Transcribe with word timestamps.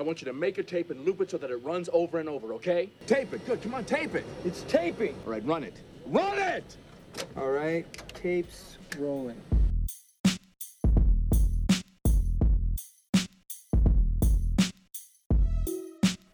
I 0.00 0.02
want 0.02 0.22
you 0.22 0.24
to 0.28 0.32
make 0.32 0.56
a 0.56 0.62
tape 0.62 0.90
and 0.90 1.04
loop 1.04 1.20
it 1.20 1.30
so 1.30 1.36
that 1.36 1.50
it 1.50 1.56
runs 1.56 1.90
over 1.92 2.20
and 2.20 2.26
over, 2.26 2.54
okay? 2.54 2.88
Tape 3.06 3.34
it. 3.34 3.44
Good. 3.44 3.60
Come 3.60 3.74
on, 3.74 3.84
tape 3.84 4.14
it. 4.14 4.24
It's 4.46 4.62
taping. 4.62 5.14
All 5.26 5.32
right, 5.32 5.46
run 5.46 5.62
it. 5.62 5.76
Run 6.06 6.38
it! 6.38 6.64
All 7.36 7.50
right, 7.50 7.84
tapes 8.14 8.78
rolling. 8.98 9.36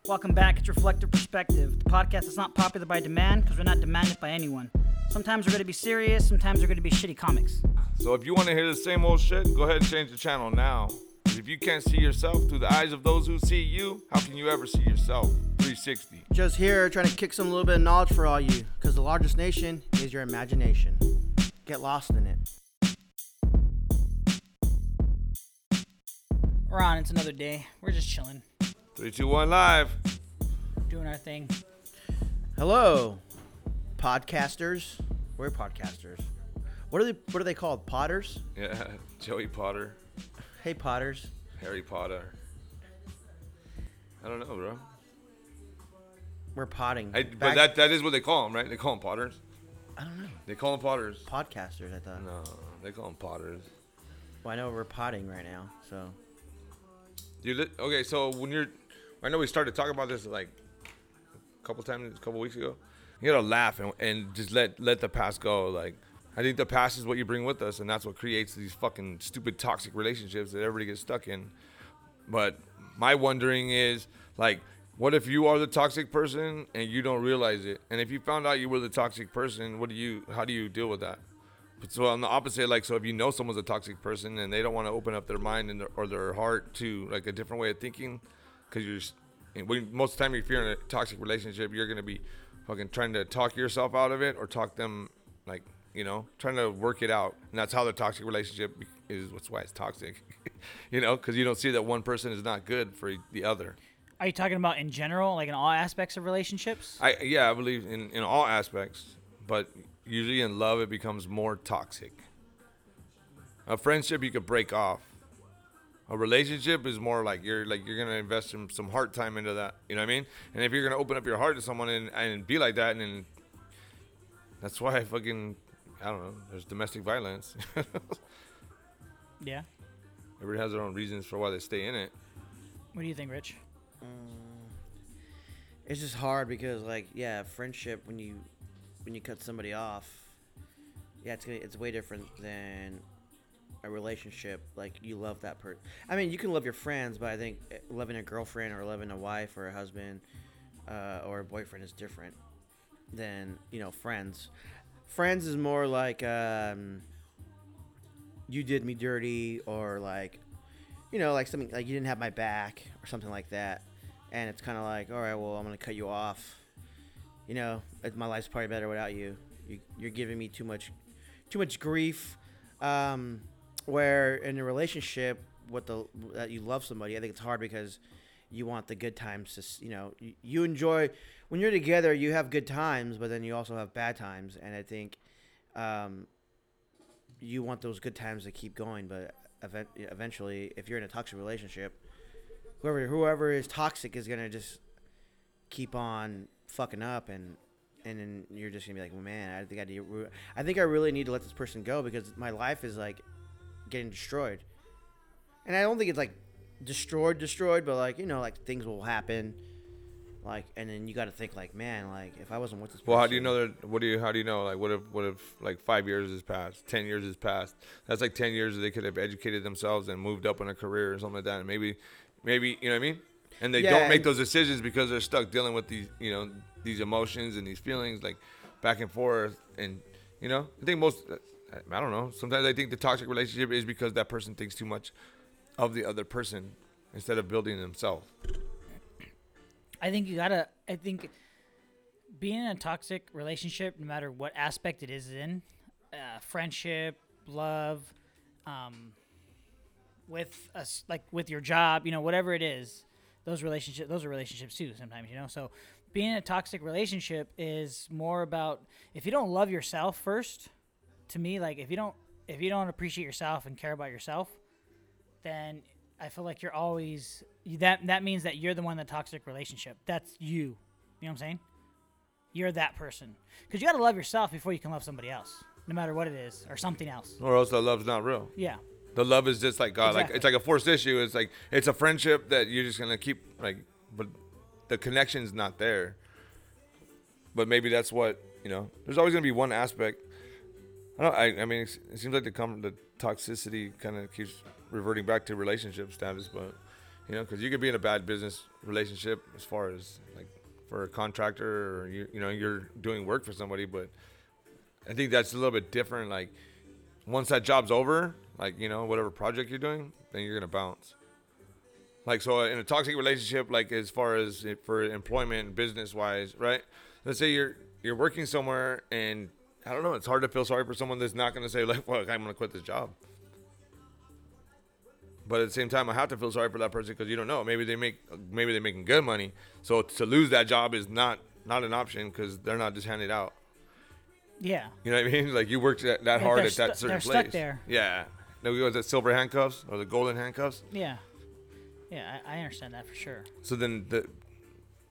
Welcome 0.04 0.32
back. 0.32 0.60
It's 0.60 0.68
Reflective 0.68 1.10
Perspective, 1.10 1.82
the 1.82 1.90
podcast 1.90 2.22
that's 2.22 2.36
not 2.36 2.54
popular 2.54 2.86
by 2.86 3.00
demand 3.00 3.42
because 3.42 3.58
we're 3.58 3.64
not 3.64 3.80
demanded 3.80 4.20
by 4.20 4.30
anyone. 4.30 4.70
Sometimes 5.10 5.44
we're 5.44 5.50
going 5.50 5.58
to 5.58 5.64
be 5.64 5.72
serious, 5.72 6.28
sometimes 6.28 6.60
we're 6.60 6.68
going 6.68 6.76
to 6.76 6.82
be 6.82 6.90
shitty 6.90 7.16
comics. 7.16 7.62
So 7.98 8.14
if 8.14 8.24
you 8.24 8.32
want 8.32 8.46
to 8.46 8.54
hear 8.54 8.68
the 8.68 8.76
same 8.76 9.04
old 9.04 9.18
shit, 9.18 9.52
go 9.56 9.64
ahead 9.64 9.78
and 9.78 9.88
change 9.88 10.12
the 10.12 10.16
channel 10.16 10.52
now. 10.52 10.88
'Cause 11.36 11.42
If 11.42 11.48
you 11.50 11.58
can't 11.58 11.84
see 11.84 11.98
yourself 12.00 12.48
through 12.48 12.60
the 12.60 12.72
eyes 12.72 12.94
of 12.94 13.02
those 13.02 13.26
who 13.26 13.38
see 13.38 13.60
you, 13.60 14.02
how 14.10 14.20
can 14.20 14.38
you 14.38 14.48
ever 14.48 14.66
see 14.66 14.80
yourself 14.80 15.26
360? 15.58 16.24
Just 16.32 16.56
here 16.56 16.88
trying 16.88 17.08
to 17.08 17.14
kick 17.14 17.34
some 17.34 17.50
little 17.50 17.66
bit 17.66 17.74
of 17.74 17.82
knowledge 17.82 18.08
for 18.14 18.26
all 18.26 18.40
you, 18.40 18.64
because 18.80 18.94
the 18.94 19.02
largest 19.02 19.36
nation 19.36 19.82
is 20.00 20.14
your 20.14 20.22
imagination. 20.22 20.96
Get 21.66 21.82
lost 21.82 22.08
in 22.08 22.26
it. 22.26 22.38
We're 26.70 26.80
on. 26.80 26.96
It's 26.96 27.10
another 27.10 27.32
day. 27.32 27.66
We're 27.82 27.92
just 27.92 28.08
chilling, 28.08 28.40
321 28.94 29.50
live. 29.50 29.90
doing 30.88 31.06
our 31.06 31.18
thing. 31.18 31.50
Hello, 32.56 33.18
podcasters. 33.98 34.98
We're 35.36 35.50
podcasters. 35.50 36.18
What 36.88 37.02
are 37.02 37.04
they? 37.04 37.18
What 37.30 37.42
are 37.42 37.44
they 37.44 37.52
called? 37.52 37.84
Potters? 37.84 38.38
Yeah, 38.56 38.92
Joey 39.20 39.48
Potter, 39.48 39.98
Hey, 40.66 40.74
Potters. 40.74 41.28
Harry 41.60 41.80
Potter. 41.80 42.34
I 44.24 44.28
don't 44.28 44.40
know, 44.40 44.46
bro. 44.46 44.76
We're 46.56 46.66
potting. 46.66 47.12
I, 47.14 47.22
but 47.22 47.38
Back- 47.38 47.54
that 47.54 47.74
that 47.76 47.90
is 47.92 48.02
what 48.02 48.10
they 48.10 48.18
call 48.18 48.42
them, 48.42 48.52
right? 48.52 48.68
They 48.68 48.76
call 48.76 48.90
them 48.90 48.98
Potters. 48.98 49.34
I 49.96 50.02
don't 50.02 50.18
know. 50.20 50.26
They 50.44 50.56
call 50.56 50.72
them 50.72 50.80
Potters. 50.80 51.22
Podcasters. 51.22 51.94
I 51.94 52.00
thought. 52.00 52.24
No, 52.24 52.42
they 52.82 52.90
call 52.90 53.04
them 53.04 53.14
Potters. 53.14 53.62
Well, 54.42 54.54
I 54.54 54.56
know 54.56 54.68
we're 54.70 54.82
potting 54.82 55.28
right 55.28 55.44
now, 55.44 55.70
so 55.88 56.10
You 57.44 57.54
li- 57.54 57.70
okay? 57.78 58.02
So 58.02 58.32
when 58.32 58.50
you're, 58.50 58.66
I 59.22 59.28
know 59.28 59.38
we 59.38 59.46
started 59.46 59.76
talking 59.76 59.92
about 59.94 60.08
this 60.08 60.26
like 60.26 60.48
a 60.84 61.64
couple 61.64 61.84
times, 61.84 62.12
a 62.12 62.20
couple 62.20 62.40
weeks 62.40 62.56
ago. 62.56 62.74
You 63.20 63.30
gotta 63.30 63.46
laugh 63.46 63.78
and, 63.78 63.92
and 64.00 64.34
just 64.34 64.50
let 64.50 64.80
let 64.80 64.98
the 65.00 65.08
past 65.08 65.40
go. 65.40 65.68
Like 65.68 65.94
I 66.36 66.42
think 66.42 66.56
the 66.58 66.66
past 66.66 66.98
is 66.98 67.06
what 67.06 67.16
you 67.16 67.24
bring 67.24 67.44
with 67.44 67.62
us, 67.62 67.80
and 67.80 67.88
that's 67.88 68.04
what 68.04 68.16
creates 68.16 68.54
these 68.54 68.74
fucking 68.74 69.20
stupid 69.20 69.58
toxic 69.58 69.94
relationships 69.94 70.52
that 70.52 70.60
everybody 70.60 70.86
gets 70.86 71.00
stuck 71.00 71.28
in. 71.28 71.50
But 72.28 72.58
my 72.98 73.14
wondering 73.14 73.70
is 73.70 74.06
like, 74.36 74.60
what 74.98 75.14
if 75.14 75.26
you 75.26 75.46
are 75.46 75.58
the 75.58 75.66
toxic 75.66 76.12
person 76.12 76.66
and 76.74 76.88
you 76.88 77.02
don't 77.02 77.22
realize 77.22 77.64
it? 77.64 77.80
And 77.90 78.00
if 78.00 78.10
you 78.10 78.20
found 78.20 78.46
out 78.46 78.60
you 78.60 78.68
were 78.68 78.80
the 78.80 78.88
toxic 78.88 79.32
person, 79.32 79.78
what 79.78 79.88
do 79.88 79.94
you? 79.94 80.22
How 80.30 80.44
do 80.44 80.52
you 80.52 80.68
deal 80.68 80.88
with 80.88 81.00
that? 81.00 81.18
But 81.80 81.92
so 81.92 82.06
on 82.06 82.20
the 82.20 82.28
opposite, 82.28 82.68
like, 82.68 82.84
so 82.84 82.96
if 82.96 83.04
you 83.04 83.12
know 83.12 83.30
someone's 83.30 83.58
a 83.58 83.62
toxic 83.62 84.00
person 84.02 84.38
and 84.38 84.52
they 84.52 84.62
don't 84.62 84.72
want 84.72 84.86
to 84.86 84.92
open 84.92 85.14
up 85.14 85.26
their 85.26 85.38
mind 85.38 85.70
and 85.70 85.80
their, 85.80 85.88
or 85.96 86.06
their 86.06 86.32
heart 86.32 86.72
to 86.74 87.08
like 87.10 87.26
a 87.26 87.32
different 87.32 87.60
way 87.60 87.70
of 87.70 87.78
thinking, 87.78 88.20
because 88.68 88.86
you're 88.86 88.96
just, 88.96 89.14
when, 89.66 89.92
most 89.92 90.12
of 90.12 90.18
the 90.18 90.24
time 90.24 90.34
if 90.34 90.48
you're 90.48 90.62
in 90.62 90.68
a 90.68 90.76
toxic 90.88 91.20
relationship, 91.20 91.74
you're 91.74 91.86
gonna 91.86 92.02
be 92.02 92.20
fucking 92.66 92.88
trying 92.88 93.12
to 93.12 93.26
talk 93.26 93.56
yourself 93.56 93.94
out 93.94 94.10
of 94.10 94.22
it 94.22 94.36
or 94.38 94.46
talk 94.46 94.76
them 94.76 95.10
like, 95.46 95.62
you 95.96 96.04
know, 96.04 96.26
trying 96.38 96.56
to 96.56 96.70
work 96.70 97.02
it 97.02 97.10
out, 97.10 97.34
and 97.50 97.58
that's 97.58 97.72
how 97.72 97.82
the 97.84 97.92
toxic 97.92 98.26
relationship 98.26 98.76
is. 99.08 99.30
That's 99.30 99.50
why 99.50 99.62
it's 99.62 99.72
toxic, 99.72 100.22
you 100.90 101.00
know, 101.00 101.16
because 101.16 101.36
you 101.36 101.44
don't 101.44 101.58
see 101.58 101.70
that 101.70 101.82
one 101.82 102.02
person 102.02 102.32
is 102.32 102.44
not 102.44 102.66
good 102.66 102.94
for 102.94 103.14
the 103.32 103.44
other. 103.44 103.76
Are 104.20 104.26
you 104.26 104.32
talking 104.32 104.56
about 104.56 104.78
in 104.78 104.90
general, 104.90 105.34
like 105.34 105.48
in 105.48 105.54
all 105.54 105.70
aspects 105.70 106.16
of 106.16 106.24
relationships? 106.24 106.98
I 107.00 107.16
yeah, 107.22 107.50
I 107.50 107.54
believe 107.54 107.86
in 107.86 108.10
in 108.10 108.22
all 108.22 108.46
aspects, 108.46 109.16
but 109.46 109.70
usually 110.04 110.42
in 110.42 110.58
love 110.58 110.80
it 110.80 110.90
becomes 110.90 111.26
more 111.26 111.56
toxic. 111.56 112.12
A 113.66 113.76
friendship 113.76 114.22
you 114.22 114.30
could 114.30 114.46
break 114.46 114.72
off. 114.72 115.00
A 116.08 116.16
relationship 116.16 116.86
is 116.86 117.00
more 117.00 117.24
like 117.24 117.42
you're 117.42 117.66
like 117.66 117.86
you're 117.86 117.98
gonna 117.98 118.18
invest 118.18 118.50
some, 118.50 118.70
some 118.70 118.90
heart 118.90 119.12
time 119.12 119.36
into 119.36 119.54
that. 119.54 119.76
You 119.88 119.96
know 119.96 120.02
what 120.02 120.10
I 120.10 120.14
mean? 120.14 120.26
And 120.54 120.62
if 120.62 120.72
you're 120.72 120.88
gonna 120.88 121.00
open 121.00 121.16
up 121.16 121.26
your 121.26 121.38
heart 121.38 121.56
to 121.56 121.62
someone 121.62 121.88
and, 121.88 122.10
and 122.10 122.46
be 122.46 122.58
like 122.58 122.76
that, 122.76 122.92
and 122.92 123.00
then 123.00 123.26
that's 124.62 124.80
why 124.80 124.96
I 124.96 125.04
fucking 125.04 125.56
I 126.02 126.10
don't 126.10 126.22
know. 126.22 126.34
There's 126.50 126.64
domestic 126.64 127.02
violence. 127.02 127.56
yeah. 129.44 129.62
Everybody 130.40 130.62
has 130.62 130.72
their 130.72 130.82
own 130.82 130.94
reasons 130.94 131.26
for 131.26 131.38
why 131.38 131.50
they 131.50 131.58
stay 131.58 131.86
in 131.86 131.94
it. 131.94 132.12
What 132.92 133.02
do 133.02 133.08
you 133.08 133.14
think, 133.14 133.30
Rich? 133.30 133.56
it's 135.86 136.00
just 136.00 136.14
hard 136.14 136.48
because 136.48 136.82
like 136.82 137.08
yeah, 137.14 137.42
friendship 137.44 138.02
when 138.06 138.18
you 138.18 138.40
when 139.04 139.14
you 139.14 139.20
cut 139.20 139.40
somebody 139.40 139.72
off, 139.72 140.10
yeah, 141.24 141.34
it's 141.34 141.44
gonna, 141.44 141.58
it's 141.58 141.78
way 141.78 141.90
different 141.90 142.24
than 142.40 143.00
a 143.84 143.90
relationship. 143.90 144.60
Like 144.74 144.94
you 145.02 145.16
love 145.16 145.40
that 145.42 145.60
person. 145.60 145.78
I 146.08 146.16
mean, 146.16 146.30
you 146.30 146.38
can 146.38 146.52
love 146.52 146.64
your 146.64 146.72
friends, 146.72 147.18
but 147.18 147.28
I 147.28 147.36
think 147.36 147.58
eh, 147.70 147.78
loving 147.88 148.16
a 148.16 148.22
girlfriend 148.22 148.74
or 148.74 148.84
loving 148.84 149.10
a 149.10 149.16
wife 149.16 149.56
or 149.56 149.68
a 149.68 149.72
husband 149.72 150.20
uh, 150.88 151.20
or 151.24 151.40
a 151.40 151.44
boyfriend 151.44 151.84
is 151.84 151.92
different 151.92 152.34
than 153.12 153.58
you 153.70 153.78
know 153.78 153.92
friends. 153.92 154.48
Friends 155.06 155.46
is 155.46 155.56
more 155.56 155.86
like 155.86 156.22
um, 156.22 157.02
you 158.48 158.62
did 158.62 158.84
me 158.84 158.94
dirty 158.94 159.60
or 159.66 159.98
like 159.98 160.40
you 161.10 161.18
know 161.18 161.32
like 161.32 161.46
something 161.46 161.70
like 161.72 161.86
you 161.86 161.94
didn't 161.94 162.06
have 162.06 162.18
my 162.18 162.30
back 162.30 162.82
or 163.02 163.06
something 163.06 163.30
like 163.30 163.48
that 163.50 163.82
and 164.32 164.48
it's 164.48 164.60
kind 164.60 164.78
of 164.78 164.84
like 164.84 165.10
all 165.10 165.20
right 165.20 165.34
well 165.34 165.56
i'm 165.56 165.64
gonna 165.64 165.76
cut 165.76 165.94
you 165.94 166.08
off 166.08 166.56
you 167.48 167.54
know 167.54 167.82
my 168.14 168.26
life's 168.26 168.48
probably 168.48 168.68
better 168.68 168.88
without 168.88 169.14
you. 169.14 169.36
you 169.68 169.78
you're 169.98 170.10
giving 170.10 170.38
me 170.38 170.48
too 170.48 170.64
much 170.64 170.92
too 171.50 171.58
much 171.58 171.80
grief 171.80 172.36
um, 172.80 173.40
where 173.86 174.36
in 174.36 174.58
a 174.58 174.64
relationship 174.64 175.42
with 175.70 175.86
the 175.86 176.04
that 176.34 176.50
you 176.50 176.60
love 176.60 176.84
somebody 176.84 177.16
i 177.16 177.20
think 177.20 177.30
it's 177.30 177.40
hard 177.40 177.60
because 177.60 177.98
you 178.50 178.66
want 178.66 178.86
the 178.86 178.94
good 178.94 179.16
times 179.16 179.54
to 179.54 179.84
you 179.84 179.90
know 179.90 180.12
you, 180.20 180.32
you 180.42 180.64
enjoy 180.64 181.08
when 181.48 181.60
you're 181.60 181.70
together 181.70 182.12
you 182.12 182.32
have 182.32 182.50
good 182.50 182.66
times 182.66 183.16
but 183.16 183.28
then 183.28 183.42
you 183.42 183.54
also 183.54 183.76
have 183.76 183.92
bad 183.92 184.16
times 184.16 184.56
and 184.60 184.74
i 184.74 184.82
think 184.82 185.16
um, 185.74 186.26
you 187.40 187.62
want 187.62 187.82
those 187.82 188.00
good 188.00 188.14
times 188.14 188.44
to 188.44 188.50
keep 188.50 188.74
going 188.74 189.06
but 189.06 189.34
event- 189.62 189.88
eventually 189.96 190.72
if 190.76 190.88
you're 190.88 190.98
in 190.98 191.04
a 191.04 191.08
toxic 191.08 191.38
relationship 191.38 191.92
whoever 192.80 193.06
whoever 193.06 193.52
is 193.52 193.66
toxic 193.66 194.16
is 194.16 194.28
gonna 194.28 194.48
just 194.48 194.78
keep 195.68 195.94
on 195.94 196.48
fucking 196.68 197.02
up 197.02 197.28
and 197.28 197.56
and 198.04 198.20
then 198.20 198.44
you're 198.50 198.70
just 198.70 198.86
gonna 198.86 198.94
be 198.94 199.02
like 199.02 199.12
well, 199.12 199.22
man 199.22 199.60
i 199.60 199.64
think 199.64 199.80
i 199.80 199.84
need 199.84 200.00
i 200.56 200.62
think 200.62 200.78
i 200.78 200.82
really 200.82 201.10
need 201.10 201.26
to 201.26 201.32
let 201.32 201.42
this 201.42 201.52
person 201.52 201.82
go 201.82 202.02
because 202.02 202.32
my 202.36 202.50
life 202.50 202.84
is 202.84 202.96
like 202.96 203.20
getting 203.90 204.10
destroyed. 204.10 204.60
And 205.66 205.76
i 205.76 205.82
don't 205.82 205.98
think 205.98 206.10
it's 206.10 206.18
like 206.18 206.32
destroyed 206.84 207.38
destroyed 207.38 207.84
but 207.86 207.96
like 207.96 208.18
you 208.18 208.26
know 208.26 208.40
like 208.40 208.56
things 208.64 208.84
will 208.86 209.02
happen 209.02 209.54
like 210.44 210.64
and 210.76 210.88
then 210.88 211.08
you 211.08 211.14
got 211.14 211.24
to 211.24 211.30
think 211.32 211.56
like 211.56 211.74
man 211.74 212.08
like 212.08 212.32
if 212.40 212.52
i 212.52 212.58
wasn't 212.58 212.80
with 212.80 212.92
this 212.92 213.00
person 213.00 213.10
Well, 213.12 213.18
how 213.18 213.26
do 213.26 213.34
you 213.34 213.40
know 213.40 213.66
that? 213.66 213.84
What 213.84 214.00
do 214.00 214.06
you? 214.06 214.20
How 214.20 214.30
do 214.30 214.38
you 214.38 214.44
know? 214.44 214.62
Like, 214.64 214.78
what 214.78 214.90
if? 214.92 215.00
What 215.10 215.24
if? 215.24 215.36
Like 215.60 215.80
five 215.84 216.06
years 216.06 216.30
has 216.30 216.42
passed, 216.42 216.86
ten 216.86 217.04
years 217.06 217.24
has 217.24 217.36
passed. 217.36 217.74
That's 218.06 218.20
like 218.20 218.34
ten 218.34 218.52
years 218.52 218.76
that 218.76 218.80
they 218.82 218.90
could 218.92 219.02
have 219.04 219.18
educated 219.18 219.64
themselves 219.64 220.08
and 220.08 220.20
moved 220.20 220.46
up 220.46 220.60
in 220.60 220.68
a 220.68 220.74
career 220.74 221.12
or 221.14 221.18
something 221.18 221.36
like 221.36 221.44
that. 221.44 221.58
And 221.58 221.66
maybe, 221.66 221.96
maybe 222.44 222.78
you 222.80 222.88
know 222.90 222.94
what 222.94 223.06
I 223.06 223.10
mean. 223.10 223.20
And 223.60 223.74
they 223.74 223.80
Yeah, 223.80 223.90
don't 223.90 224.08
make 224.08 224.16
and- 224.18 224.24
those 224.26 224.36
decisions 224.36 224.80
because 224.80 225.10
they're 225.10 225.20
stuck 225.20 225.50
dealing 225.50 225.74
with 225.74 225.88
these, 225.88 226.06
you 226.20 226.30
know, 226.30 226.50
these 226.84 227.00
emotions 227.00 227.56
and 227.56 227.66
these 227.66 227.78
feelings, 227.80 228.22
like 228.22 228.36
back 228.82 229.00
and 229.00 229.10
forth. 229.10 229.56
And 229.78 230.00
you 230.40 230.48
know, 230.48 230.68
I 230.80 230.84
think 230.84 231.00
most. 231.00 231.24
I 231.90 231.98
don't 232.00 232.12
know. 232.12 232.30
Sometimes 232.30 232.64
I 232.66 232.72
think 232.72 232.90
the 232.90 232.96
toxic 232.96 233.28
relationship 233.28 233.72
is 233.72 233.84
because 233.84 234.12
that 234.12 234.28
person 234.28 234.54
thinks 234.54 234.76
too 234.76 234.86
much 234.86 235.12
of 235.78 235.94
the 235.94 236.04
other 236.04 236.24
person 236.24 236.72
instead 237.14 237.38
of 237.38 237.48
building 237.48 237.80
themselves. 237.80 238.26
I 240.00 240.10
think 240.10 240.26
you 240.26 240.36
gotta. 240.36 240.68
I 240.88 240.96
think 240.96 241.30
being 242.38 242.58
in 242.58 242.66
a 242.66 242.74
toxic 242.74 243.28
relationship, 243.32 243.96
no 243.98 244.06
matter 244.06 244.30
what 244.30 244.52
aspect 244.54 245.02
it 245.02 245.10
is 245.10 245.32
in, 245.32 245.62
uh, 246.12 246.38
friendship, 246.40 247.18
love, 247.46 248.02
um, 248.66 249.12
with 250.28 250.70
us, 250.74 251.04
like 251.08 251.22
with 251.32 251.48
your 251.48 251.60
job, 251.60 252.04
you 252.04 252.12
know, 252.12 252.20
whatever 252.20 252.52
it 252.52 252.62
is, 252.62 253.04
those 253.44 253.62
relationship, 253.62 254.08
those 254.08 254.24
are 254.24 254.28
relationships 254.28 254.74
too. 254.74 254.92
Sometimes, 254.98 255.30
you 255.30 255.36
know, 255.36 255.46
so 255.46 255.70
being 256.12 256.30
in 256.30 256.36
a 256.36 256.42
toxic 256.42 256.82
relationship 256.82 257.48
is 257.56 258.08
more 258.10 258.42
about 258.42 258.82
if 259.14 259.24
you 259.24 259.32
don't 259.32 259.50
love 259.50 259.70
yourself 259.70 260.18
first. 260.18 260.68
To 261.30 261.40
me, 261.40 261.58
like 261.58 261.78
if 261.78 261.90
you 261.90 261.96
don't, 261.96 262.14
if 262.46 262.62
you 262.62 262.70
don't 262.70 262.88
appreciate 262.88 263.24
yourself 263.24 263.66
and 263.66 263.76
care 263.76 263.92
about 263.92 264.12
yourself, 264.12 264.48
then 265.46 265.82
I 266.20 266.28
feel 266.28 266.44
like 266.44 266.60
you're 266.62 266.74
always 266.74 267.42
that. 267.78 268.06
That 268.06 268.22
means 268.22 268.42
that 268.42 268.56
you're 268.56 268.74
the 268.74 268.82
one 268.82 268.92
in 268.92 268.98
the 268.98 269.10
toxic 269.10 269.46
relationship. 269.46 269.96
That's 270.06 270.34
you. 270.38 270.48
You 270.50 270.58
know 270.66 270.74
what 271.20 271.28
I'm 271.30 271.36
saying? 271.36 271.58
You're 272.52 272.72
that 272.72 272.96
person 272.96 273.36
because 273.66 273.80
you 273.80 273.86
got 273.86 273.96
to 273.96 274.02
love 274.02 274.16
yourself 274.16 274.50
before 274.50 274.72
you 274.72 274.78
can 274.78 274.90
love 274.90 275.04
somebody 275.04 275.30
else, 275.30 275.62
no 275.86 275.94
matter 275.94 276.14
what 276.14 276.26
it 276.26 276.32
is 276.34 276.66
or 276.68 276.76
something 276.76 277.08
else. 277.08 277.34
Or 277.40 277.56
else 277.56 277.70
that 277.70 277.80
love's 277.80 278.06
not 278.06 278.24
real. 278.24 278.50
Yeah. 278.56 278.76
The 279.14 279.24
love 279.24 279.46
is 279.48 279.60
just 279.60 279.78
like 279.78 279.94
God, 279.94 280.14
like 280.14 280.30
it's 280.30 280.44
like 280.44 280.54
a 280.54 280.60
forced 280.60 280.88
issue. 280.88 281.18
It's 281.22 281.34
like 281.34 281.50
it's 281.70 281.86
a 281.86 281.94
friendship 281.94 282.50
that 282.50 282.68
you're 282.68 282.84
just 282.84 282.98
gonna 282.98 283.18
keep 283.18 283.42
like, 283.60 283.78
but 284.14 284.26
the 284.88 284.98
connection's 284.98 285.52
not 285.52 285.78
there. 285.78 286.16
But 287.54 287.68
maybe 287.68 287.88
that's 287.88 288.12
what 288.12 288.42
you 288.62 288.70
know. 288.70 288.90
There's 289.06 289.16
always 289.16 289.32
gonna 289.32 289.42
be 289.42 289.52
one 289.52 289.72
aspect. 289.72 290.20
I 291.18 291.22
don't. 291.22 291.34
I, 291.34 291.62
I 291.62 291.64
mean, 291.64 291.82
it 291.82 292.18
seems 292.18 292.34
like 292.34 292.44
the 292.44 292.50
com- 292.50 292.82
the 292.82 292.92
toxicity 293.18 293.98
kind 293.98 294.18
of 294.18 294.30
keeps 294.32 294.62
reverting 294.90 295.26
back 295.26 295.46
to 295.46 295.56
relationship 295.56 296.12
status, 296.12 296.48
but 296.52 296.74
you 297.28 297.34
know, 297.34 297.42
because 297.42 297.60
you 297.60 297.70
could 297.70 297.80
be 297.80 297.88
in 297.88 297.94
a 297.94 298.00
bad 298.00 298.24
business 298.26 298.64
relationship 298.82 299.42
as 299.56 299.64
far 299.64 299.90
as 299.90 300.20
like 300.36 300.48
for 300.88 301.02
a 301.02 301.08
contractor 301.08 302.02
or 302.02 302.08
you 302.08 302.28
you 302.32 302.40
know 302.40 302.48
you're 302.48 302.90
doing 303.00 303.26
work 303.26 303.44
for 303.44 303.52
somebody, 303.52 303.84
but 303.84 304.08
I 305.08 305.14
think 305.14 305.30
that's 305.30 305.52
a 305.52 305.56
little 305.56 305.70
bit 305.70 305.90
different. 305.90 306.30
Like 306.30 306.50
once 307.26 307.48
that 307.48 307.64
job's 307.64 307.90
over, 307.90 308.34
like 308.58 308.78
you 308.78 308.88
know 308.88 309.04
whatever 309.04 309.30
project 309.30 309.70
you're 309.70 309.78
doing, 309.78 310.12
then 310.32 310.42
you're 310.42 310.54
gonna 310.58 310.68
bounce. 310.68 311.14
Like 312.24 312.42
so, 312.42 312.62
in 312.62 312.78
a 312.78 312.84
toxic 312.84 313.16
relationship, 313.16 313.70
like 313.70 313.92
as 313.92 314.10
far 314.10 314.36
as 314.36 314.66
for 314.84 315.04
employment, 315.04 315.74
business 315.74 316.12
wise, 316.12 316.56
right? 316.56 316.82
Let's 317.24 317.38
say 317.38 317.50
you're 317.50 317.76
you're 318.02 318.16
working 318.16 318.46
somewhere, 318.46 319.02
and 319.10 319.48
I 319.84 319.92
don't 319.92 320.02
know, 320.02 320.14
it's 320.14 320.26
hard 320.26 320.42
to 320.42 320.48
feel 320.48 320.64
sorry 320.64 320.84
for 320.84 320.94
someone 320.94 321.18
that's 321.18 321.34
not 321.34 321.54
gonna 321.54 321.68
say 321.68 321.84
like, 321.84 322.06
"Well, 322.06 322.20
I'm 322.20 322.42
gonna 322.42 322.54
quit 322.54 322.72
this 322.72 322.82
job." 322.82 323.10
But 325.48 325.60
at 325.60 325.68
the 325.68 325.72
same 325.72 325.88
time, 325.88 326.10
I 326.10 326.14
have 326.14 326.28
to 326.30 326.36
feel 326.36 326.50
sorry 326.50 326.70
for 326.70 326.78
that 326.78 326.90
person 326.90 327.14
because 327.14 327.28
you 327.30 327.36
don't 327.36 327.46
know. 327.46 327.62
Maybe 327.62 327.84
they 327.84 327.96
make 327.96 328.18
maybe 328.50 328.72
they're 328.72 328.80
making 328.80 329.04
good 329.04 329.24
money, 329.24 329.52
so 329.82 330.02
to 330.02 330.26
lose 330.26 330.50
that 330.50 330.66
job 330.66 330.94
is 330.94 331.08
not 331.08 331.38
not 331.64 331.84
an 331.84 331.92
option 331.92 332.30
because 332.30 332.58
they're 332.58 332.78
not 332.78 332.94
just 332.94 333.06
handed 333.06 333.30
out. 333.30 333.52
Yeah. 334.60 334.86
You 335.04 335.12
know 335.12 335.18
what 335.18 335.26
I 335.26 335.30
mean? 335.30 335.54
Like 335.54 335.68
you 335.68 335.80
worked 335.80 336.02
that, 336.02 336.24
that 336.24 336.40
hard 336.40 336.60
at 336.60 336.72
that 336.76 336.96
stu- 336.96 337.08
certain 337.08 337.08
they're 337.08 337.20
place. 337.20 337.40
stuck 337.40 337.50
there. 337.52 337.80
Yeah. 337.86 338.24
No, 338.62 338.72
we 338.72 338.80
was 338.80 338.96
it 338.96 339.04
silver 339.04 339.34
handcuffs 339.34 339.84
or 339.88 339.98
the 339.98 340.04
golden 340.04 340.36
handcuffs? 340.36 340.82
Yeah. 340.90 341.18
Yeah, 342.10 342.38
I, 342.46 342.56
I 342.56 342.58
understand 342.60 342.94
that 342.94 343.06
for 343.06 343.14
sure. 343.14 343.44
So 343.62 343.76
then, 343.76 344.06
the 344.08 344.26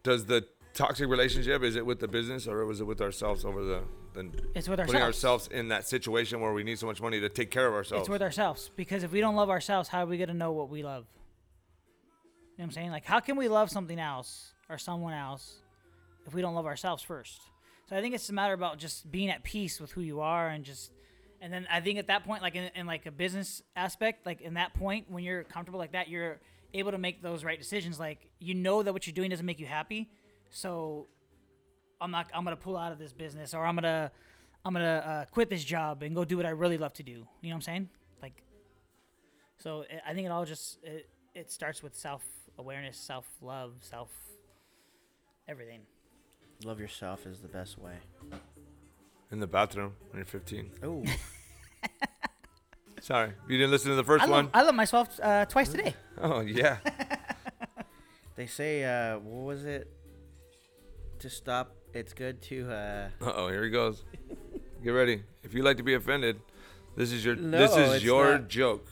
does 0.04 0.26
the 0.26 0.48
toxic 0.74 1.08
relationship 1.10 1.64
is 1.64 1.76
it 1.76 1.86
with 1.86 2.00
the 2.00 2.08
business 2.08 2.48
or 2.48 2.66
was 2.66 2.80
it 2.82 2.86
with 2.86 3.02
ourselves 3.02 3.46
over 3.46 3.64
the 3.64 3.82
the 4.16 4.32
It's 4.56 4.68
with 4.68 4.80
putting 4.80 4.96
ourselves. 4.96 5.48
ourselves 5.48 5.48
in 5.50 5.68
that 5.70 5.88
situation 5.88 6.40
where 6.42 6.54
we 6.54 6.64
need 6.64 6.80
so 6.80 6.88
much 6.88 7.02
money 7.02 7.20
to 7.20 7.30
take 7.30 7.52
care 7.52 7.68
of 7.68 7.74
ourselves? 7.74 8.04
It's 8.04 8.10
with 8.10 8.22
ourselves 8.22 8.72
because 8.76 9.04
if 9.04 9.12
we 9.12 9.20
don't 9.20 9.36
love 9.36 9.50
ourselves, 9.50 9.90
how 9.90 10.04
are 10.04 10.08
we 10.08 10.18
gonna 10.18 10.34
know 10.34 10.52
what 10.52 10.70
we 10.70 10.84
love? 10.84 11.06
You 12.58 12.60
know 12.60 12.64
what 12.64 12.64
I'm 12.66 12.72
saying? 12.72 12.92
Like, 12.92 13.06
how 13.06 13.20
can 13.20 13.36
we 13.36 13.48
love 13.48 13.70
something 13.70 14.00
else 14.00 14.54
or 14.70 14.78
someone 14.78 15.14
else 15.14 15.62
if 16.26 16.34
we 16.34 16.42
don't 16.42 16.56
love 16.56 16.66
ourselves 16.66 17.04
first? 17.04 17.42
So 17.90 17.96
I 17.96 18.02
think 18.02 18.16
it's 18.16 18.30
a 18.30 18.34
matter 18.34 18.54
about 18.54 18.80
just 18.80 19.12
being 19.12 19.30
at 19.30 19.44
peace 19.44 19.80
with 19.80 19.92
who 19.92 20.02
you 20.02 20.22
are 20.22 20.48
and 20.48 20.64
just, 20.66 20.92
and 21.40 21.54
then 21.54 21.68
I 21.70 21.82
think 21.82 22.00
at 22.00 22.08
that 22.08 22.24
point, 22.24 22.42
like 22.42 22.56
in, 22.56 22.72
in 22.74 22.88
like 22.88 23.06
a 23.06 23.12
business 23.12 23.62
aspect, 23.76 24.26
like 24.26 24.42
in 24.42 24.56
that 24.56 24.74
point 24.74 25.12
when 25.12 25.24
you're 25.24 25.44
comfortable 25.44 25.80
like 25.80 25.92
that, 25.92 26.08
you're 26.08 26.40
able 26.74 26.92
to 26.92 26.98
make 26.98 27.22
those 27.22 27.44
right 27.44 27.60
decisions. 27.60 28.00
Like 28.00 28.30
you 28.40 28.54
know 28.56 28.82
that 28.82 28.92
what 28.94 29.06
you're 29.06 29.14
doing 29.14 29.30
doesn't 29.30 29.46
make 29.46 29.60
you 29.60 29.66
happy, 29.66 30.10
so 30.50 31.08
I'm 32.02 32.12
not. 32.12 32.30
I'm 32.34 32.44
gonna 32.44 32.56
pull 32.56 32.78
out 32.78 32.92
of 32.92 33.00
this 33.00 33.14
business, 33.14 33.54
or 33.54 33.66
I'm 33.66 33.76
gonna, 33.76 34.12
I'm 34.64 34.74
gonna 34.74 35.04
uh, 35.06 35.26
quit 35.32 35.50
this 35.50 35.64
job 35.64 36.04
and 36.04 36.16
go 36.16 36.26
do 36.26 36.38
what 36.38 36.46
I 36.46 36.50
really 36.50 36.78
love 36.78 36.94
to 36.94 37.04
do. 37.04 37.12
You 37.12 37.18
know 37.22 37.28
what 37.50 37.54
I'm 37.56 37.62
saying? 37.62 37.90
Like, 38.22 38.44
so 39.58 39.82
it, 39.82 40.02
I 40.08 40.14
think 40.14 40.26
it 40.26 40.32
all 40.32 40.46
just 40.46 40.80
it, 40.84 41.10
it 41.34 41.52
starts 41.52 41.82
with 41.82 41.96
self 41.96 42.24
awareness, 42.58 42.98
self 42.98 43.26
love, 43.42 43.74
self 43.82 44.10
everything. 45.48 45.82
Love 46.64 46.80
yourself 46.80 47.26
is 47.26 47.40
the 47.42 47.48
best 47.48 47.78
way. 47.78 47.96
in 49.32 49.40
the 49.40 49.48
bathroom 49.48 49.94
when 50.10 50.20
you're 50.20 50.26
15. 50.26 50.72
Oh, 50.84 51.04
Sorry, 53.02 53.34
you 53.48 53.58
didn't 53.58 53.72
listen 53.72 53.90
to 53.92 53.96
the 53.96 54.04
first 54.04 54.26
I 54.26 54.30
one. 54.30 54.50
I 54.54 54.64
love 54.64 54.74
myself 54.74 55.20
uh, 55.22 55.46
twice 55.46 55.70
today. 55.70 55.94
oh 56.22 56.40
yeah. 56.40 56.78
they 58.36 58.48
say, 58.48 58.84
uh, 58.84 59.20
what 59.20 59.46
was 59.46 59.66
it? 59.66 59.92
To 61.20 61.30
stop, 61.30 61.76
it's 61.96 62.14
good 62.14 62.42
to. 62.44 62.70
Uh, 62.72 63.10
Uh 63.22 63.32
oh, 63.36 63.48
here 63.50 63.64
he 63.64 63.70
goes. 63.70 64.04
Get 64.84 64.92
ready. 64.92 65.24
If 65.44 65.54
you 65.54 65.64
like 65.64 65.78
to 65.78 65.84
be 65.84 65.94
offended, 65.96 66.40
this 66.96 67.12
is 67.12 67.26
your 67.26 67.36
No, 67.36 67.58
this 67.58 67.76
is 67.76 68.04
your 68.04 68.34
not. 68.34 68.48
joke. 68.48 68.86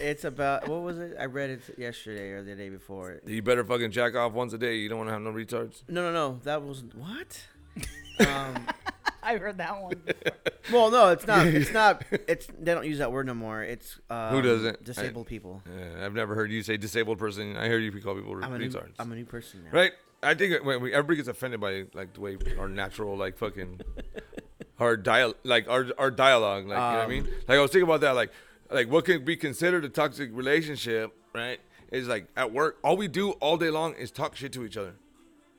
it's 0.00 0.24
about 0.24 0.68
what 0.68 0.82
was 0.82 0.98
it? 0.98 1.16
I 1.18 1.24
read 1.24 1.48
it 1.50 1.60
yesterday 1.78 2.30
or 2.32 2.42
the 2.42 2.54
day 2.54 2.68
before. 2.68 3.20
You 3.26 3.40
better 3.42 3.64
fucking 3.64 3.90
jack 3.90 4.14
off 4.14 4.32
once 4.32 4.52
a 4.52 4.58
day. 4.58 4.76
You 4.76 4.88
don't 4.90 4.98
want 4.98 5.08
to 5.08 5.12
have 5.14 5.22
no 5.22 5.32
retards. 5.32 5.82
No, 5.88 6.02
no, 6.02 6.12
no. 6.12 6.40
That 6.44 6.62
was 6.62 6.84
what? 6.94 7.42
um, 8.28 8.66
I 9.22 9.36
heard 9.38 9.56
that 9.58 9.80
one. 9.82 9.94
Before. 10.04 10.32
Well, 10.70 10.90
no, 10.90 11.08
it's 11.08 11.26
not. 11.26 11.46
It's 11.46 11.72
not. 11.72 12.04
It's 12.10 12.46
they 12.60 12.74
don't 12.74 12.84
use 12.84 12.98
that 12.98 13.10
word 13.10 13.24
no 13.24 13.32
more. 13.32 13.62
It's 13.62 13.98
um, 14.10 14.34
who 14.34 14.42
doesn't? 14.42 14.84
Disabled 14.84 15.26
people. 15.26 15.62
Yeah, 15.66 16.04
I've 16.04 16.12
never 16.12 16.34
heard 16.34 16.50
you 16.50 16.62
say 16.62 16.76
disabled 16.76 17.18
person. 17.18 17.56
I 17.56 17.68
hear 17.68 17.78
you 17.78 17.90
call 18.02 18.14
people 18.16 18.38
I'm 18.44 18.52
a 18.52 18.58
new. 18.58 18.68
retards. 18.68 18.90
I'm 18.98 19.10
a 19.10 19.14
new 19.14 19.24
person 19.24 19.64
now. 19.64 19.70
right? 19.78 19.92
I 20.22 20.34
think 20.34 20.64
when 20.64 20.80
we, 20.80 20.92
everybody 20.92 21.16
gets 21.16 21.28
offended 21.28 21.60
by 21.60 21.84
like 21.94 22.14
the 22.14 22.20
way 22.20 22.36
our 22.58 22.68
natural 22.68 23.16
like 23.16 23.38
fucking 23.38 23.80
our 24.80 24.96
dial 24.96 25.34
like 25.44 25.68
our 25.68 25.86
our 25.98 26.10
dialogue. 26.10 26.66
Like 26.66 26.76
you 26.76 26.80
know 26.80 26.88
what 26.88 26.98
I 26.98 27.04
Um, 27.04 27.10
mean? 27.10 27.24
Like 27.46 27.58
I 27.58 27.60
was 27.60 27.70
thinking 27.70 27.88
about 27.88 28.00
that. 28.00 28.12
Like 28.12 28.32
like 28.70 28.90
what 28.90 29.04
could 29.04 29.24
be 29.24 29.36
considered 29.36 29.84
a 29.84 29.88
toxic 29.88 30.30
relationship? 30.32 31.12
Right? 31.34 31.60
Is 31.90 32.08
like 32.08 32.26
at 32.36 32.52
work. 32.52 32.78
All 32.82 32.96
we 32.96 33.08
do 33.08 33.30
all 33.32 33.56
day 33.56 33.70
long 33.70 33.94
is 33.94 34.10
talk 34.10 34.36
shit 34.36 34.52
to 34.54 34.64
each 34.64 34.76
other. 34.76 34.94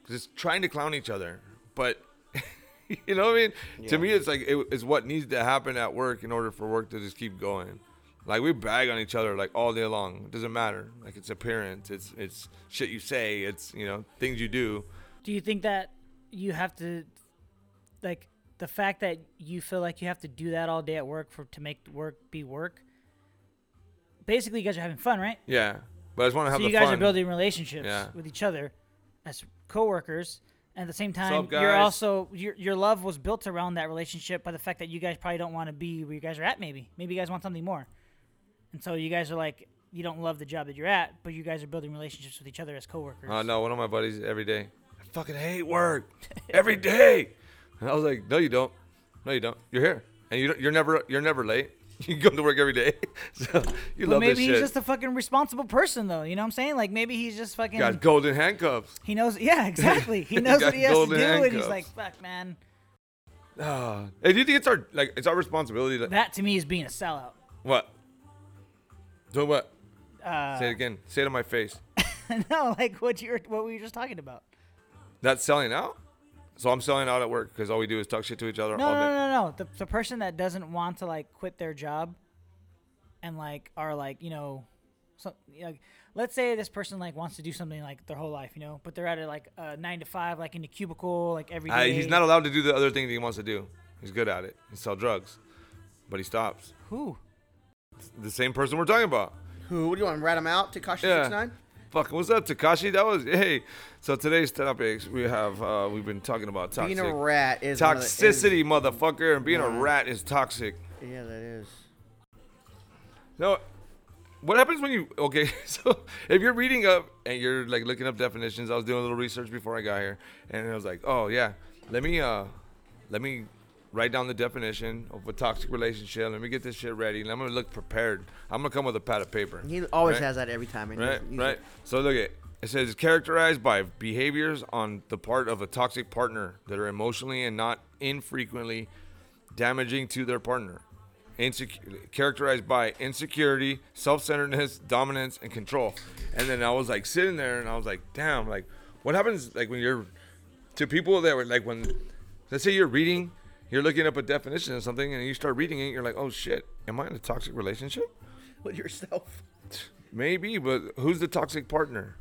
Just 0.07 0.35
trying 0.35 0.61
to 0.63 0.67
clown 0.67 0.93
each 0.93 1.09
other. 1.09 1.39
But 1.75 2.01
you 3.07 3.15
know 3.15 3.27
what 3.27 3.31
I 3.31 3.35
mean? 3.79 3.87
To 3.87 3.97
me, 3.97 4.09
it's 4.11 4.27
like 4.27 4.41
it, 4.41 4.57
it's 4.71 4.83
what 4.83 5.05
needs 5.05 5.27
to 5.27 5.43
happen 5.43 5.77
at 5.77 5.93
work 5.93 6.23
in 6.23 6.31
order 6.31 6.51
for 6.51 6.67
work 6.67 6.89
to 6.89 6.99
just 6.99 7.17
keep 7.17 7.39
going. 7.39 7.79
Like 8.29 8.41
we 8.43 8.53
bag 8.53 8.89
on 8.89 8.99
each 8.99 9.15
other 9.15 9.35
like 9.35 9.49
all 9.55 9.73
day 9.73 9.85
long. 9.85 10.25
It 10.25 10.31
doesn't 10.31 10.53
matter. 10.53 10.91
Like 11.03 11.17
it's 11.17 11.29
appearance. 11.31 11.89
It's 11.89 12.13
it's 12.17 12.47
shit 12.69 12.89
you 12.89 12.99
say. 12.99 13.41
It's 13.41 13.73
you 13.73 13.85
know 13.85 14.05
things 14.19 14.39
you 14.39 14.47
do. 14.47 14.85
Do 15.23 15.31
you 15.31 15.41
think 15.41 15.63
that 15.63 15.91
you 16.31 16.53
have 16.53 16.75
to, 16.77 17.03
like, 18.03 18.29
the 18.59 18.67
fact 18.67 19.01
that 19.01 19.17
you 19.39 19.59
feel 19.61 19.81
like 19.81 20.01
you 20.01 20.07
have 20.07 20.19
to 20.19 20.27
do 20.27 20.51
that 20.51 20.69
all 20.69 20.81
day 20.81 20.95
at 20.95 21.05
work 21.07 21.31
for 21.31 21.45
to 21.45 21.59
make 21.61 21.79
work 21.91 22.15
be 22.31 22.43
work? 22.43 22.81
Basically, 24.25 24.59
you 24.59 24.65
guys 24.65 24.77
are 24.77 24.81
having 24.81 24.97
fun, 24.97 25.19
right? 25.19 25.37
Yeah, 25.47 25.77
but 26.15 26.23
I 26.23 26.27
just 26.27 26.35
want 26.35 26.47
to 26.47 26.51
have 26.51 26.61
so 26.61 26.67
you 26.67 26.71
guys 26.71 26.85
fun. 26.85 26.93
are 26.93 26.97
building 26.97 27.25
relationships 27.27 27.85
Yeah. 27.85 28.07
with 28.13 28.27
each 28.27 28.43
other 28.43 28.71
as 29.25 29.43
coworkers. 29.67 30.41
And 30.75 30.83
at 30.83 30.87
the 30.87 30.93
same 30.93 31.13
time, 31.13 31.33
up, 31.33 31.51
you're 31.51 31.75
also 31.75 32.29
your 32.31 32.53
your 32.55 32.75
love 32.75 33.03
was 33.03 33.17
built 33.17 33.47
around 33.47 33.73
that 33.73 33.89
relationship 33.89 34.43
by 34.43 34.51
the 34.51 34.59
fact 34.59 34.79
that 34.79 34.87
you 34.87 34.99
guys 34.99 35.17
probably 35.19 35.39
don't 35.39 35.51
want 35.51 35.67
to 35.67 35.73
be 35.73 36.05
where 36.05 36.13
you 36.13 36.21
guys 36.21 36.37
are 36.39 36.43
at. 36.43 36.59
Maybe 36.59 36.89
maybe 36.95 37.15
you 37.15 37.19
guys 37.19 37.29
want 37.31 37.41
something 37.43 37.65
more, 37.65 37.87
and 38.73 38.83
so 38.83 38.93
you 38.93 39.09
guys 39.09 39.31
are 39.31 39.35
like 39.35 39.67
you 39.91 40.03
don't 40.03 40.19
love 40.21 40.37
the 40.39 40.45
job 40.45 40.67
that 40.67 40.75
you're 40.75 40.85
at, 40.87 41.13
but 41.23 41.33
you 41.33 41.41
guys 41.43 41.63
are 41.63 41.67
building 41.67 41.91
relationships 41.91 42.37
with 42.39 42.47
each 42.47 42.59
other 42.59 42.75
as 42.75 42.85
coworkers. 42.85 43.29
Oh 43.31 43.41
no, 43.41 43.59
one 43.61 43.71
of 43.71 43.77
my 43.77 43.87
buddies 43.87 44.21
every 44.23 44.45
day. 44.45 44.67
I 44.99 45.03
fucking 45.13 45.35
hate 45.35 45.63
work 45.65 46.09
every 46.51 46.75
day. 46.75 47.29
And 47.79 47.89
I 47.89 47.93
was 47.93 48.03
like, 48.03 48.23
no, 48.29 48.37
you 48.37 48.49
don't. 48.49 48.71
No, 49.25 49.31
you 49.31 49.39
don't. 49.39 49.57
You're 49.71 49.81
here, 49.83 50.03
and 50.31 50.39
you 50.39 50.47
don't, 50.47 50.59
you're 50.59 50.71
never 50.71 51.03
you're 51.07 51.21
never 51.21 51.45
late. 51.45 51.71
You 52.07 52.17
come 52.17 52.37
to 52.37 52.43
work 52.43 52.57
every 52.57 52.71
day, 52.71 52.93
so 53.33 53.61
you 53.97 54.05
But 54.05 54.11
love 54.13 54.19
maybe 54.21 54.29
this 54.35 54.39
he's 54.39 54.47
shit. 54.51 54.59
just 54.61 54.75
a 54.77 54.81
fucking 54.81 55.13
responsible 55.13 55.65
person, 55.65 56.07
though. 56.07 56.23
You 56.23 56.37
know 56.37 56.43
what 56.43 56.45
I'm 56.45 56.51
saying? 56.51 56.77
Like 56.77 56.91
maybe 56.91 57.17
he's 57.17 57.35
just 57.35 57.57
fucking. 57.57 57.77
Got 57.77 57.99
golden 57.99 58.35
handcuffs. 58.35 58.95
He 59.03 59.15
knows. 59.15 59.37
Yeah, 59.37 59.67
exactly. 59.67 60.21
He 60.23 60.37
knows 60.37 60.61
what 60.63 60.73
he 60.73 60.83
has 60.83 60.91
to 60.97 61.05
do, 61.07 61.17
golden 61.17 61.43
and 61.43 61.53
he's 61.53 61.67
like, 61.67 61.85
"Fuck, 61.87 62.21
man." 62.21 62.55
Ah. 63.59 64.05
Hey, 64.23 64.31
do 64.31 64.39
you 64.39 64.45
think 64.45 64.57
it's 64.59 64.67
our 64.67 64.87
like 64.93 65.11
it's 65.17 65.27
our 65.27 65.35
responsibility 65.35 65.97
to 65.97 66.07
That 66.07 66.31
to 66.33 66.41
me 66.41 66.55
is 66.55 66.63
being 66.63 66.85
a 66.85 66.89
sellout. 66.89 67.31
what? 67.63 67.89
Do 69.31 69.45
what? 69.45 69.71
Uh, 70.23 70.57
Say 70.59 70.67
it 70.69 70.71
again. 70.71 70.97
Say 71.07 71.21
it 71.21 71.25
to 71.25 71.29
my 71.29 71.43
face. 71.43 71.79
no, 72.51 72.75
like 72.77 72.97
what 72.97 73.21
you 73.21 73.31
were, 73.31 73.41
what 73.47 73.65
we 73.65 73.73
were 73.73 73.79
just 73.79 73.93
talking 73.93 74.19
about. 74.19 74.43
That's 75.21 75.43
selling 75.43 75.73
out. 75.73 75.97
So 76.57 76.69
I'm 76.69 76.81
selling 76.81 77.07
out 77.07 77.21
at 77.21 77.29
work 77.29 77.53
because 77.53 77.69
all 77.69 77.79
we 77.79 77.87
do 77.87 77.99
is 77.99 78.07
talk 78.07 78.25
shit 78.25 78.37
to 78.39 78.47
each 78.47 78.59
other 78.59 78.75
No, 78.75 78.87
all 78.87 78.93
no, 78.93 78.99
day. 78.99 79.15
no, 79.15 79.29
no. 79.29 79.53
The 79.55 79.67
the 79.77 79.85
person 79.85 80.19
that 80.19 80.35
doesn't 80.35 80.69
want 80.71 80.97
to 80.97 81.05
like 81.05 81.31
quit 81.33 81.57
their 81.57 81.73
job, 81.73 82.15
and 83.23 83.37
like 83.37 83.71
are 83.77 83.95
like 83.95 84.21
you 84.21 84.29
know, 84.29 84.67
so 85.17 85.33
like 85.61 85.79
let's 86.15 86.35
say 86.35 86.55
this 86.55 86.67
person 86.67 86.99
like 86.99 87.15
wants 87.15 87.37
to 87.37 87.41
do 87.41 87.53
something 87.53 87.81
like 87.81 88.05
their 88.07 88.17
whole 88.17 88.31
life, 88.31 88.51
you 88.55 88.61
know, 88.61 88.81
but 88.83 88.93
they're 88.93 89.07
at 89.07 89.19
a 89.19 89.25
like 89.27 89.47
uh, 89.57 89.77
nine 89.79 90.01
to 90.01 90.05
five, 90.05 90.37
like 90.37 90.53
in 90.55 90.61
the 90.61 90.67
cubicle, 90.67 91.31
like 91.33 91.49
every 91.49 91.71
I, 91.71 91.91
he's 91.91 92.07
not 92.07 92.23
allowed 92.23 92.43
to 92.43 92.49
do 92.49 92.61
the 92.61 92.75
other 92.75 92.91
thing 92.91 93.05
that 93.07 93.11
he 93.13 93.19
wants 93.19 93.37
to 93.37 93.43
do. 93.43 93.67
He's 94.01 94.11
good 94.11 94.27
at 94.27 94.43
it. 94.43 94.57
He 94.69 94.75
sell 94.75 94.97
drugs, 94.97 95.37
but 96.09 96.19
he 96.19 96.23
stops. 96.25 96.73
Who? 96.89 97.17
The 98.21 98.31
same 98.31 98.53
person 98.53 98.77
we're 98.77 98.85
talking 98.85 99.05
about. 99.05 99.33
Who? 99.69 99.87
What 99.89 99.95
do 99.95 99.99
you 99.99 100.05
want? 100.05 100.19
to 100.19 100.23
Rat 100.25 100.37
him 100.37 100.47
out? 100.47 100.73
Tekashi 100.73 101.03
Yeah. 101.03 101.23
six 101.23 101.31
nine. 101.31 101.51
Fuck, 101.91 102.11
what's 102.11 102.29
up, 102.29 102.45
Tekashi? 102.45 102.91
That 102.93 103.05
was 103.05 103.23
hey. 103.23 103.63
So 104.01 104.15
today's 104.15 104.51
topics 104.51 105.07
we 105.07 105.23
have 105.23 105.61
uh, 105.61 105.89
we've 105.91 106.05
been 106.05 106.21
talking 106.21 106.47
about 106.47 106.71
toxic 106.71 106.95
Being 106.97 106.99
a 107.07 107.13
rat 107.13 107.63
is 107.63 107.81
one 107.81 107.97
of 107.97 108.01
the- 108.01 108.05
is- 108.05 108.11
toxicity, 108.43 108.63
motherfucker, 108.63 109.35
and 109.35 109.43
being 109.45 109.59
a 109.59 109.69
rat 109.69 110.07
is 110.07 110.21
toxic. 110.23 110.75
yeah, 111.01 111.23
that 111.23 111.31
is. 111.41 111.67
No, 113.37 113.57
what 114.41 114.57
happens 114.57 114.81
when 114.81 114.91
you 114.91 115.07
okay? 115.17 115.49
So 115.65 115.99
if 116.29 116.41
you're 116.41 116.53
reading 116.53 116.85
up 116.85 117.09
and 117.25 117.39
you're 117.41 117.67
like 117.67 117.85
looking 117.85 118.05
up 118.07 118.17
definitions, 118.17 118.69
I 118.69 118.75
was 118.75 118.85
doing 118.85 118.99
a 118.99 119.01
little 119.01 119.17
research 119.17 119.49
before 119.51 119.77
I 119.77 119.81
got 119.81 119.99
here, 120.01 120.17
and 120.49 120.69
I 120.69 120.75
was 120.75 120.85
like, 120.85 121.01
oh 121.03 121.27
yeah, 121.27 121.53
let 121.89 122.03
me 122.03 122.19
uh, 122.21 122.45
let 123.09 123.21
me 123.21 123.45
write 123.91 124.11
down 124.11 124.27
the 124.27 124.33
definition 124.33 125.07
of 125.11 125.27
a 125.27 125.33
toxic 125.33 125.71
relationship. 125.71 126.31
Let 126.31 126.41
me 126.41 126.49
get 126.49 126.61
this 126.63 126.75
shit 126.75 126.93
ready. 126.93 127.21
And 127.21 127.31
I'm 127.31 127.39
gonna 127.39 127.51
look 127.51 127.71
prepared. 127.71 128.25
I'm 128.51 128.61
gonna 128.61 128.69
come 128.69 128.85
with 128.85 128.95
a 128.95 128.99
pad 128.99 129.21
of 129.21 129.31
paper. 129.31 129.61
He 129.67 129.83
always 129.87 130.15
Right. 130.15 130.23
has 130.23 130.35
that 130.35 130.49
every 130.49 130.67
time. 130.67 130.89
Right, 130.89 130.99
he's- 130.99 131.21
he's- 131.29 131.39
right. 131.39 131.59
So 131.83 131.99
look 131.99 132.15
at 132.15 132.31
it 132.61 132.67
says 132.69 132.93
characterized 132.93 133.63
by 133.63 133.83
behaviors 133.83 134.65
on 134.73 135.01
the 135.07 135.17
part 135.17 135.47
of 135.47 135.61
a 135.61 135.67
toxic 135.67 136.09
partner 136.09 136.55
that 136.67 136.77
are 136.77 136.87
emotionally 136.87 137.45
and 137.45 137.55
not 137.55 137.79
infrequently 138.01 138.89
damaging 139.55 140.07
to 140.09 140.25
their 140.25 140.39
partner. 140.39 140.81
Insec- 141.39 142.11
characterized 142.11 142.67
by 142.67 142.93
insecurity, 142.99 143.79
self-centeredness, 143.93 144.77
dominance, 144.79 145.39
and 145.41 145.53
control. 145.53 145.95
And 146.35 146.49
then 146.49 146.61
I 146.61 146.71
was 146.71 146.89
like 146.89 147.05
sitting 147.05 147.37
there, 147.37 147.61
and 147.61 147.69
I 147.69 147.77
was 147.77 147.85
like, 147.85 148.01
damn, 148.13 148.49
like 148.49 148.65
what 149.03 149.15
happens 149.15 149.55
like 149.55 149.69
when 149.69 149.79
you're 149.79 150.05
to 150.75 150.85
people 150.85 151.21
that 151.21 151.35
were 151.37 151.45
like 151.45 151.65
when 151.65 151.85
let's 152.51 152.65
say 152.65 152.71
you're 152.71 152.87
reading, 152.87 153.31
you're 153.71 153.81
looking 153.83 154.05
up 154.07 154.17
a 154.17 154.21
definition 154.21 154.75
of 154.75 154.83
something, 154.83 155.13
and 155.13 155.23
you 155.25 155.33
start 155.33 155.55
reading 155.55 155.79
it, 155.79 155.89
you're 155.91 156.03
like, 156.03 156.15
oh 156.17 156.29
shit, 156.29 156.65
am 156.87 156.99
I 156.99 157.07
in 157.07 157.13
a 157.13 157.19
toxic 157.19 157.55
relationship? 157.55 158.03
with 158.63 158.77
yourself. 158.77 159.41
Maybe, 160.11 160.57
but 160.57 160.81
who's 160.97 161.19
the 161.19 161.27
toxic 161.29 161.69
partner? 161.69 162.17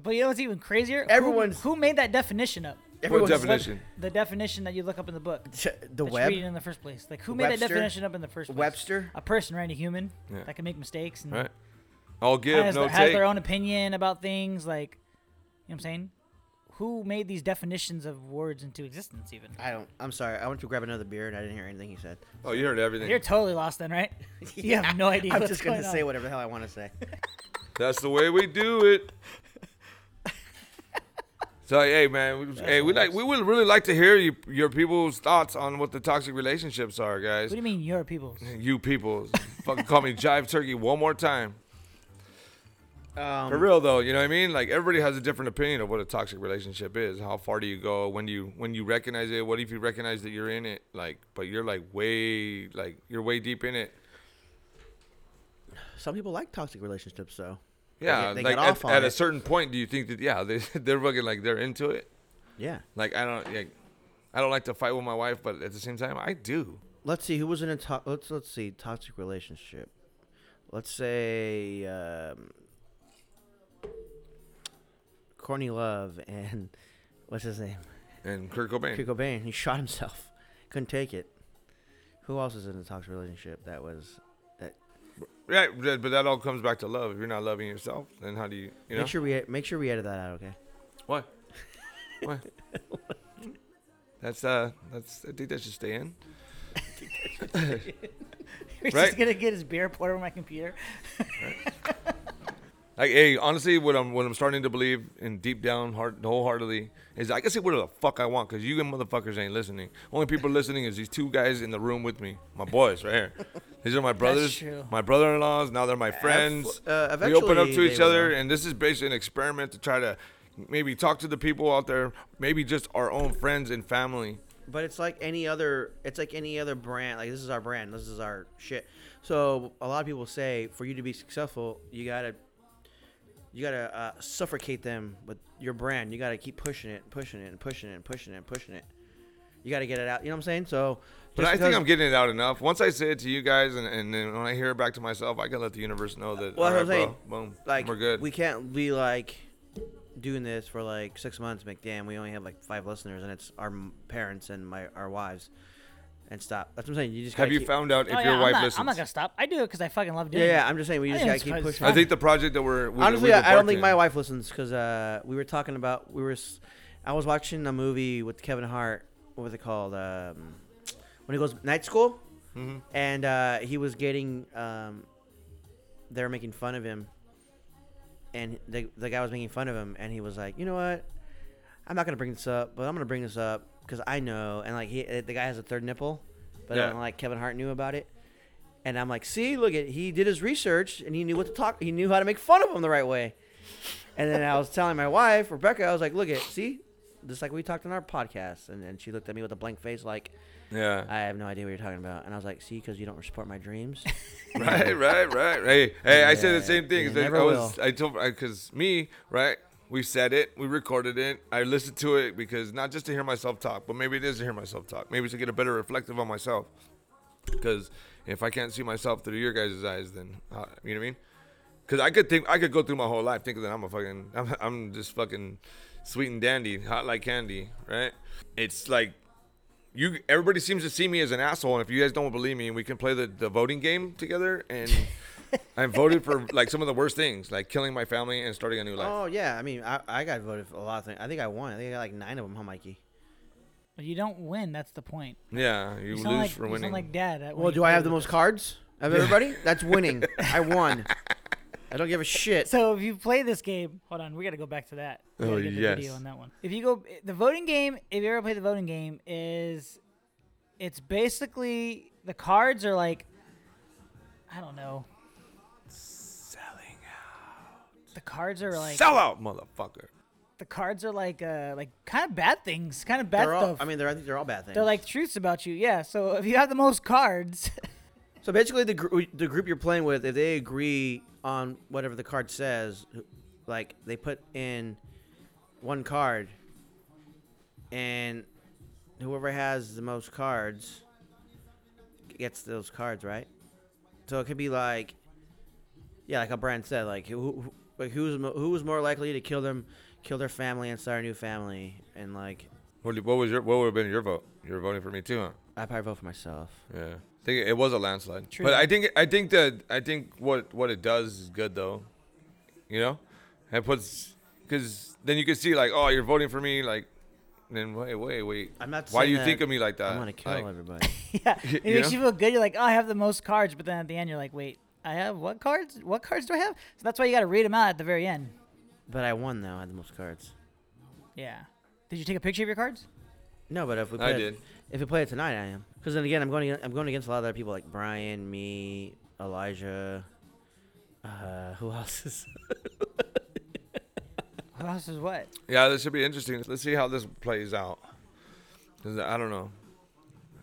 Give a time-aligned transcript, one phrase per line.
[0.00, 1.04] But you know what's even crazier?
[1.04, 2.76] Who- Everyone's- who, made that definition up?
[3.02, 3.80] Everyone's- what definition?
[3.96, 5.46] The definition that you look up in the book.
[5.94, 6.28] The web.
[6.28, 7.06] read in the first place.
[7.08, 8.58] Like who made that definition up in the first place?
[8.58, 9.10] Webster.
[9.14, 9.70] A person, right?
[9.70, 10.44] A human Yeah.
[10.44, 11.48] that can make mistakes and Right.
[12.20, 13.12] I'll give, has, no their, has take.
[13.14, 14.66] their own opinion about things.
[14.66, 16.10] Like, you know what I'm saying?
[16.78, 19.32] Who made these definitions of words into existence?
[19.32, 19.88] Even I don't.
[19.98, 20.38] I'm sorry.
[20.38, 22.18] I went to grab another beer and I didn't hear anything he said.
[22.44, 23.10] Oh, you heard everything.
[23.10, 24.12] you're totally lost then, right?
[24.54, 25.32] You have no idea.
[25.32, 26.06] I'm what's just gonna going say on.
[26.06, 26.90] whatever the hell I want to say.
[27.78, 29.10] That's the way we do it.
[31.64, 34.70] So hey man, we, hey we like we would really like to hear you, your
[34.70, 37.50] people's thoughts on what the toxic relationships are, guys.
[37.50, 38.38] What do you mean, your people's?
[38.56, 39.28] You people,
[39.64, 41.56] fucking call me Jive Turkey one more time.
[43.18, 44.52] Um, For real though, you know what I mean?
[44.52, 47.18] Like everybody has a different opinion of what a toxic relationship is.
[47.20, 48.08] How far do you go?
[48.08, 49.44] When do you when you recognize it?
[49.46, 50.82] What if you recognize that you're in it?
[50.92, 53.92] Like, but you're like way like you're way deep in it.
[55.96, 57.58] Some people like toxic relationships, though.
[58.00, 60.44] Yeah, get- they like get at, at a certain point, do you think that yeah
[60.48, 62.10] they they're fucking like they're into it?
[62.56, 62.78] Yeah.
[62.94, 63.70] Like I don't like
[64.32, 66.78] I don't like to fight with my wife, but at the same time I do.
[67.04, 69.90] Let's see who was in a to- let's let's see toxic relationship.
[70.70, 72.50] Let's say um,
[75.48, 76.68] Courtney Love and
[77.28, 77.78] what's his name?
[78.22, 78.96] And Kurt Cobain.
[78.96, 79.44] Kurt Cobain.
[79.44, 80.30] He shot himself.
[80.68, 81.30] Couldn't take it.
[82.24, 84.20] Who else is in a toxic relationship that was
[84.60, 84.74] that?
[85.46, 87.12] Right, but that all comes back to love.
[87.12, 89.64] If you're not loving yourself, then how do you you know Make sure we make
[89.64, 90.54] sure we edit that out, okay?
[91.06, 91.32] what?
[92.22, 92.40] what?
[94.20, 96.14] That's uh that's I think that should stay in.
[98.82, 99.06] He's Right.
[99.06, 100.74] just gonna get his beer poured over my computer.
[102.98, 106.90] Like, hey, honestly, what I'm what I'm starting to believe in deep down, heart, wholeheartedly,
[107.16, 109.90] is I can say whatever the fuck I want because you and motherfuckers ain't listening.
[110.12, 113.14] Only people listening is these two guys in the room with me, my boys right
[113.14, 113.32] here.
[113.84, 115.70] These are my brothers, my brother-in-laws.
[115.70, 116.80] Now they're my friends.
[116.88, 120.00] uh, we open up to each other, and this is basically an experiment to try
[120.00, 120.16] to
[120.68, 124.38] maybe talk to the people out there, maybe just our own friends and family.
[124.66, 125.92] But it's like any other.
[126.02, 127.18] It's like any other brand.
[127.20, 127.94] Like this is our brand.
[127.94, 128.86] This is our shit.
[129.22, 132.34] So a lot of people say for you to be successful, you gotta,
[133.58, 136.12] you gotta uh, suffocate them with your brand.
[136.12, 138.72] You gotta keep pushing it, pushing it, and pushing it, and pushing it, and pushing
[138.76, 138.84] it.
[139.64, 140.22] You gotta get it out.
[140.22, 140.66] You know what I'm saying?
[140.66, 141.00] So.
[141.34, 142.60] But I think I'm getting it out enough.
[142.60, 144.94] Once I say it to you guys, and, and then when I hear it back
[144.94, 146.56] to myself, I can let the universe know that.
[146.56, 148.20] Well, right, I'm bro, boom, like we're good.
[148.20, 149.36] We can't be like
[150.20, 151.64] doing this for like six months.
[151.66, 153.72] Like, damn, we only have like five listeners, and it's our
[154.06, 155.50] parents and my our wives,
[156.30, 156.72] and stop.
[156.74, 157.12] That's what I'm saying.
[157.12, 158.80] You just Have you keep- found out if Oh, your yeah, wife I'm not, listens?
[158.80, 159.32] I'm not gonna stop.
[159.38, 160.52] I do it because I fucking love doing Yeah, it.
[160.52, 160.68] yeah.
[160.68, 161.86] I'm just saying we just gotta keep pushing.
[161.86, 163.94] I think the project that we're we, Honestly, we've I, I don't think embarked my
[163.94, 166.36] wife listens because uh, we were talking about we were.
[167.06, 169.06] I was watching a movie with Kevin Hart.
[169.34, 169.94] What was it called?
[169.94, 170.54] Um,
[171.26, 172.18] when he goes night school,
[172.56, 172.82] Mhm.
[172.92, 174.44] and uh, he was getting.
[174.54, 175.04] Um,
[176.10, 177.06] they were making fun of him,
[178.34, 180.74] and the the guy was making fun of him, and he was like, "You know
[180.74, 181.04] what?
[181.86, 184.62] I'm not gonna bring this up, but I'm gonna bring this up because I know."
[184.64, 186.22] And like he, the guy has a third nipple,
[186.66, 186.92] but Yeah.
[186.92, 188.06] like Kevin Hart knew about it.
[188.84, 191.52] And I'm like, see, look at he did his research and he knew what to
[191.52, 191.82] talk.
[191.82, 193.34] He knew how to make fun of him the right way.
[194.16, 196.80] And then I was telling my wife Rebecca, I was like, look at see,
[197.26, 198.68] just like we talked on our podcast.
[198.68, 200.30] And then she looked at me with a blank face, like
[200.70, 201.04] Yeah.
[201.08, 202.24] I have no idea what you're talking about.
[202.24, 204.04] And I was like, see, because you don't support my dreams.
[204.56, 205.62] right, right, right.
[205.64, 207.02] Hey, hey, I said the same thing.
[207.04, 207.84] you like, never I was, will.
[207.84, 209.58] I told, because me, right?
[209.90, 211.42] We said it, we recorded it.
[211.50, 214.38] I listened to it because not just to hear myself talk, but maybe it is
[214.38, 215.10] to hear myself talk.
[215.10, 216.66] Maybe it's to get a better reflective on myself.
[217.50, 217.90] Because
[218.26, 221.08] if I can't see myself through your guys' eyes, then uh, you know what I
[221.08, 221.16] mean?
[221.86, 223.88] Because I could think, I could go through my whole life thinking that I'm a
[223.88, 225.58] fucking, I'm, I'm just fucking
[226.04, 228.12] sweet and dandy, hot like candy, right?
[228.56, 229.14] It's like
[229.94, 232.56] you everybody seems to see me as an asshole and if you guys don't believe
[232.56, 234.90] me we can play the, the voting game together and
[235.76, 238.78] i voted for like some of the worst things like killing my family and starting
[238.80, 241.04] a new life oh yeah, I mean, I, I got voted for a lot of
[241.04, 241.18] things.
[241.20, 241.72] I think I won.
[241.72, 243.00] I think I got like nine of them, huh, Mikey?
[243.96, 244.72] But you don't win.
[244.72, 245.38] That's the point.
[245.50, 247.42] yeah you, You, lose like for you winning sound like dad.
[247.42, 248.30] at- when Well, do I have the most us.
[248.30, 249.54] cards of everybody?
[249.64, 250.24] That's winning.
[250.38, 251.04] I won.
[251.90, 252.68] I don't give a shit.
[252.68, 255.20] So if you play this game, hold on, we got to go back to that.
[255.38, 255.96] We Oh, get the yes.
[255.96, 256.50] video on that one.
[256.62, 259.98] If you go, the voting game, if you ever play the voting game, is
[260.78, 263.24] it's basically the cards are like
[264.54, 265.06] I don't know.
[265.88, 268.07] Selling out.
[268.18, 270.06] The cards are like Sell out, motherfucker.
[270.58, 273.62] the cards are like uh like kind of bad things, kind of bad They're all,
[273.76, 273.76] stuff.
[273.80, 274.74] I mean, they're I think they're all bad things.
[274.74, 275.72] they're like truths about you.
[275.72, 276.02] Yeah.
[276.02, 277.70] So if you have the most cards,
[278.42, 282.24] So basically, the gr- the group you're playing with, if they agree on whatever the
[282.24, 283.06] card says,
[283.66, 284.96] like they put in
[285.80, 286.48] one card,
[287.92, 288.44] and
[289.22, 291.02] whoever has the most cards
[292.38, 293.46] gets those cards, right?
[294.26, 295.14] So it could be like,
[296.26, 299.32] yeah, like how Brian said, like who, who like who's mo- who was more likely
[299.34, 299.84] to kill them,
[300.22, 302.68] kill their family and start a new family, and like
[303.02, 303.60] What, what was your?
[303.62, 304.44] What would have been your vote?
[304.64, 305.50] You were voting for me too, huh?
[305.76, 306.70] I probably vote for myself.
[306.94, 308.50] Yeah, I think it was a landslide.
[308.50, 308.74] True But.
[308.74, 312.04] I think I think that I think what what it does is good though.
[312.88, 313.18] You know,
[313.72, 314.34] it puts
[314.66, 317.06] because then you can see like, oh, you're voting for me, like.
[317.70, 318.72] Then wait, wait, wait.
[318.80, 319.10] I'm not.
[319.10, 320.12] Why do you think of me like that?
[320.12, 321.06] I'm gonna kill Like, everybody.
[321.44, 322.14] yeah, it You makes know?
[322.16, 322.52] you feel good.
[322.54, 324.54] You're like, oh, I have the most cards, but then at the end, you're like,
[324.54, 326.00] wait, I have what cards?
[326.02, 326.74] What cards do I have?
[326.96, 328.50] So that's why you got to read them out at the very end.
[329.08, 329.76] but I won though.
[329.76, 330.50] I had the most cards.
[331.34, 331.58] Yeah.
[332.10, 333.06] Did you take a picture of your cards?
[333.70, 334.56] No, but if we I play it, did.
[334.90, 335.84] if we play it tonight, I am.
[335.98, 336.70] Because then again, I'm going.
[336.70, 340.24] ag- I'm going against a lot of other people like Brian, me, Elijah.
[341.24, 342.46] Uh, who else is?
[344.80, 345.48] Who else is what?
[345.66, 346.62] Yeah, this should be interesting.
[346.66, 347.98] Let's see how this plays out.
[349.02, 349.70] 'Cause I don't know.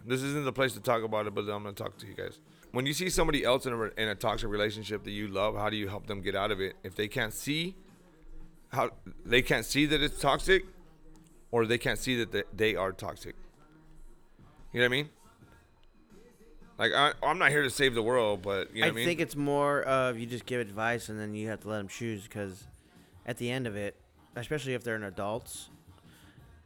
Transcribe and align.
This 0.06 0.22
isn't 0.24 0.46
the 0.46 0.54
place 0.54 0.74
to 0.74 0.80
talk 0.80 1.04
about 1.04 1.28
it, 1.28 1.34
but 1.36 1.42
I'm 1.42 1.64
going 1.64 1.76
to 1.76 1.84
talk 1.84 1.98
to 1.98 2.08
you 2.08 2.14
guys. 2.14 2.40
When 2.76 2.86
you 2.86 2.92
see 2.92 3.10
somebody 3.10 3.46
else 3.46 3.66
in 3.66 3.72
a, 3.72 3.84
in 3.98 4.10
a 4.10 4.16
toxic 4.16 4.50
relationship 4.50 5.06
that 5.06 5.12
you 5.12 5.30
love, 5.30 5.56
how 5.56 5.70
do 5.70 5.78
you 5.78 5.88
help 5.88 6.08
them 6.08 6.20
get 6.20 6.36
out 6.36 6.52
of 6.52 6.60
it? 6.60 6.76
If 6.84 6.94
they 6.94 7.08
can't 7.08 7.34
see 7.34 7.74
how 8.74 8.90
they 9.26 9.42
can't 9.42 9.64
see 9.66 9.86
that 9.86 10.02
it's 10.02 10.20
toxic, 10.20 10.66
or 11.52 11.66
they 11.66 11.78
can't 11.78 11.98
see 11.98 12.22
that 12.22 12.58
they- 12.58 12.76
are 12.76 12.92
toxic. 12.92 13.36
You 14.74 14.82
know 14.82 14.88
what 14.88 14.88
I 14.88 14.90
mean? 14.90 15.10
Like 16.78 16.92
I, 16.94 17.14
I'm 17.24 17.38
not 17.38 17.52
here 17.52 17.64
to 17.64 17.70
save 17.70 17.94
the 17.96 18.04
world, 18.04 18.42
but 18.42 18.76
you 18.76 18.82
know 18.82 18.88
I 18.88 18.90
what 18.90 18.94
I 18.94 18.96
mean. 18.98 19.06
think 19.06 19.22
it's 19.22 19.38
more 19.38 19.84
of 19.84 20.20
you 20.20 20.26
just 20.26 20.46
give 20.46 20.60
advice 20.60 21.08
and 21.08 21.18
then 21.18 21.34
you 21.34 21.48
have 21.48 21.62
to 21.62 21.70
let 21.70 21.78
them 21.78 21.88
choose. 21.88 22.24
Because 22.24 22.66
at 23.26 23.38
the 23.38 23.50
end 23.50 23.68
of 23.68 23.78
it, 23.78 23.96
especially 24.36 24.74
if 24.74 24.84
they're 24.84 24.98
an 24.98 25.04
adults, 25.06 25.70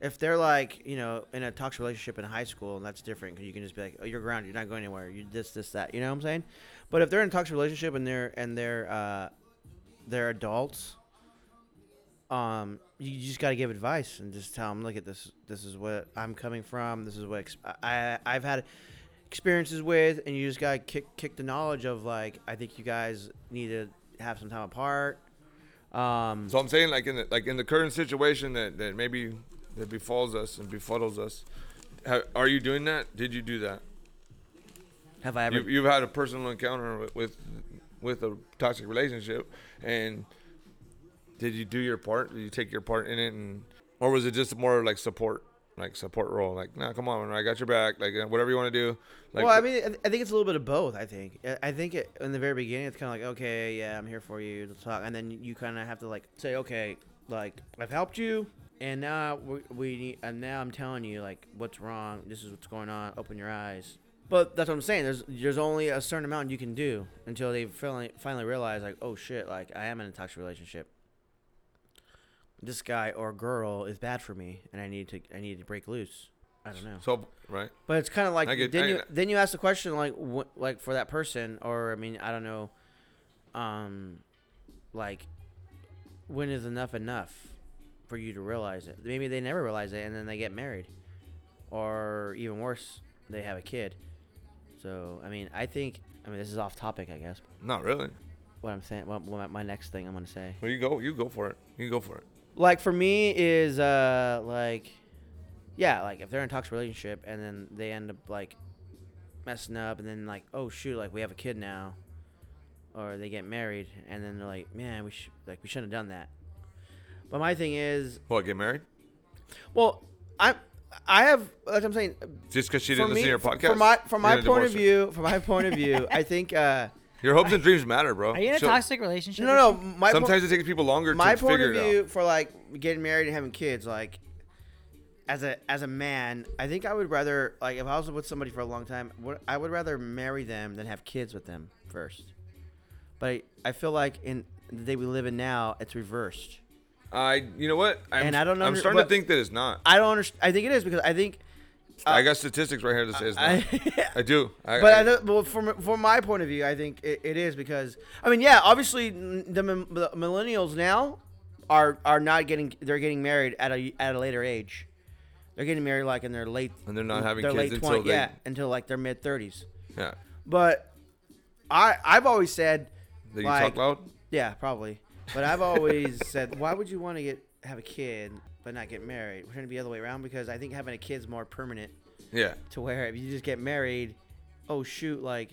if 0.01 0.17
they're 0.17 0.37
like 0.37 0.85
you 0.85 0.95
know 0.95 1.25
in 1.33 1.43
a 1.43 1.51
toxic 1.51 1.79
relationship 1.79 2.17
in 2.19 2.25
high 2.25 2.43
school, 2.43 2.77
and 2.77 2.85
that's 2.85 3.01
different 3.01 3.35
because 3.35 3.47
you 3.47 3.53
can 3.53 3.63
just 3.63 3.75
be 3.75 3.81
like, 3.81 3.97
oh, 4.01 4.05
you're 4.05 4.21
grounded, 4.21 4.53
you're 4.53 4.61
not 4.61 4.69
going 4.69 4.83
anywhere, 4.83 5.09
you 5.09 5.25
this, 5.31 5.51
this, 5.51 5.71
that. 5.71 5.93
You 5.93 6.01
know 6.01 6.07
what 6.07 6.13
I'm 6.13 6.21
saying? 6.21 6.43
But 6.89 7.01
if 7.01 7.09
they're 7.09 7.21
in 7.21 7.29
a 7.29 7.31
toxic 7.31 7.53
relationship 7.53 7.95
and 7.95 8.05
they're 8.05 8.33
and 8.37 8.57
they're 8.57 8.91
uh, 8.91 9.29
they're 10.07 10.29
adults, 10.29 10.95
um, 12.29 12.79
you 12.97 13.19
just 13.19 13.39
got 13.39 13.49
to 13.49 13.55
give 13.55 13.69
advice 13.69 14.19
and 14.19 14.33
just 14.33 14.55
tell 14.55 14.69
them, 14.69 14.83
look 14.83 14.95
at 14.95 15.05
this. 15.05 15.31
This 15.47 15.65
is 15.65 15.77
what 15.77 16.07
I'm 16.15 16.33
coming 16.33 16.63
from. 16.63 17.05
This 17.05 17.17
is 17.17 17.25
what 17.25 17.55
I 17.83 18.19
I've 18.25 18.43
had 18.43 18.65
experiences 19.27 19.83
with, 19.83 20.21
and 20.25 20.35
you 20.35 20.47
just 20.47 20.59
got 20.59 20.71
to 20.71 20.79
kick 20.79 21.15
kick 21.17 21.35
the 21.35 21.43
knowledge 21.43 21.85
of 21.85 22.03
like 22.03 22.39
I 22.47 22.55
think 22.55 22.77
you 22.77 22.83
guys 22.83 23.29
need 23.51 23.67
to 23.67 23.89
have 24.23 24.39
some 24.39 24.49
time 24.49 24.63
apart. 24.63 25.19
Um, 25.91 26.49
So 26.49 26.59
I'm 26.59 26.67
saying, 26.67 26.89
like 26.89 27.07
in 27.07 27.15
the, 27.15 27.27
like 27.31 27.47
in 27.47 27.57
the 27.57 27.63
current 27.63 27.93
situation 27.93 28.53
that, 28.53 28.77
that 28.77 28.95
maybe 28.95 29.33
that 29.79 29.89
befalls 29.89 30.35
us 30.35 30.57
and 30.57 30.69
befuddles 30.69 31.17
us, 31.17 31.43
ha, 32.05 32.21
are 32.35 32.47
you 32.47 32.59
doing 32.59 32.85
that? 32.85 33.15
Did 33.15 33.33
you 33.33 33.41
do 33.41 33.59
that? 33.59 33.81
have 35.21 35.35
I 35.35 35.45
ever? 35.45 35.59
You, 35.59 35.67
you've 35.67 35.85
had 35.85 36.03
a 36.03 36.07
personal 36.07 36.49
encounter 36.49 36.97
with, 36.97 37.15
with 37.15 37.37
with 38.01 38.23
a 38.23 38.37
toxic 38.57 38.87
relationship, 38.87 39.51
and 39.83 40.25
did 41.37 41.53
you 41.53 41.65
do 41.65 41.79
your 41.79 41.97
part? 41.97 42.33
Did 42.33 42.41
you 42.41 42.49
take 42.49 42.71
your 42.71 42.81
part 42.81 43.07
in 43.07 43.19
it, 43.19 43.33
and 43.33 43.63
or 43.99 44.11
was 44.11 44.25
it 44.25 44.31
just 44.31 44.57
more 44.57 44.83
like 44.85 44.97
support, 44.97 45.43
like 45.77 45.97
support 45.97 46.29
role? 46.29 46.55
Like, 46.55 46.77
nah, 46.77 46.93
come 46.93 47.09
on, 47.09 47.33
I 47.33 47.41
got 47.41 47.59
your 47.59 47.67
back. 47.67 47.99
Like, 47.99 48.13
uh, 48.13 48.27
whatever 48.27 48.49
you 48.49 48.55
want 48.55 48.71
to 48.73 48.79
do. 48.79 48.97
Like, 49.33 49.45
well, 49.45 49.53
I 49.53 49.59
mean, 49.59 49.77
I 49.77 49.87
th- 49.87 49.99
I 50.05 50.09
think 50.09 50.21
it's 50.21 50.31
a 50.31 50.33
little 50.33 50.45
bit 50.45 50.55
of 50.55 50.63
both. 50.63 50.95
I 50.95 51.05
think. 51.05 51.39
I- 51.61 51.73
think 51.73 51.95
it, 51.95 52.09
in 52.21 52.31
the 52.31 52.39
very 52.39 52.53
beginning, 52.53 52.87
it's 52.87 52.97
kind 52.97 53.13
of 53.13 53.19
like, 53.19 53.35
okay, 53.35 53.75
yeah, 53.75 53.97
I'm 53.97 54.07
here 54.07 54.21
for 54.21 54.39
you. 54.39 54.67
Let's 54.67 54.83
talk, 54.83 55.01
and 55.03 55.13
then 55.13 55.31
you 55.31 55.53
kind 55.53 55.77
of 55.77 55.85
have 55.85 55.99
to 55.99 56.07
like 56.07 56.23
say, 56.37 56.55
okay, 56.55 56.95
like 57.27 57.55
I've 57.77 57.91
helped 57.91 58.17
you, 58.17 58.47
and 58.81 59.01
now 59.01 59.35
we, 59.35 59.59
we 59.75 59.95
need, 59.97 60.19
and 60.23 60.39
now 60.41 60.61
I'm 60.61 60.71
telling 60.71 61.03
you 61.03 61.21
like 61.21 61.47
what's 61.57 61.79
wrong. 61.79 62.21
This 62.27 62.43
is 62.43 62.51
what's 62.51 62.67
going 62.67 62.89
on. 62.89 63.13
Open 63.17 63.37
your 63.37 63.49
eyes. 63.51 63.97
But 64.29 64.55
that's 64.55 64.67
what 64.67 64.75
I'm 64.75 64.81
saying. 64.81 65.05
There's 65.05 65.23
there's 65.27 65.57
only 65.57 65.89
a 65.89 65.99
certain 66.01 66.25
amount 66.25 66.51
you 66.51 66.57
can 66.57 66.75
do 66.75 67.07
until 67.25 67.51
they 67.51 67.65
finally 67.65 68.11
finally 68.19 68.45
realize 68.45 68.83
like, 68.83 68.97
oh 69.01 69.15
shit, 69.15 69.47
like 69.47 69.71
I 69.75 69.85
am 69.85 69.99
in 70.01 70.07
a 70.07 70.11
toxic 70.11 70.37
relationship. 70.37 70.87
This 72.61 72.81
guy 72.81 73.11
or 73.11 73.31
girl 73.31 73.85
is 73.85 73.97
bad 73.97 74.21
for 74.21 74.35
me, 74.35 74.61
and 74.73 74.81
I 74.81 74.87
need 74.87 75.07
to 75.09 75.21
I 75.35 75.39
need 75.39 75.59
to 75.59 75.65
break 75.65 75.87
loose. 75.87 76.29
I 76.65 76.71
don't 76.73 76.83
know. 76.83 76.97
so 77.01 77.27
right. 77.47 77.69
But 77.87 77.97
it's 77.97 78.09
kind 78.09 78.27
of 78.27 78.33
like 78.33 78.49
get- 78.55 78.71
then 78.71 78.83
I- 78.83 78.87
you 78.87 79.01
then 79.09 79.29
you 79.29 79.37
ask 79.37 79.51
the 79.53 79.57
question 79.57 79.95
like 79.95 80.13
wh- 80.15 80.57
like 80.57 80.79
for 80.81 80.93
that 80.93 81.07
person 81.07 81.57
or 81.61 81.91
I 81.93 81.95
mean 81.95 82.17
I 82.21 82.31
don't 82.31 82.43
know, 82.43 82.69
um, 83.55 84.17
like 84.93 85.25
when 86.27 86.49
is 86.49 86.65
enough 86.65 86.93
enough 86.93 87.47
for 88.09 88.17
you 88.17 88.33
to 88.33 88.41
realize 88.41 88.87
it? 88.87 88.97
Maybe 89.03 89.27
they 89.29 89.39
never 89.39 89.63
realize 89.63 89.93
it 89.93 90.05
and 90.05 90.13
then 90.13 90.25
they 90.25 90.37
get 90.37 90.51
married, 90.51 90.87
or 91.71 92.35
even 92.37 92.59
worse, 92.59 92.99
they 93.29 93.43
have 93.43 93.57
a 93.57 93.61
kid. 93.61 93.95
So 94.81 95.21
I 95.23 95.29
mean 95.29 95.49
I 95.53 95.65
think 95.65 96.01
I 96.25 96.29
mean 96.29 96.39
this 96.39 96.51
is 96.51 96.57
off 96.57 96.75
topic 96.75 97.09
I 97.09 97.17
guess. 97.17 97.39
Not 97.61 97.83
really. 97.83 98.09
What 98.61 98.71
I'm 98.71 98.81
saying, 98.81 99.05
what, 99.05 99.21
what 99.21 99.49
my 99.51 99.63
next 99.63 99.91
thing 99.93 100.05
I'm 100.07 100.13
gonna 100.13 100.27
say. 100.27 100.55
Well, 100.61 100.69
you 100.69 100.79
go, 100.79 100.99
you 100.99 101.13
go 101.13 101.29
for 101.29 101.49
it. 101.49 101.57
You 101.77 101.89
go 101.89 102.01
for 102.01 102.17
it. 102.17 102.23
like 102.55 102.79
for 102.81 102.91
me 102.91 103.33
is 103.35 103.79
uh 103.79 104.41
like 104.43 104.91
yeah 105.77 106.01
like 106.01 106.19
if 106.19 106.29
they're 106.29 106.41
in 106.41 106.47
a 106.47 106.49
toxic 106.49 106.71
relationship 106.73 107.23
and 107.25 107.41
then 107.41 107.67
they 107.71 107.91
end 107.93 108.09
up 108.09 108.17
like 108.27 108.55
messing 109.45 109.77
up 109.77 109.99
and 109.99 110.07
then 110.07 110.25
like 110.25 110.43
oh 110.53 110.67
shoot 110.67 110.97
like 110.97 111.13
we 111.13 111.21
have 111.21 111.31
a 111.31 111.35
kid 111.35 111.55
now 111.57 111.93
or 112.93 113.17
they 113.17 113.29
get 113.29 113.45
married 113.45 113.87
and 114.09 114.23
then 114.23 114.37
they're 114.37 114.47
like 114.47 114.73
man 114.75 115.03
we 115.05 115.11
should 115.11 115.31
like 115.47 115.59
we 115.63 115.69
shouldn't 115.69 115.91
have 115.91 115.99
done 116.01 116.09
that 116.09 116.27
but 117.29 117.39
my 117.39 117.55
thing 117.55 117.73
is 117.73 118.19
What? 118.27 118.45
Get 118.45 118.55
married? 118.57 118.81
well 119.73 120.03
i 120.39 120.53
i 121.07 121.23
have 121.25 121.41
like 121.65 121.83
i'm 121.83 121.93
saying 121.93 122.15
Just 122.51 122.69
because 122.69 122.81
she 122.83 122.95
didn't 122.95 123.09
listen 123.09 123.23
to 123.23 123.29
your 123.29 123.39
podcast? 123.39 123.67
from 123.69 123.77
my 123.79 123.97
from 124.07 124.21
my 124.21 124.41
point 124.41 124.65
of 124.65 124.71
view 124.71 125.11
from 125.11 125.23
my 125.23 125.39
point 125.39 125.67
of 125.67 125.73
view 125.73 126.07
i 126.11 126.23
think 126.23 126.53
uh 126.53 126.87
your 127.21 127.33
hopes 127.35 127.51
and 127.51 127.61
dreams 127.61 127.85
matter, 127.85 128.15
bro. 128.15 128.31
Are 128.31 128.39
you 128.39 128.47
in 128.47 128.55
a 128.55 128.59
So- 128.59 128.67
toxic 128.67 129.01
relationship? 129.01 129.43
no 129.43 129.51
or 129.51 129.55
no 129.57 129.71
something? 129.71 129.99
my 129.99 130.11
po- 130.13 130.19
Sometimes 130.19 130.41
it 130.45 130.47
takes 130.49 130.63
people 130.63 130.85
longer 130.85 131.13
my 131.15 131.35
to 131.35 131.41
point 131.41 131.51
figure 131.55 131.71
of 131.71 131.75
it 131.75 131.79
out. 131.79 131.89
view 131.89 132.05
for 132.05 132.23
like 132.23 132.79
getting 132.79 133.01
married 133.03 133.27
and 133.27 133.35
having 133.35 133.51
kids 133.51 133.85
like 133.85 134.19
as 135.27 135.43
a 135.43 135.57
as 135.69 135.81
a 135.81 135.87
man 135.87 136.45
i 136.57 136.65
think 136.67 136.85
i 136.85 136.93
would 136.93 137.09
rather 137.11 137.55
like 137.61 137.77
if 137.77 137.85
i 137.85 137.97
was 137.97 138.09
with 138.09 138.25
somebody 138.25 138.49
for 138.51 138.61
a 138.61 138.65
long 138.65 138.85
time 138.85 139.11
what- 139.17 139.41
i 139.49 139.57
would 139.57 139.69
rather 139.69 139.97
marry 139.97 140.45
them 140.45 140.77
than 140.77 140.87
have 140.87 141.03
kids 141.03 141.33
with 141.33 141.45
them 141.45 141.69
first 141.89 142.23
but 143.19 143.27
i, 143.29 143.41
I 143.65 143.71
feel 143.73 143.91
like 143.91 144.23
in 144.23 144.45
the 144.71 144.83
day 144.85 144.95
we 144.95 145.05
live 145.05 145.25
in 145.25 145.35
now 145.35 145.75
it's 145.81 145.95
reversed 145.95 146.59
I, 147.11 147.43
you 147.57 147.67
know 147.67 147.75
what? 147.75 148.01
I'm, 148.11 148.27
And 148.27 148.35
I 148.35 148.43
don't 148.43 148.59
know. 148.59 148.65
I'm 148.65 148.75
starting 148.75 149.01
to 149.01 149.07
think 149.07 149.27
that 149.27 149.39
it's 149.39 149.51
not. 149.51 149.81
i 149.85 149.97
don't 149.97 150.11
understand 150.11 150.39
i 150.43 150.51
think 150.51 150.65
it 150.67 150.71
is 150.71 150.83
because 150.83 150.99
i 151.01 151.13
think 151.13 151.39
uh, 152.05 152.11
I 152.11 152.21
got 152.23 152.37
statistics 152.37 152.81
right 152.81 152.93
here 152.95 153.05
that 153.07 153.15
says 153.17 153.35
not. 153.35 153.43
I, 153.45 153.65
I 154.15 154.21
do. 154.21 154.51
I, 154.63 154.79
But 154.79 154.93
I, 155.07 155.11
I, 155.15 155.19
well, 155.19 155.43
from 155.43 155.81
from 155.81 155.99
my 155.99 156.21
point 156.21 156.41
of 156.41 156.47
view, 156.47 156.65
I 156.65 156.73
think 156.73 156.99
it, 157.03 157.19
it 157.25 157.35
is 157.35 157.57
because 157.57 157.97
I 158.23 158.29
mean, 158.29 158.39
yeah, 158.39 158.61
obviously 158.63 159.09
the, 159.09 159.51
the 159.53 160.09
millennials 160.15 160.77
now 160.77 161.19
are 161.69 161.97
are 162.05 162.21
not 162.21 162.47
getting 162.47 162.73
they're 162.79 162.99
getting 162.99 163.21
married 163.21 163.55
at 163.59 163.73
a 163.73 163.93
at 163.99 164.15
a 164.15 164.19
later 164.19 164.41
age. 164.43 164.87
They're 165.55 165.65
getting 165.65 165.83
married 165.83 166.05
like 166.05 166.23
in 166.23 166.31
their 166.31 166.45
late 166.45 166.71
And 166.87 166.95
they're 166.95 167.03
not 167.03 167.23
having 167.23 167.41
their 167.41 167.51
kids 167.51 167.59
late 167.63 167.73
until 167.73 167.89
20 167.89 168.03
they- 168.03 168.09
yeah 168.15 168.29
until 168.45 168.69
like 168.69 168.87
their 168.87 168.95
mid 168.97 169.21
thirties. 169.21 169.65
yeah. 169.97 170.13
But 170.45 170.93
I 171.69 171.95
I've 172.05 172.25
always 172.25 172.53
said 172.53 172.87
That 173.35 173.41
you 173.41 173.47
like 173.47 173.61
talk 173.63 173.75
loud. 173.75 173.97
yeah 174.31 174.53
probably, 174.53 175.01
but 175.33 175.43
I've 175.43 175.61
always 175.61 176.19
said 176.27 176.57
why 176.59 176.73
would 176.73 176.89
you 176.89 176.99
want 176.99 177.17
to 177.17 177.23
get 177.23 177.43
have 177.63 177.77
a 177.77 177.81
kid 177.83 178.31
but 178.63 178.73
not 178.73 178.89
get 178.89 179.05
married? 179.05 179.45
Shouldn't 179.47 179.65
it 179.65 179.69
be 179.69 179.75
the 179.75 179.81
other 179.81 179.89
way 179.89 179.99
around? 179.99 180.21
Because 180.23 180.49
I 180.49 180.57
think 180.57 180.73
having 180.73 180.93
a 180.93 180.97
kid's 180.97 181.27
more 181.27 181.45
permanent 181.45 181.91
Yeah. 182.31 182.53
to 182.71 182.81
where 182.81 183.07
if 183.07 183.15
you 183.15 183.29
just 183.29 183.43
get 183.43 183.59
married, 183.59 184.15
oh 184.69 184.83
shoot, 184.83 185.21
like 185.23 185.51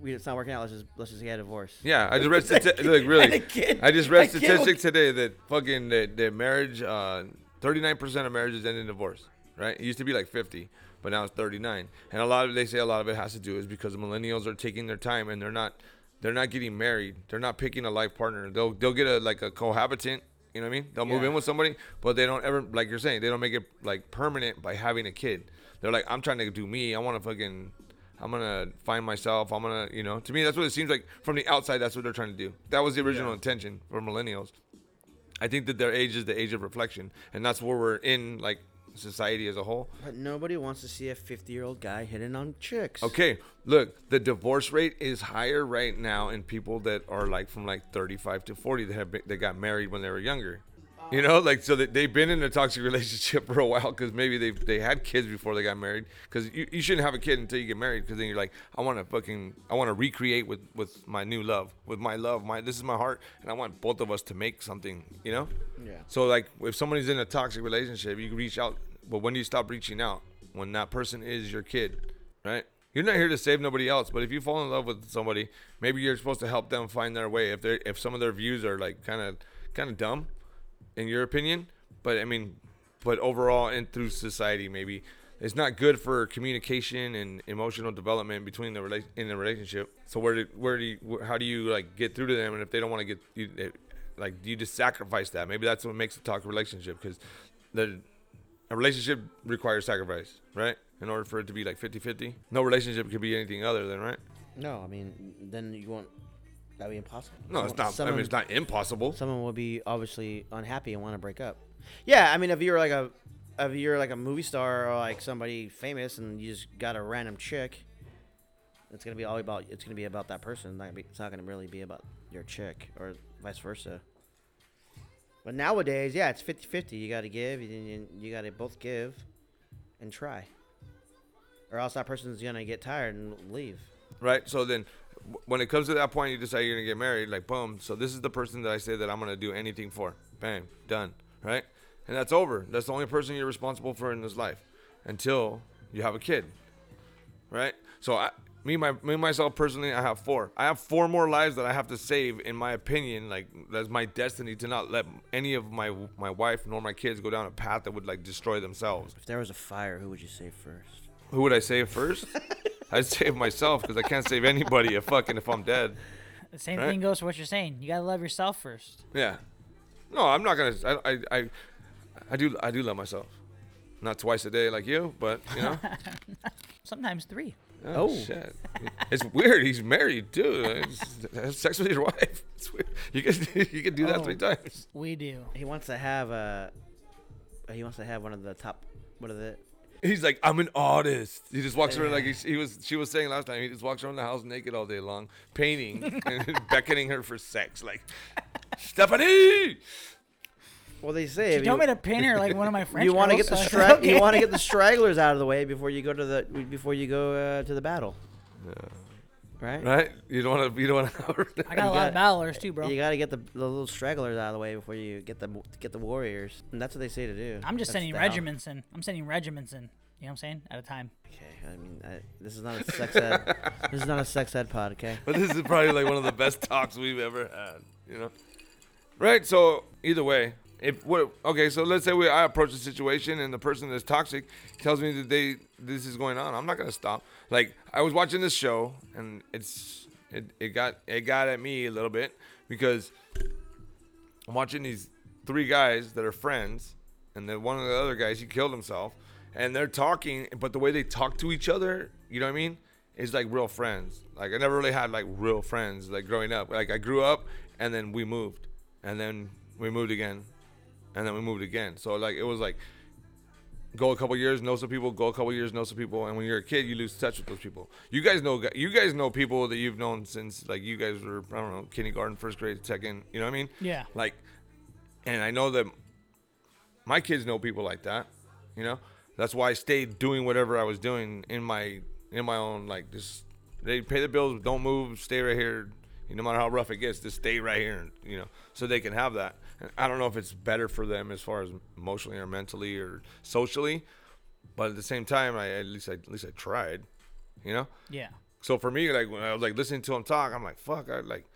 we 0.00 0.12
it's 0.14 0.24
not 0.26 0.36
working 0.36 0.52
out. 0.52 0.60
Let's 0.62 0.72
just 0.72 0.84
let's 0.96 1.10
just 1.10 1.22
get 1.22 1.34
a 1.34 1.42
divorce. 1.42 1.74
Yeah, 1.82 2.08
I 2.10 2.18
just 2.18 2.30
read 2.30 2.42
stati- 2.44 2.78
a 3.04 3.06
really. 3.06 3.40
kid- 3.48 3.80
I 3.82 3.90
just 3.90 4.08
read 4.08 4.30
statistic 4.30 4.78
today 4.78 5.12
that 5.12 5.38
fucking 5.48 5.90
that, 5.90 6.16
that 6.16 6.32
marriage, 6.32 6.80
uh, 6.82 7.24
39% 7.60 8.26
of 8.26 8.32
marriages 8.32 8.64
end 8.64 8.78
in 8.78 8.86
divorce. 8.86 9.24
Right? 9.58 9.76
It 9.78 9.84
used 9.84 9.98
to 9.98 10.04
be 10.04 10.14
like 10.14 10.28
50, 10.28 10.70
but 11.02 11.10
now 11.12 11.24
it's 11.24 11.34
39. 11.34 11.88
And 12.10 12.22
a 12.22 12.24
lot 12.24 12.48
of 12.48 12.54
they 12.54 12.64
say 12.64 12.78
a 12.78 12.86
lot 12.86 13.02
of 13.02 13.08
it 13.08 13.16
has 13.16 13.34
to 13.34 13.38
do 13.38 13.58
is 13.58 13.66
because 13.66 13.94
millennials 13.96 14.46
are 14.46 14.54
taking 14.54 14.86
their 14.86 14.96
time 14.96 15.28
and 15.28 15.42
they're 15.42 15.52
not 15.52 15.74
they're 16.22 16.32
not 16.32 16.48
getting 16.50 16.78
married. 16.78 17.16
They're 17.28 17.38
not 17.38 17.58
picking 17.58 17.84
a 17.84 17.90
life 17.90 18.14
partner. 18.14 18.50
They'll 18.50 18.72
they'll 18.72 18.94
get 18.94 19.06
a 19.06 19.18
like 19.18 19.42
a 19.42 19.50
cohabitant. 19.50 20.22
You 20.54 20.60
know 20.60 20.68
what 20.68 20.76
I 20.76 20.80
mean? 20.80 20.90
They'll 20.94 21.06
move 21.06 21.24
in 21.24 21.34
with 21.34 21.44
somebody, 21.44 21.76
but 22.00 22.16
they 22.16 22.26
don't 22.26 22.44
ever 22.44 22.62
like 22.62 22.88
you're 22.88 22.98
saying 22.98 23.20
they 23.20 23.28
don't 23.28 23.40
make 23.40 23.54
it 23.54 23.64
like 23.82 24.10
permanent 24.10 24.62
by 24.62 24.74
having 24.74 25.06
a 25.06 25.12
kid. 25.12 25.50
They're 25.80 25.92
like, 25.92 26.04
I'm 26.08 26.22
trying 26.22 26.38
to 26.38 26.50
do 26.50 26.66
me. 26.66 26.94
I 26.94 26.98
want 26.98 27.22
to 27.22 27.28
fucking 27.28 27.72
I'm 28.22 28.30
gonna 28.30 28.68
find 28.84 29.04
myself. 29.04 29.52
I'm 29.52 29.62
gonna, 29.62 29.88
you 29.92 30.04
know, 30.04 30.20
to 30.20 30.32
me 30.32 30.44
that's 30.44 30.56
what 30.56 30.64
it 30.64 30.70
seems 30.70 30.88
like 30.88 31.06
from 31.22 31.34
the 31.36 31.46
outside. 31.48 31.78
That's 31.78 31.96
what 31.96 32.04
they're 32.04 32.12
trying 32.12 32.30
to 32.30 32.36
do. 32.36 32.54
That 32.70 32.78
was 32.78 32.94
the 32.94 33.02
original 33.02 33.32
intention 33.32 33.80
for 33.90 34.00
millennials. 34.00 34.52
I 35.40 35.48
think 35.48 35.66
that 35.66 35.76
their 35.76 35.92
age 35.92 36.14
is 36.14 36.24
the 36.24 36.40
age 36.40 36.52
of 36.52 36.62
reflection, 36.62 37.10
and 37.34 37.44
that's 37.44 37.60
where 37.60 37.76
we're 37.76 37.96
in, 37.96 38.38
like 38.38 38.60
society 38.94 39.48
as 39.48 39.56
a 39.56 39.62
whole. 39.62 39.90
But 40.04 40.16
nobody 40.16 40.56
wants 40.56 40.80
to 40.82 40.88
see 40.88 41.08
a 41.10 41.14
50 41.14 41.52
year 41.52 41.64
old 41.64 41.80
guy 41.80 42.04
hitting 42.04 42.34
on 42.36 42.54
chicks. 42.60 43.02
Okay, 43.02 43.38
look, 43.64 44.08
the 44.10 44.20
divorce 44.20 44.72
rate 44.72 44.96
is 45.00 45.20
higher 45.20 45.64
right 45.64 45.96
now 45.96 46.28
in 46.28 46.42
people 46.42 46.80
that 46.80 47.02
are 47.08 47.26
like 47.26 47.48
from 47.48 47.66
like 47.66 47.92
35 47.92 48.44
to 48.46 48.54
40 48.54 48.84
that 48.84 48.94
have 48.94 49.10
been, 49.10 49.22
that 49.26 49.36
got 49.36 49.56
married 49.56 49.90
when 49.90 50.02
they 50.02 50.10
were 50.10 50.18
younger. 50.18 50.62
You 51.12 51.22
know, 51.22 51.38
like 51.38 51.62
so 51.62 51.76
that 51.76 51.92
they've 51.92 52.12
been 52.12 52.30
in 52.30 52.42
a 52.42 52.48
toxic 52.48 52.82
relationship 52.90 53.46
for 53.46 53.60
a 53.60 53.66
while 53.66 53.90
because 53.90 54.12
maybe 54.12 54.38
they 54.38 54.50
they 54.50 54.80
had 54.80 55.04
kids 55.04 55.26
before 55.26 55.54
they 55.54 55.62
got 55.62 55.76
married. 55.76 56.06
Because 56.24 56.50
you, 56.52 56.66
you 56.72 56.80
shouldn't 56.80 57.04
have 57.04 57.14
a 57.14 57.18
kid 57.18 57.38
until 57.38 57.58
you 57.58 57.66
get 57.66 57.76
married. 57.76 58.04
Because 58.04 58.18
then 58.18 58.26
you're 58.26 58.36
like, 58.36 58.52
I 58.76 58.80
want 58.80 58.98
to 58.98 59.04
fucking 59.04 59.54
I 59.70 59.74
want 59.74 59.88
to 59.88 59.92
recreate 59.92 60.46
with 60.46 60.60
with 60.74 61.06
my 61.06 61.24
new 61.24 61.42
love, 61.42 61.74
with 61.86 61.98
my 61.98 62.16
love, 62.16 62.44
my 62.44 62.60
this 62.60 62.76
is 62.76 62.82
my 62.82 62.96
heart, 62.96 63.20
and 63.42 63.50
I 63.50 63.54
want 63.54 63.80
both 63.80 64.00
of 64.00 64.10
us 64.10 64.22
to 64.22 64.34
make 64.34 64.62
something. 64.62 65.04
You 65.24 65.32
know. 65.32 65.48
Yeah. 65.84 65.98
So 66.08 66.24
like, 66.24 66.46
if 66.60 66.74
somebody's 66.74 67.08
in 67.08 67.18
a 67.18 67.24
toxic 67.24 67.62
relationship, 67.62 68.18
you 68.18 68.34
reach 68.34 68.58
out. 68.58 68.78
But 69.08 69.18
when 69.18 69.34
do 69.34 69.38
you 69.38 69.44
stop 69.44 69.70
reaching 69.70 70.00
out? 70.00 70.22
When 70.54 70.72
that 70.72 70.90
person 70.90 71.22
is 71.22 71.52
your 71.52 71.62
kid, 71.62 72.12
right? 72.44 72.64
You're 72.94 73.04
not 73.04 73.14
here 73.16 73.28
to 73.28 73.38
save 73.38 73.60
nobody 73.60 73.88
else. 73.88 74.10
But 74.10 74.22
if 74.22 74.30
you 74.30 74.40
fall 74.40 74.62
in 74.62 74.70
love 74.70 74.84
with 74.84 75.08
somebody, 75.08 75.48
maybe 75.80 76.02
you're 76.02 76.16
supposed 76.16 76.40
to 76.40 76.48
help 76.48 76.68
them 76.68 76.88
find 76.88 77.16
their 77.16 77.28
way. 77.28 77.50
If 77.50 77.62
they 77.62 77.70
are 77.70 77.80
if 77.86 77.98
some 77.98 78.14
of 78.14 78.20
their 78.20 78.32
views 78.32 78.64
are 78.64 78.78
like 78.78 79.04
kind 79.04 79.20
of 79.20 79.36
kind 79.74 79.88
of 79.88 79.96
dumb, 79.96 80.26
in 80.96 81.08
your 81.08 81.22
opinion, 81.22 81.66
but 82.02 82.18
I 82.18 82.24
mean, 82.24 82.56
but 83.04 83.18
overall 83.18 83.68
and 83.68 83.90
through 83.92 84.10
society, 84.10 84.68
maybe 84.68 85.02
it's 85.40 85.56
not 85.56 85.76
good 85.76 86.00
for 86.00 86.26
communication 86.26 87.14
and 87.14 87.42
emotional 87.46 87.90
development 87.90 88.44
between 88.44 88.74
the 88.74 88.80
rela- 88.80 89.04
in 89.16 89.28
the 89.28 89.36
relationship. 89.36 89.90
So 90.06 90.20
where 90.20 90.34
do 90.34 90.46
where 90.56 90.78
do 90.78 90.84
you 90.84 91.20
how 91.24 91.36
do 91.36 91.44
you 91.44 91.64
like 91.64 91.96
get 91.96 92.14
through 92.14 92.28
to 92.28 92.36
them? 92.36 92.54
And 92.54 92.62
if 92.62 92.70
they 92.70 92.80
don't 92.80 92.90
want 92.90 93.00
to 93.00 93.04
get 93.04 93.20
you, 93.34 93.50
eh, 93.58 93.68
like, 94.16 94.42
do 94.42 94.50
you 94.50 94.56
just 94.56 94.74
sacrifice 94.74 95.30
that? 95.30 95.48
Maybe 95.48 95.66
that's 95.66 95.84
what 95.84 95.94
makes 95.94 96.16
a 96.16 96.20
toxic 96.20 96.48
relationship 96.48 97.00
because 97.00 97.18
the 97.74 98.00
a 98.70 98.76
relationship 98.76 99.20
requires 99.44 99.84
sacrifice, 99.84 100.40
right? 100.54 100.76
In 101.00 101.10
order 101.10 101.24
for 101.24 101.40
it 101.40 101.46
to 101.48 101.52
be 101.52 101.62
like 101.64 101.78
50-50. 101.78 102.34
No 102.50 102.62
relationship 102.62 103.10
could 103.10 103.20
be 103.20 103.36
anything 103.36 103.64
other 103.64 103.86
than 103.86 104.00
right. 104.00 104.18
No, 104.56 104.80
I 104.82 104.86
mean, 104.86 105.34
then 105.42 105.74
you 105.74 105.88
won't. 106.82 106.90
That'd 106.90 106.90
be 106.92 106.96
impossible. 106.98 107.38
No, 107.50 107.60
it's 107.60 107.68
Someone- 107.70 107.76
not. 107.76 107.86
I 107.86 107.90
Someone, 107.92 108.14
mean, 108.16 108.24
it's 108.24 108.32
not 108.32 108.50
impossible. 108.50 109.12
someone 109.12 109.42
will 109.42 109.52
be 109.52 109.80
obviously 109.86 110.46
unhappy 110.52 110.92
and 110.94 111.02
want 111.02 111.14
to 111.14 111.18
break 111.18 111.40
up. 111.40 111.56
Yeah, 112.06 112.32
I 112.32 112.38
mean, 112.38 112.50
if 112.50 112.60
you're 112.62 112.78
like 112.78 112.92
a, 112.92 113.10
if 113.58 113.74
you're 113.74 113.98
like 113.98 114.10
a 114.10 114.16
movie 114.16 114.42
star 114.42 114.88
or 114.90 114.96
like 114.96 115.20
somebody 115.20 115.68
famous 115.68 116.18
and 116.18 116.40
you 116.40 116.52
just 116.52 116.66
got 116.78 116.96
a 116.96 117.02
random 117.02 117.36
chick, 117.36 117.84
it's 118.92 119.04
gonna 119.04 119.16
be 119.16 119.24
all 119.24 119.38
about. 119.38 119.64
It's 119.70 119.84
gonna 119.84 119.96
be 119.96 120.04
about 120.04 120.28
that 120.28 120.40
person. 120.42 120.76
Not 120.76 120.84
gonna 120.84 120.94
be, 120.94 121.00
it's 121.02 121.18
not 121.18 121.30
gonna 121.30 121.42
really 121.42 121.66
be 121.66 121.80
about 121.82 122.02
your 122.30 122.42
chick 122.42 122.90
or 122.98 123.14
vice 123.42 123.58
versa. 123.58 124.00
But 125.44 125.54
nowadays, 125.56 126.14
yeah, 126.14 126.28
it's 126.30 126.40
50-50. 126.40 126.92
You 126.92 127.08
got 127.08 127.22
to 127.22 127.28
give. 127.28 127.60
You, 127.60 128.06
you, 128.20 128.30
got 128.30 128.42
to 128.42 128.52
both 128.52 128.78
give, 128.78 129.14
and 130.00 130.12
try. 130.12 130.46
Or 131.72 131.78
else 131.80 131.94
that 131.94 132.06
person's 132.06 132.40
gonna 132.40 132.64
get 132.64 132.80
tired 132.80 133.14
and 133.16 133.34
leave. 133.52 133.80
right? 134.20 134.48
So 134.48 134.64
then, 134.64 134.86
when 135.46 135.60
it 135.60 135.66
comes 135.66 135.86
to 135.88 135.94
that 135.94 136.10
point, 136.10 136.32
you 136.32 136.38
decide 136.38 136.60
you're 136.60 136.76
gonna 136.76 136.86
get 136.86 136.96
married. 136.96 137.28
Like, 137.28 137.46
boom. 137.46 137.78
So 137.80 137.94
this 137.94 138.12
is 138.14 138.20
the 138.20 138.30
person 138.30 138.62
that 138.62 138.72
I 138.72 138.78
say 138.78 138.96
that 138.96 139.10
I'm 139.10 139.18
gonna 139.18 139.36
do 139.36 139.52
anything 139.52 139.90
for. 139.90 140.14
Bang, 140.40 140.68
done. 140.88 141.14
Right? 141.42 141.64
And 142.08 142.16
that's 142.16 142.32
over. 142.32 142.66
That's 142.70 142.86
the 142.86 142.92
only 142.92 143.06
person 143.06 143.36
you're 143.36 143.46
responsible 143.46 143.94
for 143.94 144.12
in 144.12 144.20
this 144.20 144.36
life 144.36 144.58
until 145.04 145.62
you 145.92 146.02
have 146.02 146.14
a 146.14 146.18
kid. 146.18 146.44
Right? 147.50 147.74
So 148.00 148.16
I, 148.16 148.30
me, 148.64 148.76
my, 148.76 148.92
me 149.02 149.16
myself 149.16 149.54
personally, 149.54 149.92
I 149.92 150.02
have 150.02 150.20
four. 150.20 150.52
I 150.56 150.64
have 150.64 150.78
four 150.78 151.08
more 151.08 151.28
lives 151.28 151.56
that 151.56 151.66
I 151.66 151.72
have 151.72 151.88
to 151.88 151.98
save. 151.98 152.40
In 152.40 152.56
my 152.56 152.72
opinion, 152.72 153.28
like 153.28 153.46
that's 153.70 153.88
my 153.88 154.04
destiny 154.04 154.54
to 154.56 154.68
not 154.68 154.90
let 154.90 155.06
any 155.32 155.54
of 155.54 155.70
my 155.70 155.94
my 156.16 156.30
wife 156.30 156.66
nor 156.66 156.80
my 156.80 156.92
kids 156.92 157.20
go 157.20 157.30
down 157.30 157.46
a 157.46 157.50
path 157.50 157.84
that 157.84 157.92
would 157.92 158.06
like 158.06 158.22
destroy 158.22 158.60
themselves. 158.60 159.14
If 159.16 159.26
there 159.26 159.38
was 159.38 159.50
a 159.50 159.54
fire, 159.54 159.98
who 159.98 160.10
would 160.10 160.22
you 160.22 160.28
save 160.28 160.54
first? 160.54 161.08
Who 161.30 161.42
would 161.42 161.52
I 161.52 161.58
save 161.58 161.88
first? 161.88 162.26
I'd 162.92 163.06
save 163.06 163.34
myself 163.34 163.82
because 163.82 163.96
I 163.96 164.02
can't 164.02 164.28
save 164.28 164.44
anybody 164.44 164.94
if 164.94 165.04
fucking 165.04 165.36
if 165.36 165.48
I'm 165.48 165.62
dead. 165.62 165.96
The 166.52 166.58
same 166.58 166.78
Right. 166.78 166.88
thing 166.90 167.00
goes 167.00 167.18
for 167.20 167.24
what 167.26 167.36
you're 167.38 167.46
saying. 167.46 167.78
You 167.80 167.88
gotta 167.88 168.02
love 168.02 168.20
yourself 168.20 168.60
first. 168.60 169.02
Yeah. 169.14 169.36
No, 170.12 170.28
I'm 170.28 170.42
not 170.42 170.56
gonna. 170.56 170.74
I, 170.84 171.10
I, 171.12 171.18
I, 171.38 171.50
I 172.32 172.36
do. 172.36 172.54
I 172.62 172.70
do 172.70 172.82
love 172.82 172.96
myself. 172.96 173.26
Not 174.02 174.18
twice 174.18 174.44
a 174.44 174.50
day 174.50 174.68
like 174.68 174.86
you, 174.86 175.14
but 175.18 175.40
you 175.56 175.62
know. 175.62 175.78
Sometimes 176.84 177.24
three. 177.24 177.54
oh, 177.86 178.10
Oh. 178.10 178.16
shit! 178.16 178.54
It's 179.10 179.24
weird. 179.32 179.62
He's 179.64 179.82
married 179.82 180.32
too. 180.32 180.82
Just 180.90 181.26
Have 181.34 181.54
sex 181.54 181.78
with 181.78 181.88
his 181.88 181.98
wife. 181.98 182.42
It's 182.56 182.72
weird. 182.72 182.88
You 183.12 183.22
can 183.22 183.34
you 183.72 183.82
can 183.82 183.94
do 183.94 184.06
that 184.06 184.16
Oh. 184.18 184.22
three 184.24 184.36
times. 184.36 184.88
We 184.92 185.16
do. 185.16 185.44
He 185.54 185.64
wants 185.64 185.86
to 185.86 185.96
have 185.96 186.30
a. 186.30 186.70
He 187.72 187.82
wants 187.82 187.96
to 187.96 188.04
have 188.04 188.22
one 188.22 188.32
of 188.34 188.42
the 188.42 188.52
top. 188.54 188.84
What 189.18 189.30
are 189.30 189.34
the? 189.34 189.56
He's 190.02 190.22
like, 190.24 190.40
I'm 190.42 190.58
an 190.58 190.68
artist. 190.74 191.42
He 191.52 191.62
just 191.62 191.76
walks 191.76 191.96
around 191.96 192.10
like 192.10 192.24
he, 192.24 192.32
he 192.32 192.56
was. 192.56 192.78
She 192.82 192.96
was 192.96 193.08
saying 193.10 193.28
last 193.28 193.46
time. 193.46 193.62
He 193.62 193.68
just 193.68 193.82
walks 193.82 194.02
around 194.02 194.16
the 194.16 194.22
house 194.22 194.42
naked 194.42 194.74
all 194.74 194.84
day 194.86 194.98
long, 194.98 195.28
painting 195.54 196.20
and 196.26 196.60
beckoning 196.70 197.08
her 197.10 197.22
for 197.22 197.38
sex. 197.38 197.82
Like, 197.84 198.02
Stephanie. 198.78 199.76
Well, 201.00 201.12
they 201.12 201.26
say 201.26 201.50
She 201.52 201.56
if 201.58 201.64
told 201.64 201.76
you, 201.80 201.80
me 201.80 201.86
to 201.86 201.96
pin 201.96 202.22
her 202.24 202.38
like 202.38 202.54
one 202.56 202.66
of 202.66 202.72
my 202.72 202.84
friends. 202.90 203.04
you 203.04 203.12
want 203.12 203.30
to 203.32 203.36
get 203.36 203.46
the 203.48 203.56
so 203.56 203.64
stra- 203.64 203.92
okay. 203.94 204.14
you 204.14 204.20
want 204.20 204.34
to 204.34 204.40
get 204.40 204.50
the 204.50 204.58
stragglers 204.58 205.18
out 205.18 205.32
of 205.32 205.38
the 205.40 205.46
way 205.46 205.64
before 205.64 205.90
you 205.90 206.02
go 206.02 206.12
to 206.12 206.24
the 206.24 206.42
before 206.68 206.94
you 206.94 207.06
go 207.06 207.34
uh, 207.34 207.62
to 207.64 207.74
the 207.74 207.80
battle. 207.80 208.14
Right. 209.62 209.84
Right? 209.84 210.10
You 210.28 210.42
don't 210.42 210.58
want 210.58 210.74
to. 210.74 210.80
You 210.80 210.88
don't 210.88 211.02
want 211.02 211.14
to. 211.14 211.64
I 211.68 211.76
got 211.76 211.86
a 211.86 211.90
lot 211.90 212.08
of 212.08 212.14
battlers 212.14 212.58
too, 212.58 212.72
bro. 212.72 212.88
You 212.88 212.96
got 212.96 213.10
to 213.10 213.16
get 213.16 213.30
the, 213.30 213.36
the 213.36 213.60
little 213.60 213.86
stragglers 213.86 214.36
out 214.36 214.48
of 214.48 214.54
the 214.54 214.58
way 214.58 214.74
before 214.74 214.96
you 214.96 215.20
get 215.20 215.38
the 215.38 215.48
get 215.78 215.92
the 215.92 216.00
warriors, 216.00 216.64
and 216.72 216.82
that's 216.82 216.96
what 216.96 216.98
they 216.98 217.08
say 217.08 217.28
to 217.28 217.32
do. 217.32 217.60
I'm 217.62 217.78
just 217.78 217.92
That's 217.92 218.02
sending 218.02 218.12
regiments 218.12 218.66
in. 218.66 218.82
I'm 218.92 219.02
sending 219.04 219.24
regiments 219.24 219.72
in. 219.72 219.82
You 219.82 219.86
know 219.86 219.90
what 220.26 220.30
I'm 220.30 220.36
saying? 220.36 220.62
At 220.68 220.80
a 220.80 220.82
time. 220.82 221.12
Okay, 221.28 221.44
I 221.64 221.76
mean, 221.76 222.00
I, 222.04 222.20
this 222.40 222.56
is 222.56 222.64
not 222.64 222.80
a 222.80 222.90
sex 222.90 223.14
ed. 223.14 223.54
this 223.92 224.02
is 224.02 224.06
not 224.06 224.18
a 224.18 224.24
sex 224.24 224.54
ed 224.56 224.68
pod, 224.68 224.92
okay? 224.92 225.16
But 225.24 225.36
this 225.36 225.52
is 225.52 225.62
probably 225.62 225.92
like 225.92 226.06
one 226.06 226.16
of 226.16 226.24
the 226.24 226.32
best 226.32 226.62
talks 226.62 226.96
we've 226.96 227.20
ever 227.20 227.42
had. 227.42 227.82
You 228.12 228.18
know, 228.18 228.30
right? 229.20 229.46
So 229.46 229.84
either 230.02 230.24
way, 230.24 230.54
if 230.82 231.06
what 231.06 231.32
okay, 231.44 231.70
so 231.70 231.84
let's 231.84 232.04
say 232.04 232.12
we 232.12 232.28
I 232.28 232.44
approach 232.44 232.72
a 232.72 232.76
situation 232.76 233.38
and 233.38 233.54
the 233.54 233.58
person 233.58 233.88
that's 233.88 234.02
toxic 234.02 234.48
tells 234.78 235.00
me 235.00 235.12
that 235.12 235.28
they 235.28 235.56
this 235.78 236.04
is 236.06 236.16
going 236.16 236.38
on. 236.38 236.54
I'm 236.54 236.66
not 236.66 236.76
gonna 236.76 236.92
stop. 236.92 237.22
Like 237.50 237.74
I 237.92 238.02
was 238.02 238.12
watching 238.12 238.40
this 238.40 238.52
show 238.52 238.94
and 239.16 239.42
it's 239.52 240.08
it, 240.32 240.46
it 240.58 240.68
got 240.70 240.98
it 241.06 241.22
got 241.22 241.48
at 241.48 241.60
me 241.60 241.86
a 241.86 241.90
little 241.90 242.10
bit 242.10 242.36
because 242.68 243.12
I'm 244.48 244.54
watching 244.54 244.82
these 244.82 245.08
three 245.46 245.66
guys 245.66 246.14
that 246.14 246.24
are 246.24 246.32
friends, 246.32 246.96
and 247.34 247.48
then 247.48 247.62
one 247.62 247.78
of 247.78 247.86
the 247.86 247.94
other 247.94 248.16
guys 248.16 248.40
he 248.40 248.46
killed 248.46 248.72
himself, 248.72 249.12
and 249.54 249.74
they're 249.74 249.86
talking, 249.86 250.48
but 250.58 250.72
the 250.72 250.78
way 250.78 250.90
they 250.90 251.04
talk 251.04 251.38
to 251.38 251.52
each 251.52 251.68
other, 251.68 252.10
you 252.28 252.40
know 252.40 252.46
what 252.46 252.52
I 252.52 252.56
mean, 252.56 252.78
is 253.16 253.32
like 253.32 253.46
real 253.50 253.68
friends. 253.68 254.20
Like 254.36 254.52
I 254.52 254.58
never 254.58 254.76
really 254.76 254.92
had 254.92 255.10
like 255.10 255.26
real 255.28 255.62
friends 255.62 256.10
like 256.10 256.26
growing 256.26 256.52
up. 256.52 256.70
Like 256.70 256.90
I 256.90 256.98
grew 256.98 257.22
up, 257.22 257.44
and 257.78 257.94
then 257.94 258.10
we 258.10 258.24
moved, 258.24 258.66
and 259.04 259.20
then 259.20 259.50
we 259.78 259.90
moved 259.90 260.10
again, 260.10 260.42
and 261.14 261.26
then 261.26 261.34
we 261.34 261.40
moved 261.40 261.62
again. 261.62 261.96
So 261.96 262.14
like 262.16 262.36
it 262.36 262.44
was 262.44 262.60
like 262.60 262.76
go 263.96 264.10
a 264.10 264.16
couple 264.16 264.34
years, 264.36 264.62
know 264.62 264.76
some 264.76 264.88
people, 264.88 265.10
go 265.10 265.26
a 265.26 265.32
couple 265.32 265.52
years, 265.52 265.72
know 265.72 265.84
some 265.84 265.98
people, 265.98 266.26
and 266.26 266.36
when 266.36 266.46
you're 266.46 266.58
a 266.58 266.62
kid, 266.62 266.86
you 266.86 266.94
lose 266.94 267.14
touch 267.14 267.38
with 267.38 267.46
those 267.46 267.58
people. 267.58 267.90
You 268.10 268.22
guys 268.22 268.42
know, 268.42 268.62
you 268.74 268.88
guys 268.88 269.14
know 269.14 269.30
people 269.30 269.68
that 269.68 269.76
you've 269.76 269.98
known 269.98 270.24
since 270.24 270.66
like 270.68 270.82
you 270.82 270.96
guys 270.96 271.22
were, 271.22 271.44
I 271.52 271.56
don't 271.56 271.72
know, 271.72 271.86
kindergarten, 271.90 272.36
first 272.36 272.58
grade, 272.58 272.84
second. 272.84 273.24
You 273.32 273.40
know 273.40 273.46
what 273.46 273.52
I 273.52 273.56
mean? 273.56 273.68
Yeah. 273.80 274.04
Like, 274.14 274.34
and 275.26 275.42
I 275.42 275.50
know 275.50 275.70
that 275.70 275.86
my 277.04 277.20
kids 277.20 277.44
know 277.46 277.58
people 277.58 277.84
like 277.84 278.02
that. 278.02 278.26
You 278.76 278.84
know, 278.84 278.98
that's 279.36 279.54
why 279.54 279.70
I 279.70 279.72
stayed 279.74 280.18
doing 280.18 280.44
whatever 280.44 280.78
I 280.78 280.84
was 280.84 280.98
doing 280.98 281.44
in 281.48 281.62
my 281.62 282.00
in 282.30 282.46
my 282.46 282.56
own 282.56 282.86
like 282.86 283.12
just 283.12 283.44
they 283.82 284.00
pay 284.00 284.20
the 284.20 284.28
bills, 284.28 284.60
don't 284.62 284.82
move, 284.82 285.18
stay 285.18 285.40
right 285.40 285.56
here. 285.56 285.90
No 286.30 286.42
matter 286.42 286.58
how 286.58 286.68
rough 286.68 286.90
it 286.90 286.96
gets, 286.96 287.20
just 287.20 287.36
stay 287.36 287.60
right 287.60 287.80
here, 287.80 288.08
you 288.24 288.38
know, 288.38 288.46
so 288.72 288.86
they 288.86 289.00
can 289.00 289.12
have 289.12 289.34
that. 289.34 289.54
I 289.96 290.08
don't 290.08 290.18
know 290.18 290.26
if 290.26 290.36
it's 290.36 290.52
better 290.52 290.88
for 290.88 291.06
them 291.06 291.30
as 291.30 291.40
far 291.40 291.62
as 291.62 291.70
emotionally 291.96 292.38
or 292.38 292.46
mentally 292.46 292.98
or 292.98 293.22
socially, 293.42 294.04
but 294.76 294.90
at 294.90 294.96
the 294.96 295.02
same 295.02 295.24
time, 295.24 295.56
I 295.56 295.70
at 295.70 295.86
least 295.86 296.08
I, 296.08 296.12
at 296.14 296.30
least 296.30 296.44
I 296.46 296.50
tried, 296.50 297.02
you 297.64 297.72
know. 297.72 297.86
Yeah. 298.10 298.28
So 298.60 298.78
for 298.78 298.90
me, 298.90 299.10
like 299.12 299.30
when 299.30 299.42
I 299.42 299.52
was 299.52 299.62
like 299.62 299.76
listening 299.76 300.02
to 300.02 300.14
him 300.14 300.24
talk, 300.24 300.52
I'm 300.54 300.62
like, 300.62 300.78
fuck, 300.78 301.10
I 301.10 301.20
like, 301.20 301.46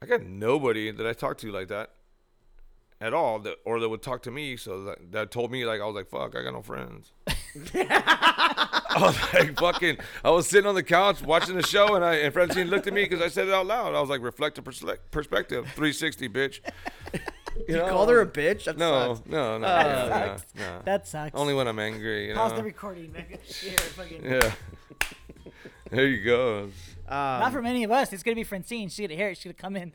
I 0.00 0.06
got 0.06 0.22
nobody 0.22 0.90
that 0.90 1.06
I 1.06 1.12
talk 1.12 1.38
to 1.38 1.50
like 1.50 1.68
that 1.68 1.90
at 3.00 3.12
all, 3.12 3.38
that 3.40 3.56
or 3.64 3.80
that 3.80 3.88
would 3.88 4.02
talk 4.02 4.22
to 4.22 4.30
me. 4.30 4.56
So 4.56 4.84
that, 4.84 5.12
that 5.12 5.30
told 5.30 5.50
me 5.50 5.64
like 5.64 5.80
I 5.80 5.86
was 5.86 5.94
like, 5.94 6.08
fuck, 6.08 6.36
I 6.36 6.42
got 6.42 6.52
no 6.52 6.62
friends. 6.62 7.12
I 8.96 9.00
was 9.06 9.34
like, 9.34 9.58
fucking, 9.58 9.98
I 10.24 10.30
was 10.30 10.46
sitting 10.46 10.66
on 10.66 10.74
the 10.74 10.82
couch 10.82 11.20
watching 11.22 11.56
the 11.56 11.62
show, 11.62 11.94
and 11.96 12.04
I 12.04 12.14
and 12.16 12.32
Francine 12.32 12.68
looked 12.68 12.86
at 12.86 12.92
me 12.92 13.02
because 13.04 13.20
I 13.20 13.28
said 13.28 13.48
it 13.48 13.54
out 13.54 13.66
loud. 13.66 13.94
I 13.94 14.00
was 14.00 14.08
like, 14.10 14.22
reflective 14.22 14.64
persle- 14.64 14.98
perspective, 15.10 15.64
360, 15.74 16.28
bitch. 16.28 16.60
You 17.68 17.76
know, 17.76 17.88
called 17.88 18.08
her 18.10 18.20
a 18.20 18.26
bitch? 18.26 18.64
That 18.64 18.76
No, 18.78 19.14
sucks. 19.14 19.28
no, 19.28 19.58
no, 19.58 19.66
Oh, 19.68 19.82
no, 19.82 20.08
no, 20.08 20.08
sucks. 20.08 20.44
no. 20.56 20.82
That 20.84 21.06
sucks. 21.06 21.30
Only 21.38 21.54
when 21.54 21.68
I'm 21.68 21.78
angry. 21.78 22.26
You 22.26 22.34
know? 22.34 22.40
Pause 22.40 22.54
the 22.54 22.62
recording. 22.64 23.12
man. 23.12 23.26
Here, 23.46 24.20
Yeah. 24.24 24.52
there 25.90 26.06
you 26.08 26.24
go. 26.24 26.62
Um, 26.62 26.70
Not 27.08 27.52
from 27.52 27.64
any 27.64 27.84
of 27.84 27.92
us. 27.92 28.12
It's 28.12 28.24
gonna 28.24 28.34
be 28.34 28.42
Francine. 28.42 28.88
She's 28.88 29.06
gonna 29.06 29.14
hear 29.16 29.28
it. 29.28 29.36
She's 29.36 29.44
gonna 29.44 29.54
come 29.54 29.76
in. 29.76 29.92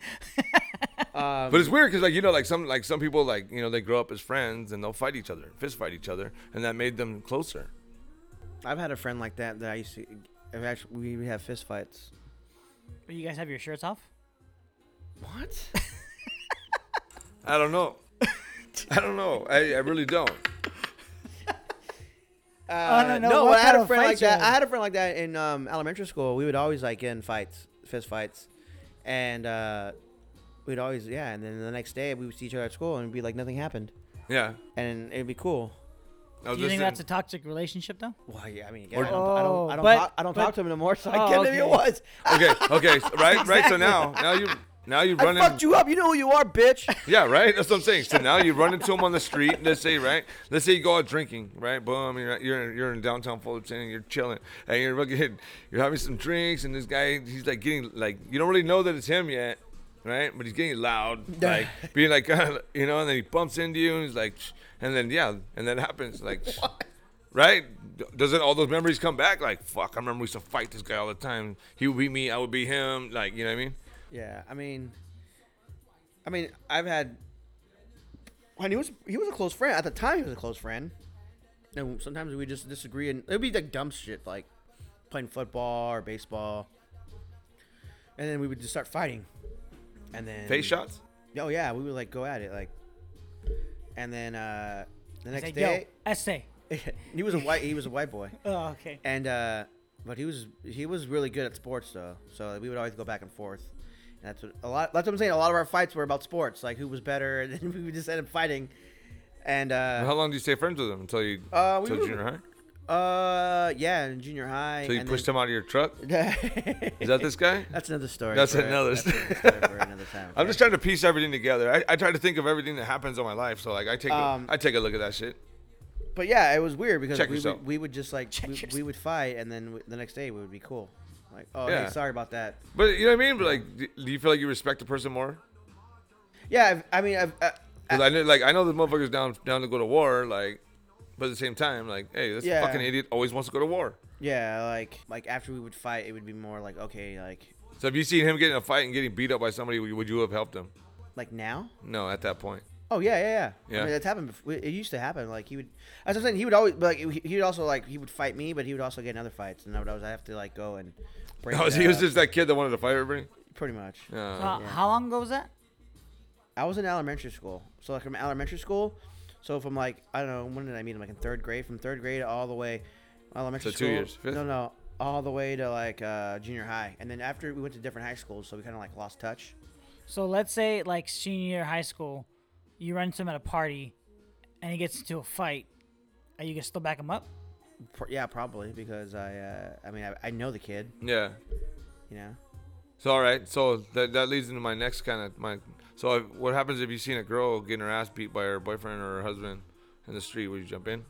um, 1.14 1.52
But 1.52 1.56
it's 1.56 1.68
weird 1.68 1.88
because 1.92 2.02
like 2.02 2.14
you 2.14 2.22
know 2.22 2.32
like 2.32 2.46
some 2.46 2.66
like 2.66 2.86
some 2.86 3.02
people 3.02 3.26
like 3.26 3.52
you 3.52 3.62
know 3.62 3.70
they 3.70 3.82
grow 3.82 4.00
up 4.00 4.10
as 4.14 4.22
friends 4.22 4.72
and 4.72 4.82
they'll 4.82 4.94
fight 4.94 5.18
each 5.18 5.30
other, 5.30 5.52
fist 5.58 5.78
fight 5.78 5.92
each 5.92 6.08
other, 6.08 6.32
and 6.54 6.64
that 6.64 6.76
made 6.78 6.96
them 6.96 7.22
closer. 7.22 7.72
I've 8.66 8.78
had 8.78 8.92
a 8.92 8.96
friend 8.96 9.20
like 9.20 9.36
that 9.38 9.60
that 9.60 9.72
I 9.72 9.76
used 9.76 9.96
to. 9.96 10.06
I've 10.54 10.64
actually, 10.64 10.96
we 10.98 11.18
we 11.18 11.26
have 11.28 11.42
fist 11.42 11.66
fights. 11.66 12.12
You 13.08 13.26
guys 13.26 13.38
have 13.38 13.50
your 13.50 13.60
shirts 13.60 13.84
off? 13.84 14.00
What? 15.22 15.70
I 17.46 17.58
don't 17.58 17.72
know. 17.72 17.96
I 18.92 19.00
don't 19.00 19.16
know. 19.16 19.46
I, 19.50 19.74
I 19.74 19.78
really 19.80 20.06
don't. 20.06 20.32
Uh, 22.68 23.04
no, 23.08 23.18
no, 23.18 23.30
no, 23.30 23.46
what 23.46 23.58
I 23.58 23.62
had 23.62 23.76
a 23.76 23.86
friend 23.88 24.04
like 24.04 24.20
that. 24.20 24.42
had? 24.42 24.48
I 24.48 24.54
had 24.54 24.62
a 24.64 24.68
friend 24.68 24.82
like 24.82 24.94
that 24.94 25.18
in 25.18 25.36
um, 25.36 25.68
elementary 25.68 26.06
school. 26.06 26.36
We 26.36 26.46
would 26.46 26.54
always 26.54 26.84
like 26.84 27.00
get 27.00 27.12
in 27.14 27.24
fights, 27.24 27.66
fist 27.86 28.08
fights, 28.08 28.48
and 29.04 29.44
uh, 29.48 29.94
we'd 30.68 30.78
always 30.78 31.08
yeah. 31.08 31.32
And 31.32 31.44
then 31.44 31.60
the 31.62 31.72
next 31.72 31.94
day 31.94 32.14
we 32.14 32.28
would 32.28 32.36
see 32.38 32.46
each 32.46 32.54
other 32.54 32.66
at 32.66 32.72
school 32.72 32.98
and 32.98 33.06
it'd 33.06 33.14
be 33.14 33.22
like 33.24 33.36
nothing 33.36 33.56
happened, 33.56 33.92
Yeah. 34.28 34.54
and 34.78 35.12
it'd 35.12 35.26
be 35.26 35.34
cool. 35.34 35.72
I 36.46 36.50
was 36.50 36.58
Do 36.58 36.64
you 36.64 36.70
think 36.70 36.80
listening- 36.80 36.80
that's 36.80 37.00
a 37.02 37.04
toxic 37.04 37.46
relationship 37.46 38.00
though? 38.00 38.14
Well, 38.28 38.48
yeah, 38.48 38.68
I 38.68 38.72
mean, 38.72 38.90
Or- 38.96 39.06
I 39.06 39.10
don't, 39.10 39.38
I 39.38 39.42
don't, 39.44 39.72
I 39.72 39.76
don't, 39.76 39.86
Oh, 39.86 39.96
talk, 39.96 40.14
I 40.18 40.24
don't 40.24 40.36
but- 40.36 40.42
talk 40.46 40.56
to 40.56 40.62
him 40.62 40.68
anymore, 40.68 40.96
so 40.96 41.12
Oh, 41.14 41.20
I 41.20 41.30
get 41.30 41.44
maybe 41.44 41.58
it 41.58 41.62
okay. 41.62 41.70
was. 41.70 42.02
okay. 42.34 42.54
Okay. 42.76 43.00
so- 43.00 43.10
right. 43.18 43.46
Right. 43.48 43.66
So 43.66 43.76
now 43.78 44.12
now 44.14 44.34
you 44.34 44.48
now 44.88 45.02
you 45.02 45.16
I 45.20 45.24
run 45.24 45.36
fucked 45.38 45.62
you 45.62 45.76
up. 45.76 45.88
You 45.90 45.96
know 45.98 46.06
who 46.08 46.16
you 46.18 46.32
are, 46.32 46.46
bitch. 46.46 46.88
Yeah, 47.08 47.26
right. 47.26 47.54
That's 47.56 47.70
what 47.70 47.76
I'm 47.78 47.82
saying. 47.82 48.06
So 48.06 48.18
now 48.20 48.38
you 48.38 48.54
run 48.54 48.74
into 48.74 48.92
him 48.94 49.04
on 49.04 49.12
the 49.12 49.20
street. 49.20 49.62
Let's 49.62 49.82
say, 49.82 49.98
right? 49.98 50.24
Let's 50.50 50.64
say 50.66 50.74
you 50.74 50.82
go 50.82 50.98
out 50.98 51.06
drinking, 51.08 51.52
right? 51.56 51.84
Boom, 51.84 52.18
you're 52.18 52.40
you're 52.40 52.70
in, 52.72 52.78
you're 52.78 52.94
in 52.94 53.02
downtown 53.02 53.40
Fullerton, 53.42 53.78
and 53.82 53.92
you're 53.92 54.02
chilling, 54.02 54.40
and 54.68 54.82
you're 54.82 54.96
fucking, 54.98 55.38
you're 55.72 55.84
having 55.84 56.00
some 56.00 56.16
drinks, 56.16 56.64
and 56.64 56.74
this 56.74 56.86
guy, 56.86 57.20
he's 57.20 57.46
like 57.46 57.60
getting 57.60 57.92
like 57.94 58.18
you 58.32 58.40
don't 58.40 58.48
really 58.48 58.64
know 58.64 58.82
that 58.82 58.96
it's 58.96 59.08
him 59.08 59.30
yet, 59.30 59.60
right? 60.06 60.32
But 60.36 60.46
he's 60.46 60.54
getting 60.56 60.78
loud, 60.78 61.42
like 61.42 61.68
being 61.94 62.10
like, 62.10 62.28
you 62.74 62.86
know, 62.88 63.00
and 63.02 63.10
then 63.10 63.16
he 63.18 63.22
bumps 63.22 63.58
into 63.58 63.80
you, 63.80 63.96
and 63.98 64.06
he's 64.06 64.16
like, 64.16 64.36
and 64.82 64.96
then 64.96 65.10
yeah, 65.12 65.36
and 65.56 65.68
then 65.68 65.78
it 65.78 65.82
happens, 65.82 66.22
like, 66.22 66.42
right? 67.32 67.66
Doesn't 68.16 68.42
all 68.42 68.56
those 68.56 68.70
memories 68.70 69.00
come 69.00 69.18
back? 69.18 69.42
Like, 69.42 69.64
fuck, 69.64 69.92
I 69.96 70.00
remember 70.00 70.20
we 70.20 70.24
used 70.24 70.34
to 70.34 70.40
fight 70.40 70.72
this 70.72 70.82
guy 70.82 70.96
all 70.96 71.08
the 71.08 71.14
time. 71.14 71.58
He 71.76 71.88
would 71.88 71.98
beat 71.98 72.12
me, 72.12 72.32
I 72.32 72.38
would 72.38 72.52
beat 72.52 72.68
him, 72.68 73.12
like, 73.12 73.36
you 73.36 73.44
know 73.44 73.50
what 73.52 73.60
I 73.60 73.64
mean? 73.64 73.76
Yeah, 74.12 74.42
I 74.50 74.54
mean, 74.54 74.92
I 76.26 76.30
mean, 76.30 76.50
I've 76.70 76.86
had. 76.86 77.18
When 78.58 78.72
he 78.72 78.78
was 78.78 78.92
he 79.08 79.18
was 79.18 79.30
a 79.30 79.32
close 79.32 79.54
friend 79.54 79.74
at 79.74 79.84
the 79.84 79.92
time. 79.92 80.18
He 80.18 80.24
was 80.24 80.34
a 80.34 80.36
close 80.36 80.58
friend, 80.58 80.92
and 81.76 82.02
sometimes 82.02 82.36
we 82.36 82.46
just 82.46 82.68
disagree, 82.68 83.10
and 83.10 83.24
it'd 83.28 83.42
be 83.42 83.52
like 83.52 83.72
dumb 83.72 83.90
shit, 83.90 84.28
like 84.28 84.46
playing 85.10 85.28
football 85.28 85.94
or 85.94 86.02
baseball, 86.02 86.68
and 88.18 88.30
then 88.30 88.40
we 88.40 88.48
would 88.48 88.60
just 88.60 88.72
start 88.72 88.88
fighting, 88.88 89.26
and 90.14 90.28
then 90.28 90.48
Face 90.48 90.66
shots. 90.66 91.00
Oh 91.38 91.48
yeah, 91.48 91.72
we 91.72 91.84
would 91.84 91.94
like 91.94 92.12
go 92.12 92.26
at 92.26 92.42
it, 92.42 92.52
like, 92.52 92.70
and 94.00 94.12
then 94.14 94.34
uh 94.36 94.86
the 95.24 95.32
next 95.32 95.44
like, 95.46 95.56
day, 95.56 95.88
Yo, 96.06 96.12
essay. 96.12 96.46
he 97.16 97.24
was 97.24 97.34
a 97.34 97.40
white 97.40 97.62
he 97.62 97.74
was 97.74 97.86
a 97.86 97.90
white 97.90 98.12
boy, 98.12 98.30
Oh, 98.46 98.70
okay. 98.80 99.00
and 99.04 99.28
uh 99.28 99.64
but 100.06 100.18
he 100.18 100.26
was 100.26 100.48
he 100.64 100.86
was 100.86 101.08
really 101.08 101.30
good 101.30 101.46
at 101.46 101.56
sports 101.56 101.92
though, 101.94 102.16
so 102.34 102.58
we 102.60 102.70
would 102.70 102.78
always 102.78 102.94
go 102.96 103.04
back 103.04 103.22
and 103.22 103.32
forth. 103.32 103.64
And 104.22 104.30
that's 104.30 104.42
what 104.44 104.54
a 104.64 104.70
lot. 104.70 104.94
That's 104.94 105.06
what 105.06 105.14
I'm 105.14 105.18
saying. 105.18 105.32
A 105.32 105.38
lot 105.38 105.50
of 105.52 105.56
our 105.56 105.66
fights 105.66 105.94
were 105.96 106.04
about 106.04 106.24
sports, 106.24 106.64
like 106.64 106.78
who 106.78 106.88
was 106.88 107.02
better, 107.02 107.42
and 107.44 107.54
then 107.54 107.74
we 107.74 107.82
would 107.86 107.94
just 107.94 108.08
end 108.10 108.20
up 108.20 108.30
fighting. 108.30 108.70
And 109.46 109.72
uh, 109.72 110.06
How 110.06 110.14
long 110.14 110.30
do 110.30 110.36
you 110.36 110.40
stay 110.42 110.56
friends 110.56 110.80
with 110.80 110.90
him 110.92 111.02
until 111.02 111.22
you 111.24 111.42
Uh, 111.52 111.80
we 111.84 111.90
until 111.90 111.98
were- 112.00 112.08
junior 112.08 112.24
high? 112.32 112.38
Uh, 112.90 113.74
yeah, 113.78 114.06
in 114.08 114.20
junior 114.20 114.48
high. 114.48 114.86
So 114.88 114.94
you 114.94 115.04
pushed 115.06 115.26
then- 115.26 115.36
him 115.36 115.40
out 115.40 115.44
of 115.44 115.50
your 115.52 115.62
truck? 115.62 115.94
Is 116.02 117.08
that 117.08 117.20
this 117.22 117.36
guy? 117.36 117.66
That's 117.72 117.90
another 117.90 118.08
story. 118.08 118.36
That's 118.36 118.54
for- 118.54 118.62
another 118.62 118.96
that's 118.96 119.02
story. 119.02 119.38
another 119.44 119.78
another 119.78 120.06
time. 120.12 120.32
I'm 120.36 120.48
just 120.48 120.58
trying 120.60 120.72
to 120.72 120.78
piece 120.80 121.04
everything 121.04 121.32
together. 121.32 121.72
I, 121.72 121.84
I 121.88 121.96
try 121.96 122.12
to 122.12 122.18
think 122.18 122.38
of 122.38 122.48
everything 122.48 122.76
that 122.78 122.86
happens 122.86 123.18
in 123.18 123.24
my 123.24 123.34
life. 123.34 123.60
So 123.60 123.72
like 123.72 123.88
I 123.88 123.96
take 123.96 124.12
Um, 124.12 124.48
a, 124.50 124.54
I 124.54 124.58
take 124.58 124.76
a 124.76 124.80
look 124.80 124.94
at 124.94 125.00
that 125.00 125.14
shit. 125.14 125.36
But 126.16 126.28
yeah, 126.28 126.54
it 126.56 126.60
was 126.60 126.76
weird 126.76 127.00
because 127.02 127.18
Check 127.18 127.30
we 127.30 127.40
would, 127.40 127.66
we 127.66 127.78
would 127.78 127.92
just 127.94 128.12
like 128.12 128.30
we, 128.48 128.62
we 128.74 128.84
would 128.84 128.96
fight, 128.96 129.38
and 129.38 129.52
then 129.52 129.66
w- 129.66 129.84
the 129.88 129.96
next 129.96 130.14
day 130.14 130.32
we 130.32 130.40
would 130.42 130.52
be 130.52 130.60
cool. 130.60 130.90
Like, 131.32 131.48
oh, 131.56 131.68
Yeah. 131.70 131.86
hey, 131.86 131.90
sorry 131.92 132.10
about 132.10 132.32
that. 132.32 132.56
But 132.76 132.98
you 132.98 133.06
know 133.06 133.16
what 133.16 133.24
I 133.24 133.28
mean? 133.30 133.38
But 133.38 133.46
like, 133.48 133.78
do 133.78 134.12
you 134.12 134.20
feel 134.20 134.32
like 134.32 134.40
you 134.40 134.48
respect 134.48 134.80
the 134.80 134.86
person 134.86 135.12
more? 135.12 135.38
Yeah, 136.50 136.66
I've, 136.66 136.84
I 136.92 137.02
mean, 137.02 137.16
I've, 137.18 137.34
uh, 137.42 137.52
Because 137.84 138.02
I 138.02 138.10
know, 138.10 138.24
like, 138.24 138.42
I 138.42 138.52
know 138.52 138.66
the 138.66 138.74
motherfucker's 138.74 139.12
down 139.12 139.36
down 139.46 139.62
to 139.62 139.68
go 139.68 139.78
to 139.78 139.86
war. 139.86 140.26
Like, 140.26 140.60
but 141.20 141.26
at 141.26 141.30
the 141.32 141.36
same 141.38 141.54
time, 141.56 141.88
like, 141.88 142.08
hey, 142.14 142.34
this 142.34 142.46
Yeah. 142.46 142.62
fucking 142.66 142.82
idiot 142.82 143.08
always 143.12 143.32
wants 143.34 143.48
to 143.50 143.54
go 143.54 143.60
to 143.60 143.66
war. 143.66 143.96
yeah, 144.20 144.64
like 144.66 145.00
like 145.10 145.28
after 145.28 145.54
we 145.54 145.60
would 145.60 145.76
fight, 145.76 146.06
it 146.08 146.14
would 146.14 146.26
be 146.26 146.34
more 146.34 146.60
like 146.62 146.78
okay, 146.78 147.20
like 147.22 147.54
So 147.80 147.88
if 147.88 147.96
you 147.96 148.04
seen 148.04 148.26
him 148.26 148.38
getting 148.38 148.56
a 148.56 148.62
fight 148.62 148.86
and 148.86 148.94
getting 148.94 149.14
beat 149.14 149.32
up 149.32 149.40
by 149.42 149.52
somebody, 149.52 149.80
would 149.80 149.92
would 149.94 150.10
you 150.10 150.20
have 150.20 150.32
helped 150.32 150.56
him? 150.56 150.70
like 151.16 151.32
now. 151.34 151.70
No, 151.84 152.10
at 152.10 152.22
that 152.22 152.40
point. 152.40 152.64
Oh 152.92 153.00
yeah, 153.00 153.18
yeah, 153.20 153.24
yeah. 153.30 153.52
Yeah. 153.70 153.78
I 153.78 153.84
mean, 153.84 153.92
that's 153.92 154.06
happened. 154.06 154.28
Before. 154.28 154.54
It 154.54 154.74
used 154.82 154.90
to 154.92 155.00
happen. 155.00 155.30
Like 155.30 155.48
he 155.50 155.58
would, 155.58 155.70
as 156.08 156.18
I'm 156.18 156.24
saying, 156.24 156.38
he 156.38 156.46
would 156.46 156.54
always 156.56 156.74
like 156.76 156.98
he 156.98 157.22
he 157.24 157.36
would 157.36 157.44
also 157.44 157.64
like 157.66 157.86
he 157.86 157.98
would 158.00 158.10
fight 158.10 158.36
me, 158.36 158.54
but 158.54 158.66
he 158.66 158.74
would 158.74 158.82
also 158.82 159.02
get 159.02 159.12
in 159.12 159.18
other 159.18 159.30
fights, 159.30 159.66
and 159.68 159.76
I 159.76 159.80
would 159.80 159.88
always 159.90 160.04
have 160.04 160.24
to 160.26 160.36
like 160.36 160.56
go 160.56 160.78
and 160.78 160.94
break. 161.44 161.60
Oh, 161.60 161.66
it 161.68 161.74
he 161.74 161.88
was 161.88 161.98
up, 161.98 162.02
just 162.02 162.16
that 162.16 162.32
kid 162.32 162.46
that 162.46 162.56
wanted 162.56 162.72
to 162.72 162.78
fight 162.80 162.94
everybody. 162.96 163.28
pretty 163.54 163.74
much. 163.76 163.98
Uh, 164.12 164.18
Uh, 164.18 164.60
How 164.62 164.88
long 164.88 165.06
ago 165.08 165.20
was 165.20 165.30
that? 165.30 165.50
I 166.58 166.64
was 166.66 166.78
in 166.78 166.86
elementary 166.86 167.32
school, 167.32 167.64
so 167.82 167.94
like 167.94 168.04
from 168.04 168.16
elementary 168.16 168.58
school, 168.58 168.98
so 169.42 169.60
from 169.60 169.76
like 169.76 169.98
I 170.14 170.20
don't 170.20 170.30
know 170.30 170.46
when 170.46 170.66
did 170.66 170.76
I 170.76 170.84
meet 170.84 170.92
him? 170.96 171.00
Like 171.00 171.10
in 171.10 171.16
third 171.16 171.42
grade, 171.44 171.66
from 171.66 171.80
third 171.80 172.02
grade 172.02 172.22
all 172.22 172.48
the 172.48 172.54
way 172.54 172.82
elementary 173.36 173.72
So 173.72 173.78
two 173.78 173.86
school. 173.86 173.88
years, 173.90 174.18
fifth? 174.22 174.36
No, 174.36 174.44
no, 174.44 174.72
all 175.00 175.22
the 175.22 175.32
way 175.32 175.56
to 175.56 175.70
like 175.70 176.02
uh, 176.02 176.40
junior 176.40 176.64
high, 176.66 176.96
and 177.00 177.10
then 177.10 177.22
after 177.22 177.54
we 177.54 177.62
went 177.62 177.74
to 177.76 177.80
different 177.80 178.08
high 178.08 178.16
schools, 178.16 178.48
so 178.48 178.58
we 178.58 178.64
kind 178.64 178.76
of 178.76 178.82
like 178.82 178.96
lost 178.98 179.20
touch. 179.20 179.56
So 180.06 180.26
let's 180.26 180.52
say 180.52 180.84
like 180.84 181.08
senior 181.08 181.64
high 181.64 181.82
school, 181.84 182.26
you 182.78 182.96
run 182.96 183.06
into 183.06 183.22
him 183.22 183.30
at 183.30 183.36
a 183.36 183.40
party, 183.40 183.94
and 184.62 184.72
he 184.72 184.78
gets 184.78 185.00
into 185.00 185.20
a 185.20 185.24
fight. 185.24 185.68
Are 186.38 186.46
you 186.46 186.54
gonna 186.54 186.64
still 186.64 186.82
back 186.82 187.00
him 187.00 187.12
up? 187.12 187.28
Yeah, 188.10 188.26
probably 188.26 188.70
because 188.72 189.16
I 189.16 189.36
uh, 189.38 189.88
I 189.88 189.92
mean 189.92 190.04
I, 190.04 190.28
I 190.28 190.32
know 190.32 190.52
the 190.52 190.60
kid, 190.60 190.92
yeah. 191.02 191.30
you 192.10 192.18
know. 192.18 192.36
So 193.00 193.12
all 193.12 193.22
right, 193.22 193.48
so 193.48 193.78
that 193.94 194.14
that 194.14 194.30
leads 194.30 194.50
into 194.50 194.62
my 194.62 194.74
next 194.74 195.02
kind 195.02 195.22
of 195.22 195.38
my. 195.38 195.58
So 195.96 196.14
if, 196.16 196.30
what 196.36 196.54
happens 196.54 196.80
if 196.82 196.90
you 196.90 196.98
seen 196.98 197.18
a 197.18 197.24
girl 197.24 197.60
getting 197.62 197.80
her 197.82 197.90
ass 197.90 198.10
beat 198.10 198.32
by 198.34 198.44
her 198.44 198.60
boyfriend 198.60 199.02
or 199.02 199.18
her 199.18 199.24
husband 199.24 199.62
in 200.08 200.14
the 200.14 200.22
street? 200.22 200.48
Would 200.48 200.60
you 200.62 200.66
jump 200.66 200.88
in? 200.88 201.04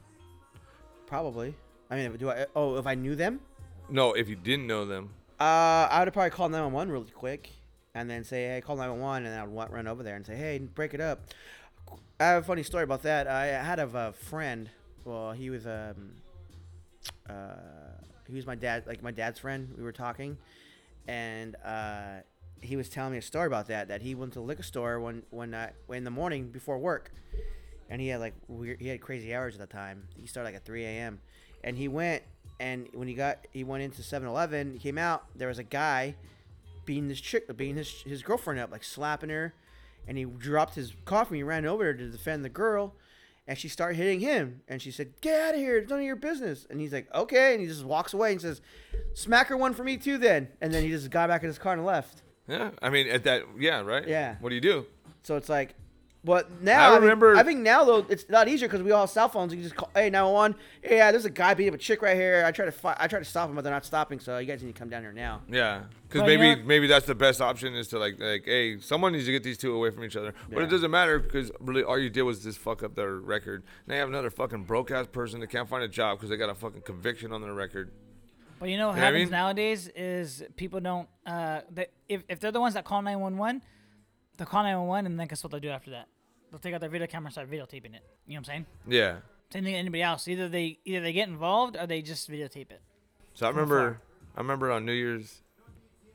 Probably. 1.07 1.55
I 1.89 1.95
mean, 1.95 2.15
do 2.17 2.29
I? 2.29 2.45
Oh, 2.55 2.77
if 2.77 2.85
I 2.85 2.93
knew 2.95 3.15
them, 3.15 3.39
No, 3.89 4.13
if 4.13 4.29
you 4.29 4.35
didn't 4.35 4.67
know 4.67 4.85
them. 4.85 5.09
uh, 5.39 5.87
I 5.89 6.03
would 6.03 6.13
probably 6.13 6.29
call 6.29 6.47
911 6.49 6.91
really 6.93 7.09
quick, 7.11 7.49
and 7.95 8.07
then 8.09 8.23
say, 8.23 8.47
"Hey, 8.47 8.61
call 8.61 8.75
911," 8.75 9.25
and 9.25 9.33
then 9.33 9.41
I'd 9.41 9.73
run 9.73 9.87
over 9.87 10.03
there 10.03 10.15
and 10.15 10.25
say, 10.25 10.35
"Hey, 10.35 10.59
break 10.59 10.93
it 10.93 11.01
up." 11.01 11.21
I 12.19 12.25
have 12.25 12.43
a 12.43 12.45
funny 12.45 12.61
story 12.63 12.83
about 12.83 13.01
that. 13.03 13.27
I 13.27 13.47
had 13.47 13.79
a 13.79 14.13
friend. 14.13 14.69
Well, 15.05 15.31
he 15.31 15.49
was 15.49 15.65
um, 15.65 16.11
uh, 17.27 17.53
he 18.27 18.35
was 18.35 18.45
my 18.45 18.55
dad, 18.55 18.85
like 18.85 19.01
my 19.01 19.11
dad's 19.11 19.39
friend. 19.39 19.73
We 19.75 19.83
were 19.83 19.91
talking, 19.91 20.37
and 21.09 21.55
uh, 21.65 22.21
he 22.61 22.75
was 22.75 22.87
telling 22.87 23.13
me 23.13 23.17
a 23.17 23.21
story 23.21 23.47
about 23.47 23.67
that. 23.67 23.87
That 23.87 24.03
he 24.03 24.13
went 24.13 24.33
to 24.33 24.39
the 24.39 24.45
liquor 24.45 24.63
store 24.63 24.99
one 24.99 25.23
one 25.31 25.51
night 25.51 25.73
in 25.89 26.03
the 26.03 26.11
morning 26.11 26.49
before 26.49 26.77
work, 26.77 27.11
and 27.89 27.99
he 27.99 28.09
had 28.09 28.19
like 28.19 28.35
weird. 28.47 28.79
He 28.79 28.89
had 28.89 29.01
crazy 29.01 29.33
hours 29.33 29.55
at 29.55 29.59
the 29.59 29.73
time. 29.73 30.07
He 30.15 30.27
started 30.27 30.49
like 30.49 30.55
at 30.55 30.65
3 30.65 30.85
a.m. 30.85 31.19
and 31.63 31.75
he 31.77 31.87
went 31.87 32.21
and 32.59 32.87
when 32.93 33.07
he 33.07 33.15
got 33.15 33.39
he 33.51 33.63
went 33.63 33.83
into 33.83 34.03
7-Eleven. 34.03 34.73
He 34.73 34.79
came 34.79 34.99
out. 34.99 35.23
There 35.35 35.47
was 35.47 35.57
a 35.57 35.63
guy 35.63 36.15
beating 36.85 37.07
this 37.07 37.21
chick, 37.21 37.45
beating 37.57 37.77
his 37.77 37.89
his 38.03 38.21
girlfriend 38.21 38.59
up, 38.59 38.71
like 38.71 38.83
slapping 38.83 39.31
her, 39.31 39.55
and 40.07 40.15
he 40.15 40.25
dropped 40.25 40.75
his 40.75 40.93
coffee. 41.05 41.37
He 41.37 41.43
ran 41.43 41.65
over 41.65 41.91
to 41.91 42.09
defend 42.09 42.45
the 42.45 42.49
girl. 42.49 42.93
And 43.49 43.57
she 43.57 43.67
started 43.67 43.95
hitting 43.95 44.19
him, 44.19 44.61
and 44.67 44.79
she 44.79 44.91
said, 44.91 45.11
"Get 45.21 45.41
out 45.41 45.55
of 45.55 45.59
here! 45.59 45.77
It's 45.77 45.89
none 45.89 45.97
of 45.97 46.05
your 46.05 46.15
business." 46.15 46.67
And 46.69 46.79
he's 46.79 46.93
like, 46.93 47.11
"Okay," 47.15 47.53
and 47.53 47.59
he 47.59 47.65
just 47.67 47.83
walks 47.83 48.13
away 48.13 48.31
and 48.31 48.39
says, 48.39 48.61
"Smack 49.15 49.47
her 49.47 49.57
one 49.57 49.73
for 49.73 49.83
me 49.83 49.97
too, 49.97 50.19
then." 50.19 50.49
And 50.61 50.71
then 50.71 50.83
he 50.83 50.89
just 50.89 51.09
got 51.09 51.29
back 51.29 51.41
in 51.41 51.47
his 51.47 51.57
car 51.57 51.73
and 51.73 51.83
left. 51.83 52.21
Yeah, 52.47 52.69
I 52.79 52.91
mean 52.91 53.07
at 53.07 53.23
that. 53.23 53.45
Yeah, 53.57 53.81
right. 53.81 54.07
Yeah. 54.07 54.35
What 54.39 54.49
do 54.49 54.55
you 54.55 54.61
do? 54.61 54.85
So 55.23 55.35
it's 55.35 55.49
like, 55.49 55.73
But 56.21 56.61
now 56.61 56.91
I 56.91 56.95
I, 56.95 56.97
remember- 56.97 57.33
Think, 57.35 57.45
I 57.45 57.47
think 57.47 57.59
now 57.61 57.85
though 57.85 58.05
it's 58.09 58.25
a 58.27 58.31
lot 58.33 58.49
easier 58.49 58.67
because 58.67 58.83
we 58.83 58.91
all 58.91 59.01
have 59.03 59.09
cell 59.09 59.29
phones. 59.29 59.53
You 59.53 59.57
can 59.59 59.63
just 59.63 59.75
call, 59.77 59.89
hey, 59.95 60.09
911. 60.09 60.57
Hey, 60.81 60.97
yeah, 60.97 61.11
there's 61.11 61.23
a 61.23 61.29
guy 61.29 61.53
beating 61.53 61.73
up 61.73 61.79
a 61.79 61.81
chick 61.81 62.01
right 62.01 62.15
here. 62.17 62.43
I 62.45 62.51
try 62.51 62.65
to 62.65 62.73
fi- 62.73 62.97
I 62.99 63.07
try 63.07 63.19
to 63.19 63.25
stop 63.25 63.47
him, 63.49 63.55
but 63.55 63.63
they're 63.63 63.71
not 63.71 63.85
stopping. 63.85 64.19
So 64.19 64.37
you 64.37 64.45
guys 64.45 64.61
need 64.61 64.73
to 64.75 64.77
come 64.79 64.89
down 64.89 65.01
here 65.01 65.13
now. 65.13 65.41
Yeah, 65.49 65.83
because 66.09 66.23
maybe 66.23 66.47
you 66.49 66.55
know- 66.57 66.63
maybe 66.63 66.87
that's 66.87 67.05
the 67.05 67.15
best 67.15 67.39
option 67.39 67.73
is 67.73 67.87
to 67.89 67.99
like 67.99 68.19
like 68.19 68.43
hey 68.43 68.79
someone 68.81 69.13
needs 69.13 69.27
to 69.27 69.31
get 69.31 69.43
these 69.43 69.57
two 69.57 69.73
away 69.73 69.91
from 69.91 70.03
each 70.03 70.17
other. 70.17 70.33
But 70.51 70.63
it 70.63 70.67
doesn't 70.69 70.91
matter 70.91 71.19
because 71.19 71.51
really 71.61 71.83
all 71.83 71.97
you 71.97 72.09
did 72.09 72.23
was 72.23 72.43
just 72.43 72.59
fuck 72.59 72.83
up 72.83 72.95
their 72.95 73.15
record. 73.15 73.63
Now 73.87 73.93
you 73.95 73.99
have 74.01 74.09
another 74.09 74.29
fucking 74.29 74.63
broke 74.65 74.91
ass 74.91 75.07
person 75.07 75.39
that 75.39 75.47
can't 75.47 75.69
find 75.69 75.83
a 75.85 75.87
job 75.87 76.17
because 76.17 76.29
they 76.29 76.35
got 76.37 76.49
a 76.49 76.55
fucking 76.55 76.81
conviction 76.81 77.31
on 77.31 77.41
their 77.41 77.53
record. 77.53 77.91
But 78.59 78.67
you 78.67 78.77
know 78.77 78.87
what 78.89 78.95
You 78.97 79.01
know 79.03 79.03
what 79.03 79.03
I 79.03 79.05
happens 79.05 79.23
mean? 79.23 79.31
nowadays 79.31 79.87
is 79.95 80.43
people 80.57 80.81
don't. 80.81 81.07
Uh, 81.25 81.61
they, 81.71 81.87
if 82.09 82.23
if 82.27 82.41
they're 82.41 82.51
the 82.51 82.59
ones 82.59 82.73
that 82.73 82.83
call 82.83 83.01
nine 83.01 83.21
one 83.21 83.37
one, 83.37 83.61
they'll 84.39 84.47
call 84.47 84.63
nine 84.63 84.77
one 84.79 84.87
one, 84.87 85.05
and 85.05 85.19
then 85.19 85.27
guess 85.27 85.43
what 85.43 85.51
they'll 85.51 85.59
do 85.59 85.69
after 85.69 85.91
that? 85.91 86.07
They'll 86.49 86.59
take 86.59 86.73
out 86.73 86.81
their 86.81 86.89
video 86.89 87.05
camera 87.05 87.27
and 87.27 87.33
start 87.33 87.51
videotaping 87.51 87.93
it. 87.93 88.03
You 88.25 88.33
know 88.33 88.35
what 88.35 88.37
I'm 88.37 88.43
saying? 88.45 88.65
Yeah. 88.87 89.17
Same 89.53 89.63
thing 89.63 89.73
to 89.73 89.79
anybody 89.79 90.01
else. 90.01 90.27
Either 90.27 90.47
they 90.47 90.79
either 90.85 91.01
they 91.01 91.13
get 91.13 91.27
involved 91.27 91.77
or 91.77 91.85
they 91.85 92.01
just 92.01 92.29
videotape 92.29 92.71
it. 92.71 92.81
So 93.33 93.45
I 93.45 93.49
remember 93.49 94.01
I 94.35 94.39
remember 94.39 94.71
on 94.71 94.85
New 94.85 94.93
Year's 94.93 95.41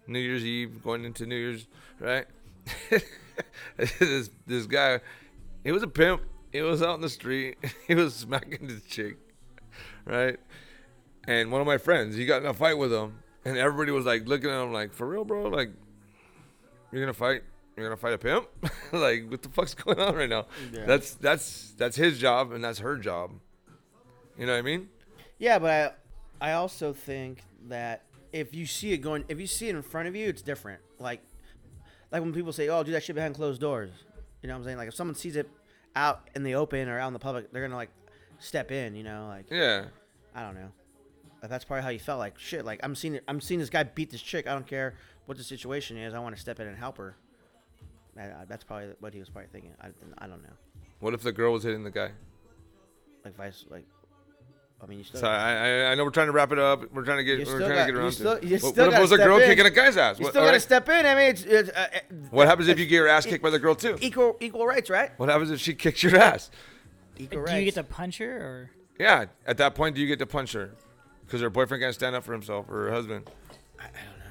New 0.07 0.19
Year's 0.19 0.45
Eve 0.45 0.83
going 0.83 1.05
into 1.05 1.27
New 1.27 1.37
Year's 1.37 1.67
right. 2.01 2.27
this 3.77 4.31
this 4.47 4.67
guy, 4.67 5.01
he 5.63 5.73
was 5.73 5.83
a 5.83 5.89
pimp. 5.89 6.23
He 6.53 6.61
was 6.63 6.83
out 6.83 6.95
in 6.95 7.01
the 7.01 7.09
street. 7.09 7.57
He 7.87 7.95
was 7.95 8.15
smacking 8.15 8.67
this 8.69 8.85
chick, 8.85 9.17
right? 10.05 10.39
And 11.27 11.51
one 11.51 11.61
of 11.61 11.67
my 11.67 11.79
friends, 11.79 12.17
he 12.17 12.25
got 12.27 12.43
in 12.43 12.49
a 12.49 12.55
fight 12.55 12.79
with 12.79 12.93
him, 12.93 13.23
and 13.45 13.59
everybody 13.59 13.91
was 13.91 14.07
like 14.07 14.27
looking 14.27 14.51
at 14.51 14.63
him 14.63 14.73
like, 14.73 14.95
"For 14.95 15.07
real, 15.07 15.25
bro? 15.25 15.49
Like, 15.49 15.71
you're 16.93 17.03
gonna 17.03 17.13
fight? 17.13 17.43
You're 17.77 17.87
gonna 17.87 17.97
fight 17.97 18.15
a 18.15 18.19
pimp? 18.19 18.49
like, 18.93 19.31
what 19.31 19.43
the 19.43 19.49
fuck's 19.49 19.75
going 19.85 19.99
on 19.99 20.15
right 20.15 20.29
now? 20.29 20.47
That's 20.73 21.15
that's 21.15 21.73
that's 21.77 21.97
his 21.97 22.19
job, 22.19 22.53
and 22.53 22.63
that's 22.63 22.79
her 22.79 22.97
job. 22.97 23.33
You 24.39 24.47
know 24.47 24.53
what 24.53 24.59
I 24.59 24.63
mean? 24.63 24.89
Yeah, 25.39 25.59
but 25.59 25.99
I, 26.41 26.51
I 26.51 26.53
also 26.55 26.93
think 26.93 27.43
that 27.69 28.03
if 28.33 28.55
you 28.55 28.67
see 28.67 28.93
it 28.93 28.99
going, 28.99 29.25
if 29.29 29.41
you 29.41 29.47
see 29.47 29.69
it 29.69 29.75
in 29.75 29.83
front 29.83 30.09
of 30.09 30.17
you, 30.17 30.29
it's 30.29 30.43
different. 30.43 30.81
Like, 30.99 31.21
like 32.13 32.23
when 32.23 32.33
people 32.33 32.53
say, 32.53 32.69
"Oh, 32.69 32.83
do 32.83 32.93
that 32.93 33.03
shit 33.03 33.17
behind 33.17 33.35
closed 33.35 33.61
doors," 33.61 33.91
you 34.43 34.49
know 34.49 34.55
what 34.55 34.59
I'm 34.59 34.65
saying? 34.65 34.77
Like 34.77 34.89
if 34.89 34.95
someone 34.95 35.15
sees 35.15 35.37
it 35.37 35.49
out 35.97 36.29
in 36.35 36.43
the 36.43 36.55
open 36.55 36.89
or 36.89 36.99
out 36.99 37.09
in 37.09 37.13
the 37.13 37.19
public, 37.19 37.53
they're 37.53 37.63
gonna 37.63 37.77
like 37.77 37.91
step 38.39 38.71
in. 38.71 38.95
You 38.95 39.03
know, 39.03 39.27
like 39.29 39.47
Yeah. 39.51 39.87
I 40.35 40.43
don't 40.43 40.55
know. 40.55 40.71
But 41.41 41.51
that's 41.51 41.65
probably 41.65 41.83
how 41.83 41.91
you 41.91 41.99
felt. 41.99 42.19
Like 42.19 42.39
shit. 42.39 42.65
Like 42.65 42.81
I'm 42.83 42.95
seeing, 42.95 43.21
I'm 43.29 43.41
seeing 43.41 43.61
this 43.61 43.71
guy 43.71 43.83
beat 43.83 44.11
this 44.11 44.23
chick. 44.23 44.47
I 44.47 44.53
don't 44.53 44.67
care 44.67 44.95
what 45.27 45.39
the 45.39 45.45
situation 45.45 45.97
is. 45.97 46.15
I 46.15 46.19
want 46.19 46.35
to 46.35 46.41
step 46.41 46.61
in 46.61 46.67
and 46.67 46.77
help 46.77 46.99
her. 46.99 47.17
That- 48.17 48.31
uh, 48.33 48.45
That's 48.49 48.65
probably 48.65 48.89
what 49.01 49.13
he 49.13 49.21
was 49.21 49.29
probably 49.29 49.49
thinking. 49.53 49.73
I, 49.81 49.89
I 50.19 50.27
don't 50.27 50.43
know. 50.43 50.51
What 51.01 51.15
if 51.15 51.23
the 51.23 51.33
girl 51.33 51.53
was 51.53 51.63
hitting 51.65 51.85
the 51.85 51.91
guy? 51.91 52.11
Like 53.25 53.37
vice, 53.37 53.65
like. 53.71 53.85
I 54.83 54.87
mean, 54.87 54.99
you 54.99 55.05
still. 55.05 55.21
So 55.21 55.27
I, 55.29 55.53
I, 55.53 55.93
I 55.93 55.95
know 55.95 56.05
we're 56.05 56.11
trying 56.11 56.27
to 56.27 56.33
wrap 56.33 56.53
it 56.53 56.59
up. 56.59 56.93
We're 56.93 57.05
trying 57.05 57.19
to 57.19 57.25
get 57.25 57.39
we're 57.47 57.59
trying 57.59 57.61
got- 57.61 57.69
to 57.69 57.75
get 57.75 57.89
you 57.95 57.99
around 58.01 58.13
still- 58.13 58.39
to. 58.39 58.47
you 58.47 58.57
it. 58.57 58.59
still 58.59 58.71
What, 58.71 58.77
what 58.77 58.85
if 58.87 58.91
gotta 58.91 58.99
it 58.99 59.03
was 59.03 59.13
a 59.13 59.17
girl 59.17 59.37
in. 59.39 59.49
kicking 59.49 59.67
a 59.67 59.71
guy's 59.71 59.97
ass? 59.97 60.19
you 60.19 60.25
What, 60.25 60.31
still 60.33 60.41
got 60.43 60.45
to 60.45 60.47
alright. 60.49 60.63
step 60.63 60.89
in. 60.91 61.07
I 61.07 61.15
mean, 61.15 61.31
it's, 61.31 61.43
it's 61.45 61.71
uh, 61.71 61.87
uh, 61.95 61.99
What 62.31 62.49
happens 62.49 62.69
if 62.69 62.79
you 62.79 62.85
get 62.87 62.95
your 62.97 63.09
ass 63.09 63.25
kicked 63.25 63.43
by 63.43 63.51
the 63.51 63.59
girl 63.59 63.75
too? 63.75 63.97
equal 64.01 64.37
equal 64.41 64.67
rights, 64.67 64.91
right? 64.91 65.11
What 65.19 65.29
happens 65.31 65.51
if 65.51 65.61
she 65.61 65.75
kicks 65.75 66.03
your 66.03 66.17
ass? 66.17 66.51
Equal 67.17 67.39
Do 67.39 67.45
rights. 67.45 67.59
you 67.59 67.65
get 67.67 67.75
to 67.75 67.85
punch 67.85 68.19
her 68.19 68.37
or? 68.37 68.71
Yeah, 68.99 69.27
at 69.47 69.57
that 69.59 69.75
point, 69.75 69.95
do 69.95 70.03
you 70.03 70.07
get 70.07 70.19
to 70.19 70.27
punch 70.27 70.53
her? 70.53 70.71
Because 71.25 71.41
her 71.41 71.49
boyfriend 71.51 71.83
can't 71.83 71.95
stand 71.95 72.15
up 72.15 72.25
for 72.25 72.33
himself 72.33 72.69
or 72.69 72.85
her 72.87 72.91
husband. 72.93 73.31
I, 73.81 73.85
I 73.85 73.87
don't 73.87 74.19
know. 74.19 74.24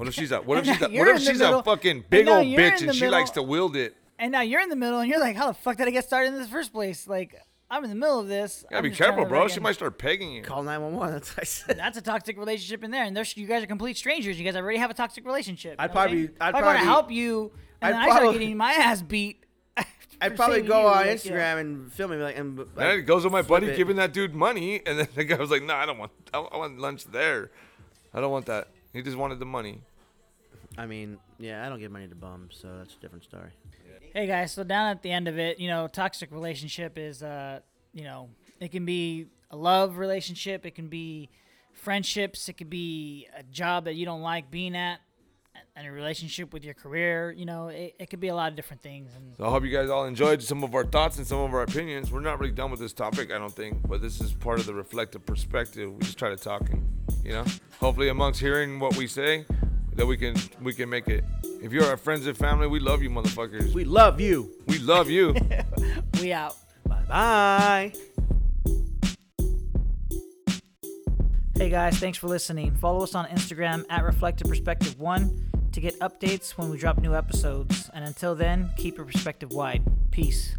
It's, 0.00 0.06
What 0.06 0.08
if 0.08 0.14
she's 0.14 0.32
a 0.32 0.40
what 0.40 0.58
if 0.58 0.64
she's 0.66 0.82
a, 0.82 0.88
what 0.98 1.08
if 1.08 1.18
she's 1.20 1.38
middle- 1.38 1.58
a 1.60 1.62
fucking 1.62 2.04
big 2.10 2.28
old 2.28 2.46
bitch 2.46 2.80
and 2.80 2.88
the 2.90 2.92
she 2.94 3.08
likes 3.08 3.30
to 3.30 3.42
wield 3.42 3.76
it? 3.76 3.96
And 4.18 4.32
now 4.32 4.42
you're 4.42 4.60
in 4.60 4.68
the 4.68 4.76
middle, 4.76 4.98
and 4.98 5.08
you're 5.08 5.18
like, 5.20 5.34
"How 5.36 5.46
the 5.48 5.54
fuck 5.54 5.76
did 5.78 5.88
I 5.88 5.90
get 5.90 6.04
started 6.04 6.34
in 6.34 6.40
the 6.40 6.46
first 6.48 6.72
place?" 6.72 7.08
Like, 7.08 7.34
I'm 7.70 7.82
in 7.84 7.90
the 7.90 7.96
middle 7.96 8.18
of 8.20 8.28
this. 8.28 8.62
You 8.64 8.68
gotta 8.70 8.76
I'm 8.86 8.90
be 8.90 8.96
careful, 8.96 9.24
bro. 9.24 9.48
She 9.48 9.60
might 9.60 9.74
start 9.76 9.96
pegging 9.98 10.32
you. 10.32 10.42
call 10.42 10.62
nine 10.62 10.82
one 10.82 10.94
one. 10.94 11.12
That's 11.12 11.30
what 11.30 11.40
I 11.40 11.44
said. 11.44 11.78
That's 11.78 11.96
a 11.96 12.02
toxic 12.02 12.36
relationship 12.36 12.84
in 12.84 12.90
there, 12.90 13.04
and 13.04 13.16
there's 13.16 13.34
you 13.36 13.46
guys 13.46 13.62
are 13.62 13.66
complete 13.66 13.96
strangers. 13.96 14.38
You 14.38 14.44
guys 14.44 14.56
already 14.56 14.78
have 14.78 14.90
a 14.90 14.94
toxic 14.94 15.24
relationship. 15.24 15.76
I'd 15.78 15.84
you 15.84 15.88
I'm 15.88 15.90
probably- 15.92 16.16
saying? 16.26 16.36
I'd 16.40 16.48
if 16.50 16.54
I 16.56 16.62
want 16.62 16.78
to 16.80 16.84
help 16.84 17.10
you, 17.10 17.52
and 17.80 17.94
I'd 17.94 18.02
then 18.02 18.10
I 18.10 18.16
start 18.20 18.32
getting 18.32 18.56
my 18.58 18.72
ass 18.72 19.00
beat. 19.02 19.44
I'd 20.20 20.36
probably 20.36 20.60
go 20.62 20.80
you, 20.82 20.86
on 20.88 20.92
like, 20.96 21.06
yeah. 21.06 21.14
Instagram 21.32 21.60
and 21.60 21.92
film 21.94 22.12
it 22.12 22.16
like 22.16 22.36
and 22.36 22.58
And 22.58 22.76
like, 22.76 22.98
it 22.98 23.02
goes 23.02 23.24
with 23.24 23.32
my 23.32 23.40
buddy 23.42 23.68
it. 23.68 23.76
giving 23.76 23.96
that 23.96 24.12
dude 24.12 24.34
money, 24.34 24.82
and 24.84 24.98
then 24.98 25.08
the 25.14 25.24
guy 25.24 25.36
was 25.36 25.50
like, 25.50 25.62
"No, 25.62 25.74
I 25.76 25.86
don't 25.86 25.96
want. 25.96 26.12
I 26.34 26.38
I 26.40 26.56
want 26.58 26.78
lunch 26.78 27.06
there. 27.06 27.50
I 28.12 28.20
don't 28.20 28.30
want 28.30 28.44
that. 28.46 28.68
He 28.92 29.00
just 29.00 29.16
wanted 29.16 29.38
the 29.38 29.46
money." 29.46 29.80
I 30.80 30.86
mean, 30.86 31.18
yeah, 31.38 31.66
I 31.66 31.68
don't 31.68 31.78
give 31.78 31.92
money 31.92 32.08
to 32.08 32.14
bums, 32.14 32.56
so 32.58 32.78
that's 32.78 32.94
a 32.94 32.98
different 33.00 33.22
story. 33.22 33.50
Hey 34.14 34.26
guys, 34.26 34.52
so 34.52 34.64
down 34.64 34.86
at 34.86 35.02
the 35.02 35.12
end 35.12 35.28
of 35.28 35.38
it, 35.38 35.60
you 35.60 35.68
know, 35.68 35.86
toxic 35.88 36.32
relationship 36.32 36.96
is, 36.96 37.22
uh, 37.22 37.60
you 37.92 38.02
know, 38.02 38.30
it 38.60 38.72
can 38.72 38.86
be 38.86 39.26
a 39.50 39.56
love 39.58 39.98
relationship, 39.98 40.64
it 40.64 40.74
can 40.74 40.88
be 40.88 41.28
friendships, 41.74 42.48
it 42.48 42.54
could 42.54 42.70
be 42.70 43.28
a 43.36 43.42
job 43.42 43.84
that 43.84 43.94
you 43.94 44.06
don't 44.06 44.22
like 44.22 44.50
being 44.50 44.74
at, 44.74 45.00
and 45.76 45.86
a 45.86 45.92
relationship 45.92 46.54
with 46.54 46.64
your 46.64 46.74
career. 46.74 47.30
You 47.30 47.44
know, 47.44 47.68
it, 47.68 47.96
it 47.98 48.08
could 48.08 48.20
be 48.20 48.28
a 48.28 48.34
lot 48.34 48.50
of 48.50 48.56
different 48.56 48.82
things. 48.82 49.10
And 49.14 49.36
So 49.36 49.44
I 49.44 49.50
hope 49.50 49.64
you 49.64 49.70
guys 49.70 49.90
all 49.90 50.06
enjoyed 50.06 50.42
some 50.42 50.64
of 50.64 50.74
our 50.74 50.84
thoughts 50.84 51.18
and 51.18 51.26
some 51.26 51.40
of 51.40 51.52
our 51.52 51.62
opinions. 51.62 52.10
We're 52.10 52.20
not 52.20 52.40
really 52.40 52.52
done 52.52 52.70
with 52.70 52.80
this 52.80 52.94
topic, 52.94 53.30
I 53.30 53.38
don't 53.38 53.54
think, 53.54 53.86
but 53.86 54.00
this 54.00 54.18
is 54.22 54.32
part 54.32 54.60
of 54.60 54.64
the 54.66 54.74
reflective 54.74 55.26
perspective. 55.26 55.92
We 55.92 56.00
just 56.00 56.18
try 56.18 56.30
to 56.30 56.36
talk 56.36 56.70
and, 56.70 56.88
you 57.22 57.32
know, 57.32 57.44
hopefully 57.80 58.08
amongst 58.08 58.40
hearing 58.40 58.80
what 58.80 58.96
we 58.96 59.06
say, 59.06 59.44
that 59.94 60.06
we 60.06 60.16
can 60.16 60.34
we 60.62 60.72
can 60.72 60.88
make 60.88 61.08
it. 61.08 61.24
If 61.62 61.72
you're 61.72 61.84
our 61.84 61.96
friends 61.96 62.26
and 62.26 62.36
family, 62.36 62.66
we 62.66 62.80
love 62.80 63.02
you, 63.02 63.10
motherfuckers. 63.10 63.72
We 63.72 63.84
love 63.84 64.20
you. 64.20 64.50
We 64.66 64.78
love 64.78 65.10
you. 65.10 65.34
we 66.20 66.32
out. 66.32 66.56
Bye 66.86 67.02
bye. 67.08 67.92
Hey 71.56 71.68
guys, 71.68 71.98
thanks 71.98 72.16
for 72.16 72.28
listening. 72.28 72.74
Follow 72.76 73.02
us 73.02 73.14
on 73.14 73.26
Instagram 73.26 73.84
at 73.90 74.02
Reflective 74.02 74.48
Perspective 74.48 74.98
One 74.98 75.50
to 75.72 75.80
get 75.80 75.98
updates 76.00 76.52
when 76.52 76.70
we 76.70 76.78
drop 76.78 76.98
new 76.98 77.14
episodes. 77.14 77.90
And 77.92 78.04
until 78.04 78.34
then, 78.34 78.70
keep 78.76 78.96
your 78.96 79.04
perspective 79.04 79.52
wide. 79.52 79.82
Peace. 80.10 80.56